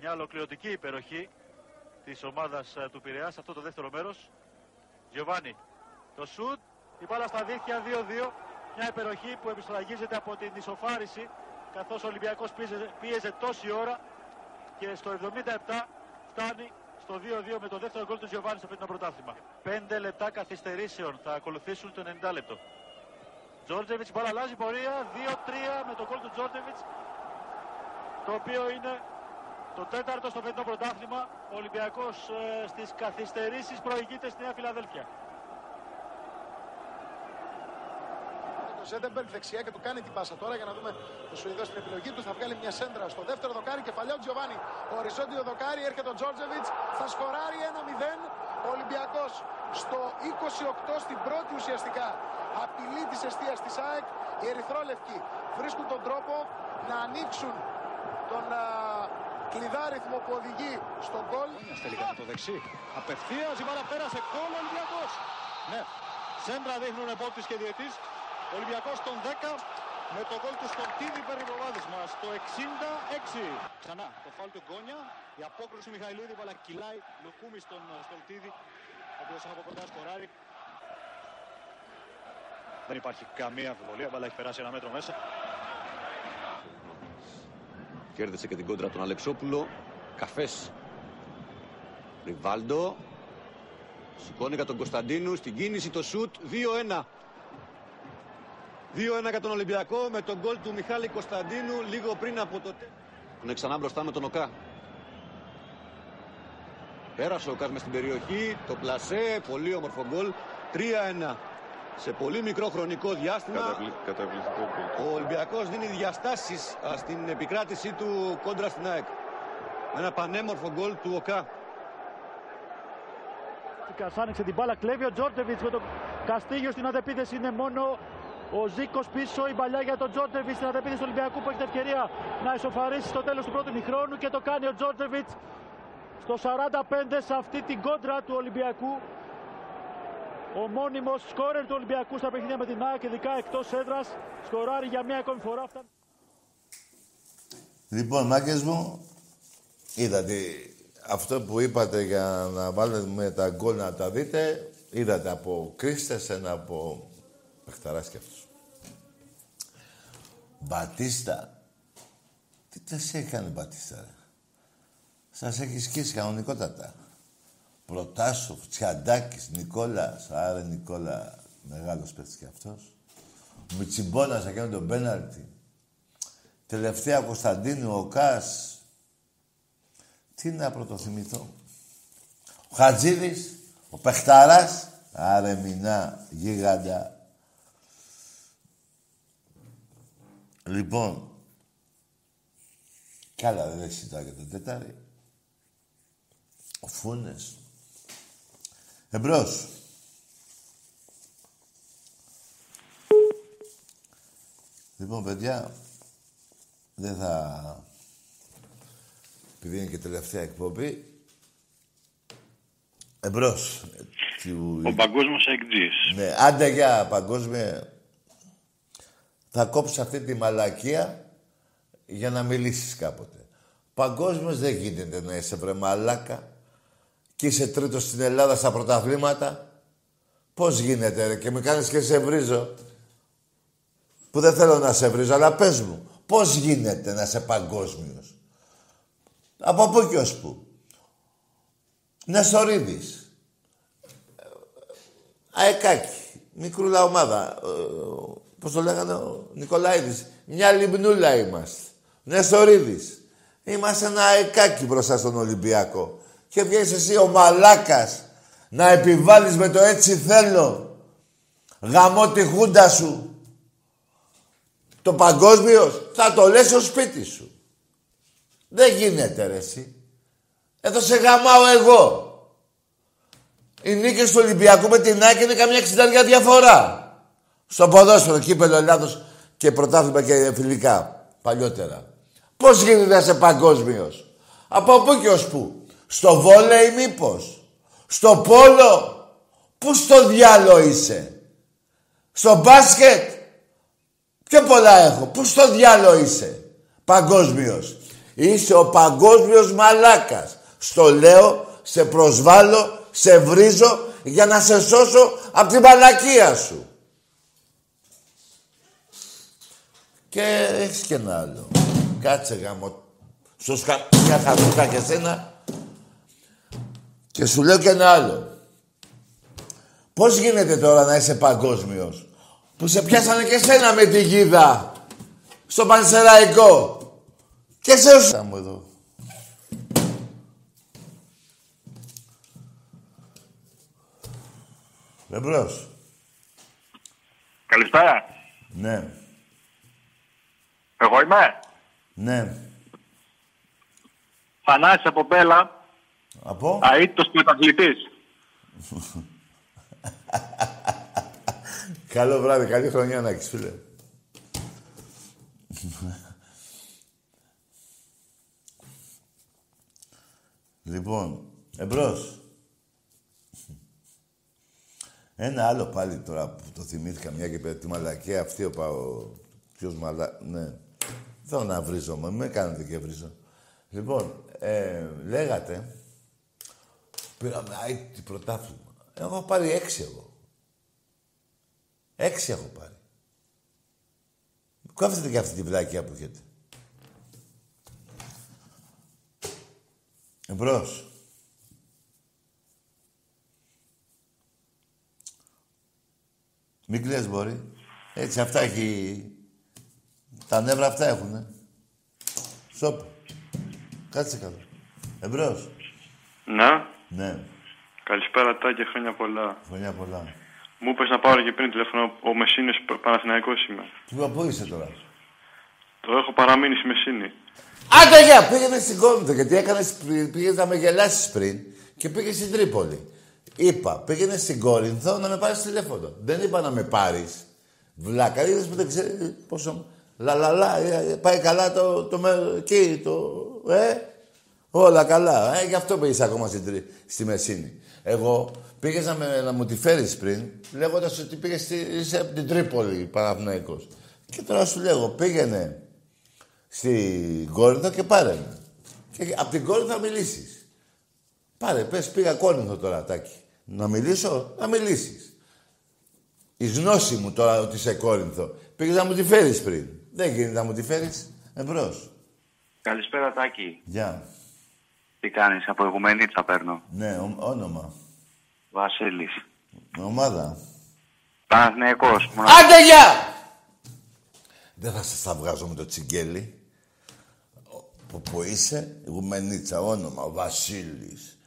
Μια 0.00 0.12
ολοκληρωτική 0.12 0.70
υπεροχή 0.70 1.28
της 2.04 2.24
ομάδας 2.24 2.76
ε, 2.76 2.88
του 2.92 3.00
Πειραιά 3.00 3.30
σε 3.30 3.40
αυτό 3.40 3.52
το 3.52 3.60
δεύτερο 3.60 3.90
μέρος. 3.92 4.30
Γιωβάνι, 5.10 5.56
το 6.16 6.26
σουτ, 6.26 6.58
η 6.98 7.04
μπάλα 7.08 7.26
στα 7.26 7.44
δίχτυα 7.44 7.82
2-2. 7.84 8.30
Μια 8.76 8.88
υπεροχή 8.88 9.36
που 9.42 9.48
επιστραγίζεται 9.48 10.16
από 10.16 10.36
την 10.36 10.50
ισοφάριση 10.54 11.28
καθώς 11.74 12.04
ο 12.04 12.06
Ολυμπιακός 12.06 12.52
πίεζε, 12.52 12.90
πίεζε 13.00 13.32
τόση 13.40 13.70
ώρα 13.70 14.00
και 14.78 14.94
στο 14.94 15.10
77 15.10 15.84
φτάνει 16.30 16.72
στο 17.02 17.14
2-2 17.14 17.58
με 17.60 17.68
το 17.68 17.78
δεύτερο 17.78 18.04
γκολ 18.06 18.18
του 18.18 18.26
Γιωβάνη 18.26 18.58
στο 18.58 18.66
φετινό 18.66 18.86
πρωτάθλημα. 18.86 19.34
5 19.64 20.00
λεπτά 20.00 20.30
καθυστερήσεων 20.30 21.20
θα 21.24 21.32
ακολουθήσουν 21.34 21.92
το 21.92 22.02
90 22.28 22.32
λεπτό. 22.32 22.58
Τζόρτζεβιτς 23.64 24.12
μπάλα 24.12 24.28
αλλάζει 24.28 24.54
πορεία 24.54 25.06
2-3 25.14 25.86
με 25.88 25.94
το 25.94 26.06
γκολ 26.08 26.20
του 26.20 26.30
Τζόρτζεβιτς 26.34 26.84
το 28.26 28.32
οποίο 28.32 28.70
είναι 28.70 29.00
το 29.74 29.84
τέταρτο 29.84 30.30
στο 30.30 30.40
φετινό 30.40 30.62
πρωτάθλημα. 30.62 31.28
Ο 31.52 31.56
Ολυμπιακός 31.56 32.16
ε, 32.28 32.66
στις 32.66 32.94
καθυστερήσεις 32.96 33.78
προηγείται 33.80 34.28
στη 34.28 34.42
Νέα 34.42 34.52
Φιλαδέλφια. 34.52 35.06
Το 38.82 38.88
Ζέντεμπεργκ 38.92 39.28
δεξιά 39.36 39.60
και 39.66 39.72
του 39.74 39.82
κάνει 39.86 40.00
την 40.06 40.12
πάσα 40.16 40.34
τώρα 40.42 40.54
για 40.60 40.66
να 40.70 40.72
δούμε 40.76 40.90
το 41.30 41.36
Σουηδός 41.40 41.66
στην 41.70 41.78
επιλογή 41.82 42.10
του. 42.14 42.22
Θα 42.26 42.32
βγάλει 42.36 42.54
μια 42.62 42.72
σέντρα 42.78 43.04
στο 43.14 43.22
δεύτερο 43.30 43.52
δοκάρι. 43.58 43.80
Κεφαλιά 43.88 44.14
ο 44.18 44.20
Τζιοβάνι. 44.22 44.56
Οριζόντιο 44.98 45.42
δοκάρι. 45.50 45.82
Έρχεται 45.90 46.08
ο 46.12 46.14
Τζόρτζεβιτς. 46.18 46.68
Θα 46.98 47.06
σκοράρει 47.14 47.58
1-0. 47.70 48.26
Ο 48.66 48.68
Ολυμπιακός 48.74 49.32
στο 49.82 49.98
28 50.94 50.94
στην 51.04 51.18
πρώτη 51.26 51.50
ουσιαστικά 51.58 52.06
απειλή 52.64 53.04
της 53.10 53.20
αιστείας 53.26 53.58
της 53.64 53.74
ΑΕΚ. 53.88 54.06
Οι 54.40 54.46
Ερυθρόλευκοι 54.52 55.18
βρίσκουν 55.58 55.86
τον 55.92 56.00
τρόπο 56.06 56.34
να 56.88 56.96
ανοίξουν 57.06 57.54
τον 58.30 58.44
α, 58.62 58.64
κλειδάριθμο 59.52 60.16
που 60.24 60.32
οδηγεί 60.38 60.74
στον 61.08 61.22
γκολ. 61.28 61.50
Τελικά 61.86 62.06
το 62.20 62.24
δεξί. 62.30 62.56
Απευθείας 63.00 63.54
η 63.60 63.62
μπάλα 63.64 63.82
πέρασε. 63.90 64.18
Γκολ 64.30 64.50
Ολυμπιακός. 64.60 65.10
Ναι. 65.72 65.82
Σέντρα 66.46 66.74
δείχνουν 66.82 67.08
επόπτης 67.16 67.44
και 67.50 67.56
διετή. 67.62 67.88
Ολυμπιακός 68.56 68.96
στον 69.02 69.16
10 69.24 69.28
με 70.16 70.22
το 70.30 70.34
γκολ 70.40 70.54
του 70.60 70.68
Σκορτίδη 70.74 71.20
παίρνει 71.26 71.44
προβάδισμα 71.50 71.98
στο 72.14 72.26
66. 72.36 73.44
Ξανά 73.82 74.06
το 74.24 74.30
φάουλ 74.36 74.50
του 74.56 74.62
Γκόνια. 74.66 74.98
Η 75.40 75.42
απόκρουση 75.50 75.88
Μιχαηλίδη 75.94 76.34
μπαλά 76.38 76.54
κυλάει. 76.64 76.98
Λουκούμι 77.24 77.58
στον 77.66 77.82
ε, 77.92 77.96
Στολτίδη. 78.06 78.50
Ο 79.18 79.20
οποίος 79.24 79.42
από 79.52 79.62
κοντά 79.68 79.82
σκοράρει. 79.90 80.28
Δεν 82.88 82.96
υπάρχει 83.02 83.24
καμία 83.40 83.68
αμφιβολία. 83.72 84.08
Μπαλά 84.12 84.26
έχει 84.28 84.38
περάσει 84.40 84.58
ένα 84.64 84.70
μέτρο 84.76 84.90
μέσα. 84.96 85.12
Κέρδισε 88.16 88.46
και 88.50 88.56
την 88.58 88.66
κόντρα 88.68 88.88
τον 88.94 89.02
Αλεξόπουλο. 89.06 89.60
Καφές. 90.20 90.52
Ριβάλντο. 92.26 92.96
Σηκώνει 94.24 94.54
για 94.54 94.64
τον 94.70 94.76
Κωνσταντίνου. 94.80 95.32
Στην 95.36 95.52
κίνηση 95.58 95.90
το 95.90 96.02
σουτ. 96.02 96.34
2-1. 96.90 97.02
2-1 98.96 99.30
για 99.30 99.40
τον 99.40 99.50
Ολυμπιακό 99.50 100.08
με 100.12 100.20
τον 100.22 100.38
γκολ 100.42 100.56
του 100.64 100.72
Μιχάλη 100.74 101.08
Κωνσταντίνου 101.08 101.82
λίγο 101.90 102.14
πριν 102.14 102.40
από 102.40 102.54
το 102.54 102.72
τέλος. 102.72 102.92
Είναι 103.44 103.52
ξανά 103.54 103.78
μπροστά 103.78 104.04
με 104.04 104.10
τον 104.12 104.24
Οκά. 104.24 104.50
Πέρασε 107.16 107.48
ο 107.50 107.52
Οκάς 107.52 107.70
μες 107.70 107.80
στην 107.80 107.92
περιοχή, 107.92 108.56
το 108.66 108.74
πλασέ, 108.74 109.40
πολύ 109.50 109.74
όμορφο 109.74 110.06
γκολ. 110.10 110.32
3-1. 110.72 111.36
Σε 111.96 112.12
πολύ 112.12 112.42
μικρό 112.42 112.68
χρονικό 112.68 113.14
διάστημα 113.14 113.76
Καταπληκτικό 114.06 114.68
γκολ. 114.96 115.06
ο 115.06 115.14
Ολυμπιακός 115.14 115.68
δίνει 115.68 115.86
διαστάσεις 115.86 116.76
α, 116.86 116.96
στην 116.96 117.28
επικράτησή 117.28 117.92
του 117.92 118.38
κόντρα 118.42 118.68
στην 118.68 118.86
ΑΕΚ. 118.86 119.04
Με 119.94 120.00
ένα 120.00 120.12
πανέμορφο 120.12 120.70
γκολ 120.70 120.96
του 121.02 121.12
ΟΚΑ. 121.14 121.46
Κας 123.96 124.18
άνοιξε 124.18 124.42
την 124.42 124.54
μπάλα, 124.54 124.74
κλέβει 124.74 125.04
ο 125.04 125.12
Τζόρτεβιτς 125.12 125.62
με 125.62 125.70
τον 125.70 125.82
Καστίγιο 126.26 126.70
στην 126.70 126.86
αντεπίθεση. 126.86 127.36
Είναι 127.36 127.50
μόνο 127.50 127.98
ο 128.60 128.62
Ζήκος 128.76 129.06
πίσω, 129.14 129.42
η 129.52 129.54
παλιά 129.60 129.82
για 129.88 129.96
τον 130.02 130.10
Τζόρτεβιτς 130.12 130.56
στην 130.56 130.68
αντεπίθεση 130.70 131.00
του 131.00 131.06
Ολυμπιακού 131.08 131.38
που 131.42 131.48
έχει 131.50 131.58
την 131.60 131.68
ευκαιρία 131.70 132.02
να 132.44 132.50
ισοφαρίσει 132.58 133.08
στο 133.14 133.22
τέλος 133.28 133.44
του 133.46 133.52
πρώτου 133.54 133.72
μηχρόνου 133.78 134.16
και 134.22 134.28
το 134.34 134.40
κάνει 134.48 134.66
ο 134.72 134.74
Τζόρτεβιτς 134.78 135.32
στο 136.24 136.34
45 136.42 137.18
σε 137.26 137.34
αυτή 137.42 137.58
την 137.68 137.78
κόντρα 137.86 138.16
του 138.26 138.34
Ολυμπιακού. 138.40 138.92
Ο 140.60 140.62
μόνιμος 140.78 141.20
σκόρερ 141.30 141.64
του 141.68 141.74
Ολυμπιακού 141.78 142.14
στα 142.18 142.30
παιχνίδια 142.30 142.58
με 142.62 142.66
την 142.70 142.78
ΑΕΚ, 142.88 143.02
ειδικά 143.02 143.32
εκτός 143.42 143.66
έδρας, 143.80 144.06
σκοράρει 144.46 144.86
για 144.86 145.02
μία 145.08 145.18
ακόμη 145.18 145.40
φορά. 145.46 145.62
Αυτά... 145.62 145.80
Λοιπόν, 147.88 148.26
μάγκες 148.26 148.62
μου, 148.62 148.78
είδατε 149.94 150.36
αυτό 151.16 151.40
που 151.40 151.60
είπατε 151.60 152.02
για 152.02 152.26
να 152.52 152.72
βάλουμε 152.72 153.30
τα 153.30 153.48
γκολ 153.48 153.76
να 153.76 153.94
τα 153.94 154.10
δείτε, 154.10 154.70
είδατε 154.90 155.30
από 155.30 155.72
Κρίστες, 155.76 156.30
ένα 156.30 156.50
από 156.50 157.06
παιχταράς 157.72 158.08
και 158.08 158.16
αυτός. 158.16 158.48
Μπατίστα. 160.58 161.62
Τι 162.70 162.80
τα 162.80 162.98
σε 162.98 163.18
έκανε 163.18 163.48
Μπατίστα, 163.48 163.96
ρε; 163.96 164.14
Σας 165.30 165.60
έχει 165.60 165.78
σκίσει 165.78 166.12
κανονικότατα. 166.12 166.94
Προτάσοφ, 167.86 168.66
Τσιαντάκης, 168.68 169.48
Νικόλας. 169.48 170.30
Άρε 170.30 170.62
Νικόλα, 170.62 171.38
μεγάλος 171.62 172.12
παίκτης 172.12 172.34
και 172.34 172.46
αυτός. 172.46 172.92
Μιτσιμπόνας 173.78 174.46
έκανε 174.46 174.72
τον 174.72 174.86
πέναλτι. 174.86 175.48
Τελευταία 176.66 177.20
Κωνσταντίνου, 177.20 177.94
ο 177.94 178.06
Κάς. 178.06 178.78
Τι 180.34 180.50
να 180.50 180.70
πρωτοθυμηθώ. 180.70 181.54
Ο 182.68 182.76
Χατζίδης, 182.76 183.54
ο 183.90 183.98
Πεχταράς. 183.98 184.86
Άρε 185.12 185.54
μηνά, 185.54 186.26
γίγαντα. 186.30 187.21
Λοιπόν, 190.72 191.30
καλά 193.34 193.70
δεν 193.70 193.90
συζητάω 193.90 194.22
για 194.22 194.34
το 194.34 194.44
τετάρι. 194.50 194.96
Ο 196.80 196.86
Φούνες. 196.86 197.56
Εμπρός. 199.10 199.68
Λοιπόν, 204.96 205.24
παιδιά, 205.24 205.74
δεν 206.94 207.16
θα... 207.16 207.84
Επειδή 209.58 209.76
είναι 209.76 209.86
και 209.86 209.98
τελευταία 209.98 210.42
εκπομπή, 210.42 211.20
εμπρός. 213.20 213.84
Ο 214.84 214.94
παγκόσμιος 214.94 215.46
εκτζής. 215.46 216.14
Ναι, 216.14 216.34
άντε 216.38 216.68
για 216.68 217.06
παγκόσμια. 217.06 217.91
Θα 219.54 219.64
κόψω 219.64 220.02
αυτή 220.02 220.20
τη 220.20 220.34
μαλακία 220.34 221.24
για 222.06 222.30
να 222.30 222.42
μιλήσεις 222.42 222.96
κάποτε. 222.96 223.46
Παγκόσμιος 223.94 224.58
δεν 224.58 224.76
γίνεται 224.76 225.20
να 225.20 225.36
είσαι 225.36 225.56
βρε 225.56 225.72
μαλάκα 225.72 226.48
και 227.36 227.46
είσαι 227.46 227.66
τρίτος 227.66 228.02
στην 228.02 228.20
Ελλάδα 228.20 228.56
στα 228.56 228.72
πρωταθλήματα. 228.72 229.70
Πώς 230.54 230.78
γίνεται 230.78 231.26
ρε 231.26 231.36
και 231.36 231.50
με 231.50 231.60
κάνεις 231.60 231.88
και 231.88 232.00
σε 232.00 232.18
βρίζω. 232.18 232.74
Που 234.30 234.40
δεν 234.40 234.54
θέλω 234.54 234.78
να 234.78 234.92
σε 234.92 235.08
βρίζω, 235.08 235.34
αλλά 235.34 235.54
πες 235.54 235.80
μου. 235.80 236.08
Πώς 236.26 236.54
γίνεται 236.54 237.12
να 237.12 237.22
είσαι 237.22 237.40
παγκόσμιος. 237.40 238.34
Από 239.58 239.88
πού 239.88 240.08
και 240.08 240.18
ως 240.18 240.36
πού. 240.36 240.66
Νεσορίδης. 242.26 243.32
Αεκάκι. 245.50 246.40
Μικρούλα 246.52 247.04
ομάδα. 247.04 247.58
Ε, 248.62 248.64
πώς 248.64 248.72
το 248.72 248.82
λέγανε 248.82 249.12
ο 249.12 249.46
Νικολαίδης. 249.54 250.26
Μια 250.44 250.72
λιμνούλα 250.72 251.36
είμαστε. 251.36 251.80
Νεσορίδης. 252.22 253.22
Είμαστε 253.64 254.06
ένα 254.06 254.24
αεκάκι 254.24 254.84
μπροστά 254.84 255.16
στον 255.16 255.36
Ολυμπιακό. 255.36 256.18
Και 256.48 256.62
βγαίνεις 256.62 256.92
εσύ 256.92 257.16
ο 257.16 257.26
μαλάκας 257.26 258.24
να 258.68 258.88
επιβάλλεις 258.88 259.56
με 259.56 259.68
το 259.68 259.80
έτσι 259.80 260.16
θέλω. 260.16 260.96
Γαμώ 261.80 262.32
τη 262.32 262.44
χούντα 262.44 262.88
σου. 262.88 263.36
Το 265.02 265.12
παγκόσμιο 265.12 266.10
θα 266.14 266.32
το 266.32 266.48
λες 266.48 266.66
στο 266.66 266.80
σπίτι 266.80 267.24
σου. 267.24 267.50
Δεν 268.68 268.96
γίνεται 268.96 269.46
ρε 269.46 269.56
εσύ. 269.56 269.94
Εδώ 270.80 271.00
σε 271.00 271.16
γαμάω 271.16 271.66
εγώ. 271.66 272.26
Η 273.82 273.94
νίκη 273.94 274.24
του 274.24 274.32
Ολυμπιακού 274.36 274.88
με 274.88 274.98
την 274.98 275.24
Άκη 275.24 275.42
είναι 275.42 275.54
καμιά 275.54 275.76
εξητάρια 275.76 276.24
διαφορά. 276.24 277.01
Στο 277.72 277.88
ποδόσφαιρο, 277.88 278.38
κύπελο 278.38 278.76
Ελλάδος 278.76 279.22
και 279.56 279.72
πρωτάθλημα 279.72 280.22
και 280.22 280.52
φιλικά. 280.54 281.26
Παλιότερα. 281.42 282.04
Πώς 282.56 282.82
γίνεται 282.82 283.06
να 283.06 283.18
είσαι 283.18 283.34
παγκόσμιος; 283.34 284.26
Από 284.68 285.00
πού 285.00 285.20
και 285.20 285.28
ως 285.28 285.46
πού; 285.46 285.84
Στο 286.06 286.40
βόλεϊ 286.40 286.90
μήπως; 286.96 287.62
Στο 288.06 288.36
πόλο; 288.36 289.16
Πού 289.78 289.94
στο 289.94 290.28
διάλο 290.28 290.78
είσαι; 290.78 291.40
Στο 292.32 292.54
μπάσκετ; 292.54 293.22
Πιο 294.44 294.62
πολλά 294.62 294.98
έχω. 294.98 295.26
Πού 295.26 295.44
στο 295.44 295.70
διάλο 295.70 296.18
είσαι; 296.18 296.64
Παγκόσμιος. 297.04 297.96
Είσαι 298.34 298.74
ο 298.74 298.84
παγκόσμιος 298.86 299.72
μαλάκας. 299.72 300.56
Στο 300.78 301.14
λέω, 301.14 301.66
σε 301.82 302.04
προσβάλλω, 302.04 302.98
σε 303.10 303.38
βρίζω 303.38 303.98
για 304.22 304.46
να 304.46 304.60
σε 304.60 304.80
σώσω 304.80 305.32
από 305.52 305.72
την 305.72 305.80
μαλακία 305.80 306.54
σου. 306.54 306.86
Και 310.32 310.68
έχεις 310.72 311.00
και 311.00 311.14
ένα 311.14 311.40
άλλο. 311.40 311.68
Κάτσε 312.20 312.54
γάμο. 312.54 313.02
Σου 313.58 313.76
σκα... 313.76 314.08
μια 314.24 314.38
χαρτούκα 314.38 314.86
και 314.86 315.00
σένα. 315.00 315.52
Και 317.30 317.46
σου 317.46 317.62
λέω 317.62 317.78
και 317.78 317.88
ένα 317.88 318.10
άλλο. 318.10 318.58
Πώς 320.12 320.38
γίνεται 320.38 320.76
τώρα 320.76 321.04
να 321.04 321.16
είσαι 321.16 321.34
παγκόσμιος; 321.34 322.26
Που 322.76 322.86
σε 322.86 323.02
πιάσανε 323.02 323.44
και 323.44 323.58
σένα 323.58 323.92
με 323.92 324.04
τη 324.04 324.22
γίδα. 324.22 324.92
Στο 325.66 325.86
Πανσεραϊκό. 325.86 327.00
Και 327.80 327.96
σε 327.96 328.14
όσα 328.14 328.42
μου 328.42 328.56
εδώ. 328.56 328.82
Εμπρός. 335.30 335.88
Καλησπέρα. 337.66 338.24
Ναι. 338.68 339.20
Εγώ 341.02 341.20
είμαι. 341.20 341.60
Ναι. 342.14 342.56
Θανάσης 344.64 345.04
από 345.04 345.24
Πέλα. 345.24 345.86
Από; 346.42 346.80
Αίτητος 346.92 347.30
πρωταθλητής. 347.32 347.96
Καλό 352.08 352.40
βράδυ, 352.40 352.66
καλή 352.66 352.88
χρονιά 352.88 353.20
να 353.20 353.28
έχεις, 353.28 353.48
φίλε. 353.48 353.72
λοιπόν, 360.82 361.44
εμπρός. 361.76 362.40
Ένα 365.36 365.66
άλλο 365.66 365.86
πάλι 365.86 366.18
τώρα 366.18 366.48
που 366.48 366.64
το 366.74 366.82
θυμήθηκα 366.82 367.30
μια 367.30 367.48
και 367.48 367.58
πέρα 367.58 367.78
τη 367.78 367.86
μαλακία 367.86 368.40
αυτή 368.40 368.64
ο 368.64 368.70
Παο... 368.70 369.30
Ποιος 369.78 369.94
μαλα... 369.94 370.38
Ναι. 370.40 370.74
Δεν 371.42 371.58
θέλω 371.58 371.64
να 371.64 371.82
βρίζω, 371.82 372.16
μα 372.16 372.30
με 372.30 372.48
κάνετε 372.48 372.84
και 372.84 372.98
βρίζω. 372.98 373.32
Λοιπόν, 373.90 374.44
ε, 374.58 375.06
λέγατε, 375.24 375.96
πήραμε 377.38 377.78
άιτι 377.82 378.20
πρωτάθλημα. 378.22 378.94
Εγώ 379.14 379.36
έχω 379.36 379.42
πάρει 379.42 379.70
έξι 379.70 380.02
εγώ. 380.02 380.36
Έξι 382.16 382.52
έχω 382.52 382.66
πάρει. 382.66 382.96
Κόφτετε 384.94 385.30
και 385.30 385.38
αυτή 385.38 385.54
τη 385.54 385.62
βλάκια 385.62 386.04
που 386.04 386.12
έχετε. 386.12 386.38
Εμπρός. 390.48 391.06
Μην 396.86 397.02
κλαις 397.02 397.28
μπορεί. 397.28 397.72
Έτσι 398.14 398.40
αυτά 398.40 398.60
έχει... 398.60 399.31
Τα 400.52 400.60
νεύρα 400.60 400.86
αυτά 400.86 401.04
έχουνε. 401.08 401.46
Σοπ. 402.76 403.00
Κάτσε 404.10 404.36
κάτω. 404.36 404.58
Εμπρός. 405.20 405.68
Ναι. 406.44 406.70
Ναι. 407.08 407.38
Καλησπέρα 408.02 408.58
Τάκη, 408.58 408.84
χρόνια 408.84 409.12
πολλά. 409.12 409.56
Χρόνια 409.68 409.92
πολλά. 409.92 410.34
Μου 410.78 410.90
είπες 410.90 411.08
να 411.08 411.18
πάρω 411.18 411.42
και 411.42 411.52
πριν 411.52 411.70
τηλέφωνο, 411.70 412.12
ο 412.22 412.34
Μεσίνης 412.34 412.76
Παναθηναϊκός 413.02 413.66
είμαι. 413.66 413.84
Πού, 414.10 414.30
πού 414.34 414.44
είσαι 414.44 414.66
τώρα; 414.66 414.88
Το 416.00 416.12
έχω 416.16 416.32
παραμείνει 416.32 416.74
στη 416.74 416.86
Μεσίνη. 416.86 417.32
Άντε 418.00 418.24
για, 418.24 418.48
πήγαινε 418.48 418.78
στην 418.78 418.98
Κόρινθο, 418.98 419.32
γιατί 419.32 419.56
έκανες, 419.56 419.94
πήγες 420.32 420.54
να 420.54 420.66
με 420.66 420.76
γελάσεις 420.76 421.30
πριν 421.30 421.58
και 421.96 422.08
πήγες 422.08 422.36
στην 422.36 422.52
Τρίπολη. 422.52 422.98
Είπα, 423.56 423.98
πήγαινε 423.98 424.36
στην 424.36 424.60
Κόρινθο 424.60 425.18
να 425.18 425.28
με 425.28 425.38
πάρεις 425.38 425.62
τηλέφωνο. 425.62 426.14
Δεν 426.20 426.40
είπα 426.40 426.60
να 426.60 426.70
με 426.70 426.82
πάρεις. 426.82 427.46
Βλάκα, 427.94 428.46
είδες 428.46 428.68
που 428.68 428.74
δεν 428.74 428.88
ξέρεις 428.88 429.34
πόσο... 429.48 429.86
Λαλαλα, 430.22 430.78
ε, 430.78 431.16
πάει 431.16 431.38
καλά 431.38 431.72
το, 431.72 432.04
το, 432.04 432.18
το 432.18 432.28
εκεί, 432.56 433.00
το... 433.04 433.32
Ε, 433.68 433.96
όλα 434.70 435.04
καλά. 435.04 435.60
Ε, 435.60 435.66
γι' 435.66 435.74
αυτό 435.74 435.98
πήγες 435.98 436.20
ακόμα 436.20 436.48
στην, 436.48 436.64
Τρι- 436.64 436.84
στη 437.06 437.24
Μεσίνη. 437.24 437.72
Εγώ 438.02 438.50
πήγες 438.78 439.06
να, 439.06 439.14
με, 439.14 439.40
να 439.40 439.52
μου 439.52 439.64
τη 439.64 439.76
φέρεις 439.76 440.16
πριν, 440.16 440.50
λέγοντας 440.72 441.18
ότι 441.18 441.36
πήγες 441.36 441.60
στη, 441.62 441.74
είσαι 441.74 442.20
από 442.20 442.34
την 442.34 442.46
Τρίπολη, 442.46 443.04
Παναθηναϊκός. 443.04 443.88
Και 444.26 444.42
τώρα 444.42 444.64
σου 444.64 444.80
λέγω, 444.80 445.08
πήγαινε 445.08 445.82
στην 446.68 447.50
Κόρινθο 447.52 447.90
και 447.90 448.02
πάρε 448.02 448.34
με. 448.34 448.58
Και 449.16 449.34
από 449.38 449.50
την 449.50 449.64
Κόρινθο 449.64 449.92
θα 449.92 449.98
μιλήσεις. 449.98 450.68
Πάρε, 451.58 451.84
πες, 451.84 452.10
πήγα 452.10 452.32
Κόρινθο 452.32 452.76
τώρα, 452.76 453.04
Τάκη. 453.04 453.36
Να 453.64 453.88
μιλήσω, 453.88 454.54
να 454.58 454.66
μιλήσεις. 454.66 455.36
Η 456.56 456.66
γνώση 456.66 457.16
μου 457.16 457.32
τώρα 457.32 457.60
ότι 457.60 457.76
είσαι 457.76 457.94
Κόρινθο. 457.94 458.54
Πήγες 458.76 458.96
να 458.96 459.04
μου 459.04 459.14
τη 459.14 459.22
φέρεις 459.22 459.62
πριν. 459.62 459.86
Δεν 460.14 460.32
γίνεται 460.34 460.52
να 460.52 460.62
μου 460.62 460.72
τη 460.72 460.82
φέρεις. 460.82 461.30
Εμπρός. 461.54 462.10
Καλησπέρα 462.82 463.32
Τάκη. 463.32 463.80
Γεια. 463.84 464.26
Τι 465.20 465.30
κάνεις, 465.30 465.68
από 465.68 465.84
Ιγουμενίτσα 465.86 466.44
παίρνω. 466.44 466.82
Ναι, 466.90 467.18
ο- 467.18 467.36
όνομα. 467.38 467.92
Βασίλης. 468.70 469.30
Ομάδα. 469.98 470.56
Παναθηναϊκός. 471.46 472.30
Άντε, 472.36 472.84
γεια! 472.84 473.34
Δεν 474.74 474.92
θα 474.92 475.02
σας 475.02 475.22
τα 475.22 475.34
βγάζω 475.34 475.66
με 475.66 475.74
το 475.74 475.86
τσιγκέλι. 475.86 476.54
Που, 478.08 478.20
που 478.20 478.42
είσαι, 478.42 478.96
Ιγουμενίτσα, 479.06 479.80
όνομα, 479.80 480.22
ο 480.22 480.30
Βασίλης. 480.32 481.38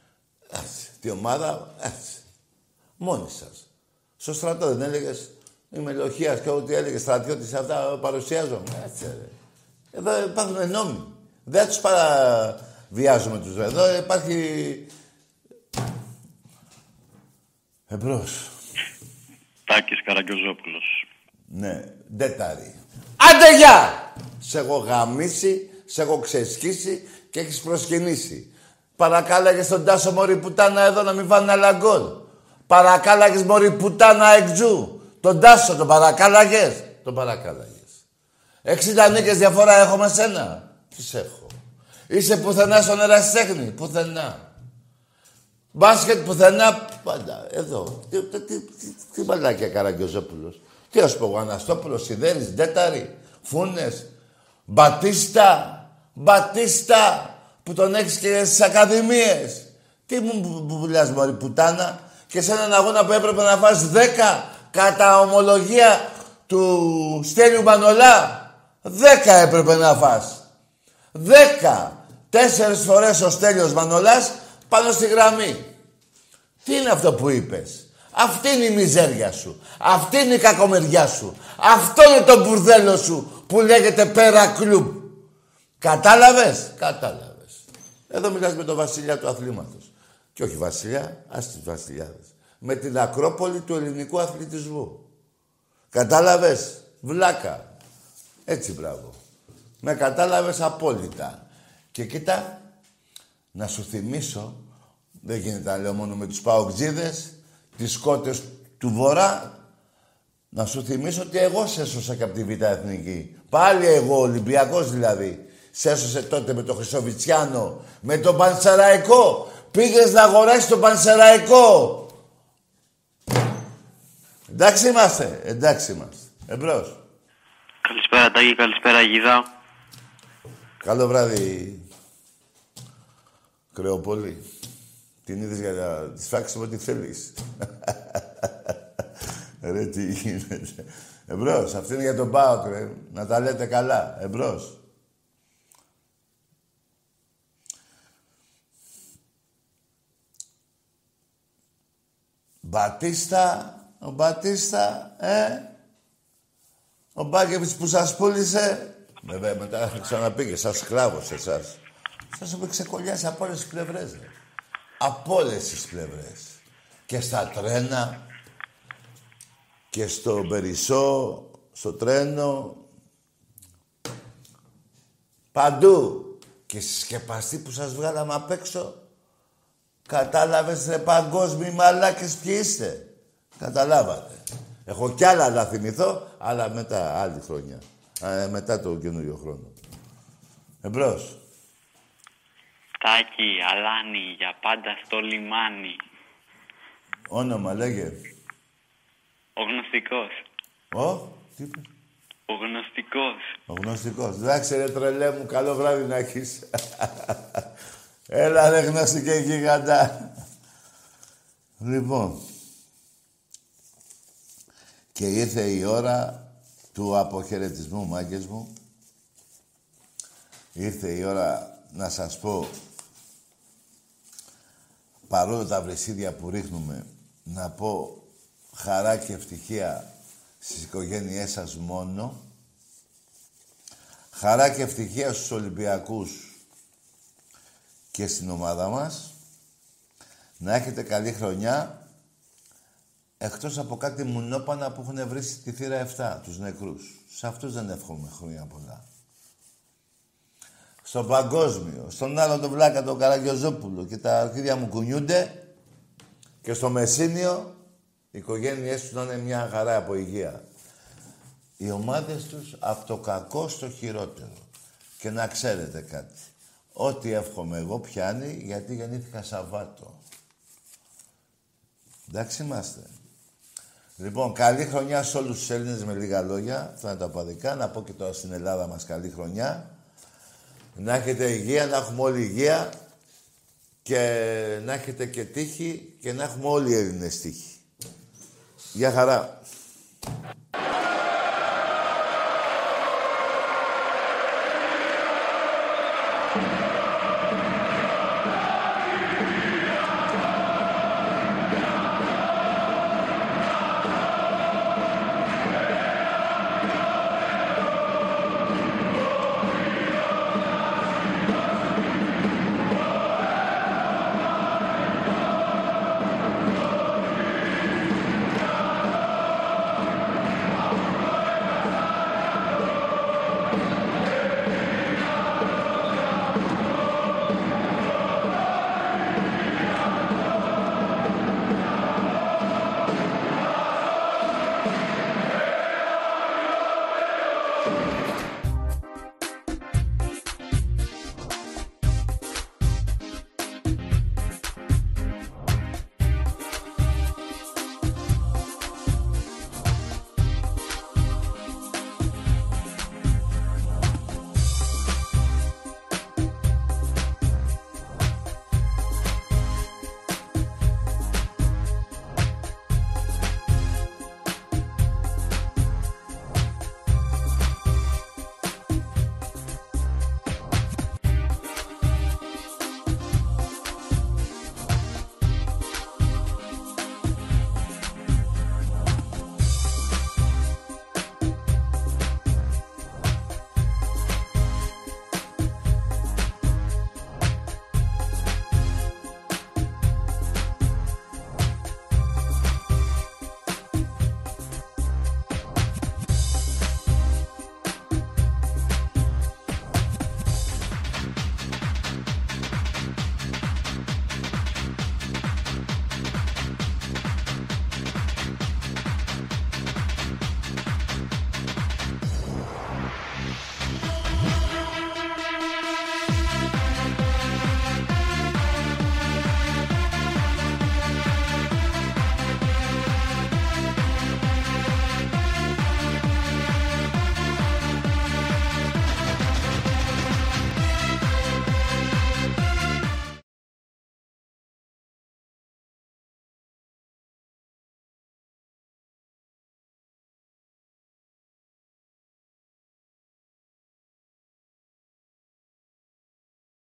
Έτσι. 0.50 0.90
Τι 1.00 1.10
ομάδα, 1.10 1.74
έτσι. 1.80 2.22
Μόνοι 2.96 3.30
σας. 3.30 3.70
Στο 4.16 4.32
στρατό 4.32 4.74
δεν 4.74 4.82
έλεγες, 4.88 5.30
Είμαι 5.76 5.92
λοχίας 5.92 6.40
και 6.40 6.50
ό,τι 6.50 6.74
έλεγε 6.74 6.98
στρατιώτης 6.98 7.54
αυτά 7.54 7.98
παρουσιάζομαι. 8.00 8.62
Έτσι, 8.84 9.04
ρε. 9.04 9.28
Εδώ 9.98 10.24
υπάρχουν 10.24 10.70
νόμοι. 10.70 11.04
Δεν 11.44 11.66
τους 11.66 11.78
παραβιάζουμε 11.78 13.38
τους. 13.38 13.56
Εδώ 13.56 13.96
υπάρχει... 13.96 14.86
Εμπρός. 17.88 18.50
Τάκης 19.64 20.02
Καραγκιόζόπουλος. 20.04 21.06
Ναι, 21.46 21.84
ντέταρη. 22.16 22.74
Άντε 23.16 23.56
γεια! 23.56 24.12
Σε 24.38 24.58
έχω 24.58 24.76
γαμίσει, 24.76 25.70
σε 25.84 26.02
έχω 26.02 26.18
ξεσκίσει 26.18 27.08
και 27.30 27.40
έχεις 27.40 27.60
προσκυνήσει. 27.60 28.52
Παρακάλαγες 28.96 29.68
τον 29.68 29.84
Τάσο 29.84 30.12
Μωρή 30.12 30.36
Πουτάνα 30.36 30.80
εδώ 30.80 31.02
να 31.02 31.12
μην 31.12 31.26
βάλουν 31.26 31.48
άλλα 31.50 31.72
γκολ. 31.72 32.02
Παρακάλαγες 32.66 33.42
Μωρή 33.42 33.70
Πουτάνα 33.70 34.34
εκτζού. 34.34 34.95
Τον 35.26 35.40
Τάσο 35.40 35.74
τον 35.76 35.86
παρακάλαγες. 35.86 36.72
Τον 37.04 37.14
παρακάλαγες. 37.14 37.90
60 38.62 39.10
νίκες 39.12 39.38
διαφορά 39.38 39.80
έχω 39.80 39.96
με 39.96 40.08
σένα. 40.08 40.72
Τις 40.96 41.14
έχω. 41.14 41.46
Είσαι 42.06 42.36
πουθενά 42.36 42.82
στον 42.82 43.00
ερασιτέχνη. 43.00 43.70
Πουθενά. 43.70 44.52
Μπάσκετ 45.70 46.24
πουθενά. 46.24 46.88
Πάντα. 47.02 47.46
Εδώ. 47.50 48.02
Τι, 48.10 48.22
τι, 48.22 48.40
τι, 48.40 48.60
τι, 48.60 48.94
τι 49.14 49.22
μαλάκια 49.22 49.68
Καραγκιόζοπουλος. 49.68 50.60
Τι 50.90 51.00
ας 51.00 51.16
πω, 51.16 51.30
ο 51.32 51.38
Αναστόπουλος, 51.38 52.04
Σιδέρης, 52.04 52.50
Ντέταρη, 52.50 53.16
Φούνες, 53.42 54.06
Μπατίστα, 54.64 55.80
Μπατίστα, 56.12 57.34
που 57.62 57.72
τον 57.72 57.94
έχεις 57.94 58.18
και 58.18 58.44
στις 58.44 58.60
ακαδημίες. 58.60 59.66
Τι 60.06 60.20
μου 60.20 60.66
πουλάς 60.66 61.10
μωρή 61.10 61.32
πουτάνα 61.32 62.00
και 62.26 62.40
σε 62.40 62.52
έναν 62.52 62.72
αγώνα 62.72 63.04
που 63.04 63.12
έπρεπε 63.12 63.42
να 63.42 63.56
φας 63.56 63.90
10 63.92 64.55
κατά 64.76 65.20
ομολογία 65.20 66.10
του 66.46 67.20
Στέλιου 67.24 67.62
Μανολά. 67.62 68.44
10 68.82 68.90
έπρεπε 69.26 69.74
να 69.74 69.94
φας. 69.94 70.50
10. 71.12 71.92
Τέσσερις 72.30 72.80
φορές 72.80 73.20
ο 73.20 73.30
Στέλιος 73.30 73.72
Μανολάς 73.72 74.32
πάνω 74.68 74.92
στη 74.92 75.06
γραμμή. 75.06 75.64
Τι 76.64 76.76
είναι 76.76 76.90
αυτό 76.90 77.12
που 77.12 77.28
είπες; 77.28 77.86
Αυτή 78.10 78.48
είναι 78.48 78.64
η 78.64 78.70
μιζέρια 78.70 79.32
σου. 79.32 79.60
Αυτή 79.78 80.16
είναι 80.16 80.34
η 80.34 80.38
κακομεριά 80.38 81.06
σου. 81.06 81.36
Αυτό 81.56 82.02
είναι 82.10 82.26
το 82.26 82.44
μπουρδέλο 82.44 82.96
σου 82.96 83.44
που 83.46 83.60
λέγεται 83.60 84.06
πέρα 84.06 84.46
κλουμπ. 84.46 84.86
Κατάλαβες; 85.78 86.72
Κατάλαβες. 86.78 87.64
Εδώ 88.08 88.30
μιλάς 88.30 88.54
με 88.54 88.64
τον 88.64 88.76
βασιλιά 88.76 89.18
του 89.18 89.28
αθλήματος. 89.28 89.92
Και 90.32 90.42
όχι 90.42 90.56
βασιλιά, 90.56 91.24
ας 91.28 91.46
τις 91.46 91.60
βασιλιάδες. 91.64 92.35
Με 92.58 92.74
την 92.74 92.98
Ακρόπολη 92.98 93.60
του 93.60 93.74
ελληνικού 93.74 94.20
αθλητισμού. 94.20 94.98
Κατάλαβες. 95.88 96.80
Βλάκα. 97.00 97.76
Έτσι 98.44 98.72
μπράβο. 98.72 99.12
Με 99.80 99.94
κατάλαβες 99.94 100.60
απόλυτα. 100.60 101.46
Και 101.90 102.04
κοίτα, 102.04 102.60
να 103.50 103.66
σου 103.66 103.82
θυμίσω, 103.82 104.54
δεν 105.22 105.38
γίνεται 105.38 105.70
να 105.70 105.76
λέω 105.76 105.92
μόνο 105.92 106.14
με 106.14 106.26
τους 106.26 106.40
παοκτζίδες, 106.40 107.32
τις 107.76 107.98
κότες 107.98 108.42
του 108.78 108.90
Βορρά, 108.90 109.58
να 110.48 110.64
σου 110.66 110.82
θυμίσω 110.82 111.22
ότι 111.22 111.38
εγώ 111.38 111.66
σε 111.66 111.80
έσωσα 111.80 112.14
και 112.14 112.22
από 112.22 112.34
τη 112.34 112.44
Β' 112.44 112.62
Εθνική. 112.62 113.36
Πάλι 113.48 113.86
εγώ, 113.86 114.20
Ολυμπιακός 114.20 114.90
δηλαδή. 114.90 115.48
Σε 115.70 115.90
έσωσε 115.90 116.22
τότε 116.22 116.54
με 116.54 116.62
τον 116.62 116.76
Χρυσοβιτσιάνο, 116.76 117.80
με 118.00 118.18
τον 118.18 118.36
Πανσεραϊκό. 118.36 119.48
Πήγες 119.70 120.12
να 120.12 120.22
αγοράσεις 120.22 120.68
τον 120.68 120.80
Πανσεραϊκό. 120.80 122.05
Εντάξει 124.58 124.88
είμαστε, 124.88 125.40
εντάξει 125.44 125.92
είμαστε. 125.92 126.26
Εμπρός. 126.46 126.98
Καλησπέρα 127.80 128.30
Τάκη, 128.30 128.54
καλησπέρα 128.54 129.00
Γίδα. 129.00 129.62
Καλό 130.78 131.06
βράδυ, 131.06 131.80
Κρεοπόλη. 133.72 134.42
Την 135.24 135.42
είδες 135.42 135.58
για 135.58 135.72
να 135.72 136.10
της 136.10 136.28
φάξεις 136.28 136.60
ό,τι 136.60 136.76
θέλεις. 136.76 137.34
ρε, 139.72 139.86
τι 139.86 140.12
γίνεται. 140.12 140.84
Εμπρός, 141.26 141.74
αυτή 141.74 141.94
είναι 141.94 142.02
για 142.02 142.16
τον 142.16 142.30
Πάοκ, 142.30 142.66
ρε. 142.66 142.90
Να 143.12 143.26
τα 143.26 143.40
λέτε 143.40 143.66
καλά. 143.66 144.22
Εμπρός. 144.22 144.80
Μπατίστα, 152.60 153.74
ο 153.98 154.10
Μπατίστα, 154.10 155.16
ε. 155.18 155.48
Ο 157.12 157.24
Μπάκεβιτς 157.24 157.74
που 157.74 157.86
σας 157.86 158.16
πούλησε. 158.16 158.94
Βέβαια, 159.22 159.54
μετά 159.54 159.92
ξαναπήγε, 160.02 160.56
σαν 160.56 160.74
σκλάβος 160.74 161.30
εσάς. 161.30 161.78
Σας 162.38 162.52
έχω 162.52 162.66
ξεκολλιάσει 162.66 163.26
από 163.26 163.44
όλες 163.44 163.56
τις 163.56 163.66
πλευρές, 163.66 164.12
ρε. 164.12 164.28
Από 164.98 165.34
όλες 165.34 165.68
τις 165.68 165.86
πλευρές. 165.86 166.42
Και 167.06 167.20
στα 167.20 167.48
τρένα, 167.48 168.26
και 169.90 170.06
στο 170.06 170.44
Περισσό, 170.48 171.44
στο 171.72 171.92
τρένο. 171.92 172.76
Παντού. 175.52 176.20
Και 176.66 176.80
στη 176.80 176.92
σκεπαστή 176.92 177.58
που 177.58 177.70
σας 177.70 177.94
βγάλαμε 177.94 178.34
απ' 178.34 178.50
έξω, 178.50 178.94
κατάλαβες 180.08 180.86
ρε 180.86 180.98
παγκόσμιοι 180.98 181.72
μαλάκες 181.74 182.34
ποιοι 182.34 182.58
είστε. 182.60 183.05
Καταλάβατε. 183.58 184.34
Έχω 184.84 185.14
κι 185.14 185.24
άλλα 185.24 185.50
να 185.50 185.64
θυμηθώ, 185.64 186.28
αλλά 186.38 186.68
μετά, 186.68 187.20
άλλη 187.22 187.40
χρονιά. 187.40 187.82
Ε, 188.22 188.48
μετά 188.50 188.80
το 188.80 188.96
καινούριο 188.96 189.36
χρόνο. 189.36 189.72
Εμπρός. 190.82 191.38
Τάκη, 192.98 193.58
Αλάνη, 193.72 194.34
για 194.36 194.54
πάντα 194.60 194.96
στο 195.04 195.18
λιμάνι. 195.18 195.96
Όνομα, 197.28 197.74
λέγε. 197.74 198.12
Ο 199.52 199.62
γνωστικός. 199.62 200.30
Ο, 200.94 201.14
τι 201.56 201.62
είπε; 201.62 201.80
Ο 202.46 202.54
γνωστικός. 202.54 203.34
Ο 203.66 203.72
γνωστικός. 203.72 204.36
Εντάξει 204.36 204.76
ρε 204.76 204.88
τρελέ 204.88 205.30
μου, 205.30 205.46
καλό 205.46 205.74
βράδυ 205.74 206.04
να 206.04 206.16
έχεις. 206.16 206.70
Έλα 208.28 208.70
ρε 208.70 208.80
γνωστικέ 208.80 209.32
γίγαντα. 209.32 210.32
Λοιπόν. 211.78 212.40
Και 215.16 215.26
ήρθε 215.26 215.62
η 215.62 215.84
ώρα 215.84 216.48
του 216.92 217.18
αποχαιρετισμού, 217.18 218.06
μάγκες 218.06 218.46
μου. 218.46 218.72
Ήρθε 220.72 221.12
η 221.12 221.24
ώρα 221.24 221.78
να 221.92 222.08
σας 222.08 222.38
πω, 222.38 222.68
παρόλο 225.28 225.66
τα 225.66 225.82
βρεσίδια 225.82 226.32
που 226.32 226.50
ρίχνουμε, 226.50 227.06
να 227.42 227.70
πω 227.70 228.22
χαρά 228.74 229.16
και 229.16 229.32
ευτυχία 229.32 230.14
στις 230.58 230.82
οικογένειές 230.82 231.50
σας 231.50 231.76
μόνο. 231.76 232.40
Χαρά 234.30 234.70
και 234.70 234.82
ευτυχία 234.82 235.32
στους 235.32 235.50
Ολυμπιακούς 235.50 236.30
και 238.10 238.26
στην 238.26 238.50
ομάδα 238.50 238.88
μας. 238.88 239.34
Να 240.58 240.74
έχετε 240.74 241.02
καλή 241.02 241.32
χρονιά. 241.32 242.05
Εκτός 243.38 243.78
από 243.78 243.96
κάτι 243.96 244.24
μουνόπανα 244.24 244.92
που 244.92 245.00
έχουν 245.00 245.28
βρει 245.28 245.42
στη 245.42 245.72
θύρα 245.72 246.06
7, 246.16 246.40
τους 246.42 246.58
νεκρούς. 246.58 247.24
Σε 247.28 247.46
αυτούς 247.46 247.72
δεν 247.72 247.90
εύχομαι 247.90 248.28
χρόνια 248.28 248.64
πολλά. 248.64 249.04
Στο 251.02 251.24
παγκόσμιο, 251.24 252.06
στον 252.10 252.38
άλλο 252.38 252.58
τον 252.58 252.70
Βλάκα, 252.70 253.02
τον 253.02 253.18
Καραγιοζόπουλο 253.18 254.04
και 254.04 254.18
τα 254.18 254.40
αρχίδια 254.40 254.76
μου 254.76 254.88
κουνιούνται 254.88 255.66
και 256.62 256.72
στο 256.72 256.90
Μεσίνιο 256.90 257.74
οι 258.30 258.38
οικογένειές 258.38 259.00
τους 259.00 259.12
να 259.12 259.22
είναι 259.22 259.36
μια 259.36 259.68
χαρά 259.70 259.96
από 259.96 260.14
υγεία. 260.14 260.64
Οι 261.76 261.90
ομάδες 261.90 262.44
τους 262.44 262.76
από 262.78 263.06
το 263.06 263.16
κακό 263.16 263.68
στο 263.68 263.90
χειρότερο. 263.90 264.52
Και 265.18 265.30
να 265.30 265.46
ξέρετε 265.46 266.00
κάτι. 266.00 266.40
Ό,τι 266.92 267.32
εύχομαι 267.32 267.78
εγώ 267.78 267.98
πιάνει 267.98 268.62
γιατί 268.62 268.94
γεννήθηκα 268.94 269.42
Σαββάτο. 269.42 270.20
Εντάξει 272.28 272.62
είμαστε. 272.62 273.00
Λοιπόν, 274.18 274.52
καλή 274.52 274.84
χρονιά 274.84 275.22
σε 275.22 275.38
όλους 275.38 275.58
τους 275.58 275.70
Έλληνες 275.70 276.04
με 276.04 276.14
λίγα 276.14 276.42
λόγια. 276.42 276.90
Αυτά 276.94 277.08
είναι 277.08 277.18
τα 277.18 277.28
παδικά. 277.28 277.74
Να 277.74 277.88
πω 277.88 278.02
και 278.02 278.12
τώρα 278.12 278.32
στην 278.32 278.52
Ελλάδα 278.52 278.86
μας 278.86 279.04
καλή 279.04 279.30
χρονιά. 279.34 279.90
Να 280.94 281.14
έχετε 281.14 281.50
υγεία, 281.50 281.86
να 281.86 281.96
έχουμε 281.96 282.22
όλη 282.22 282.42
υγεία 282.42 282.92
και 284.02 284.18
να 284.84 284.92
έχετε 284.92 285.26
και 285.26 285.44
τύχη 285.44 286.16
και 286.20 286.32
να 286.32 286.42
έχουμε 286.42 286.66
όλοι 286.66 286.90
οι 286.90 286.94
Έλληνες 286.94 287.40
τύχη. 287.40 287.78
Γεια 288.92 289.10
χαρά. 289.10 289.60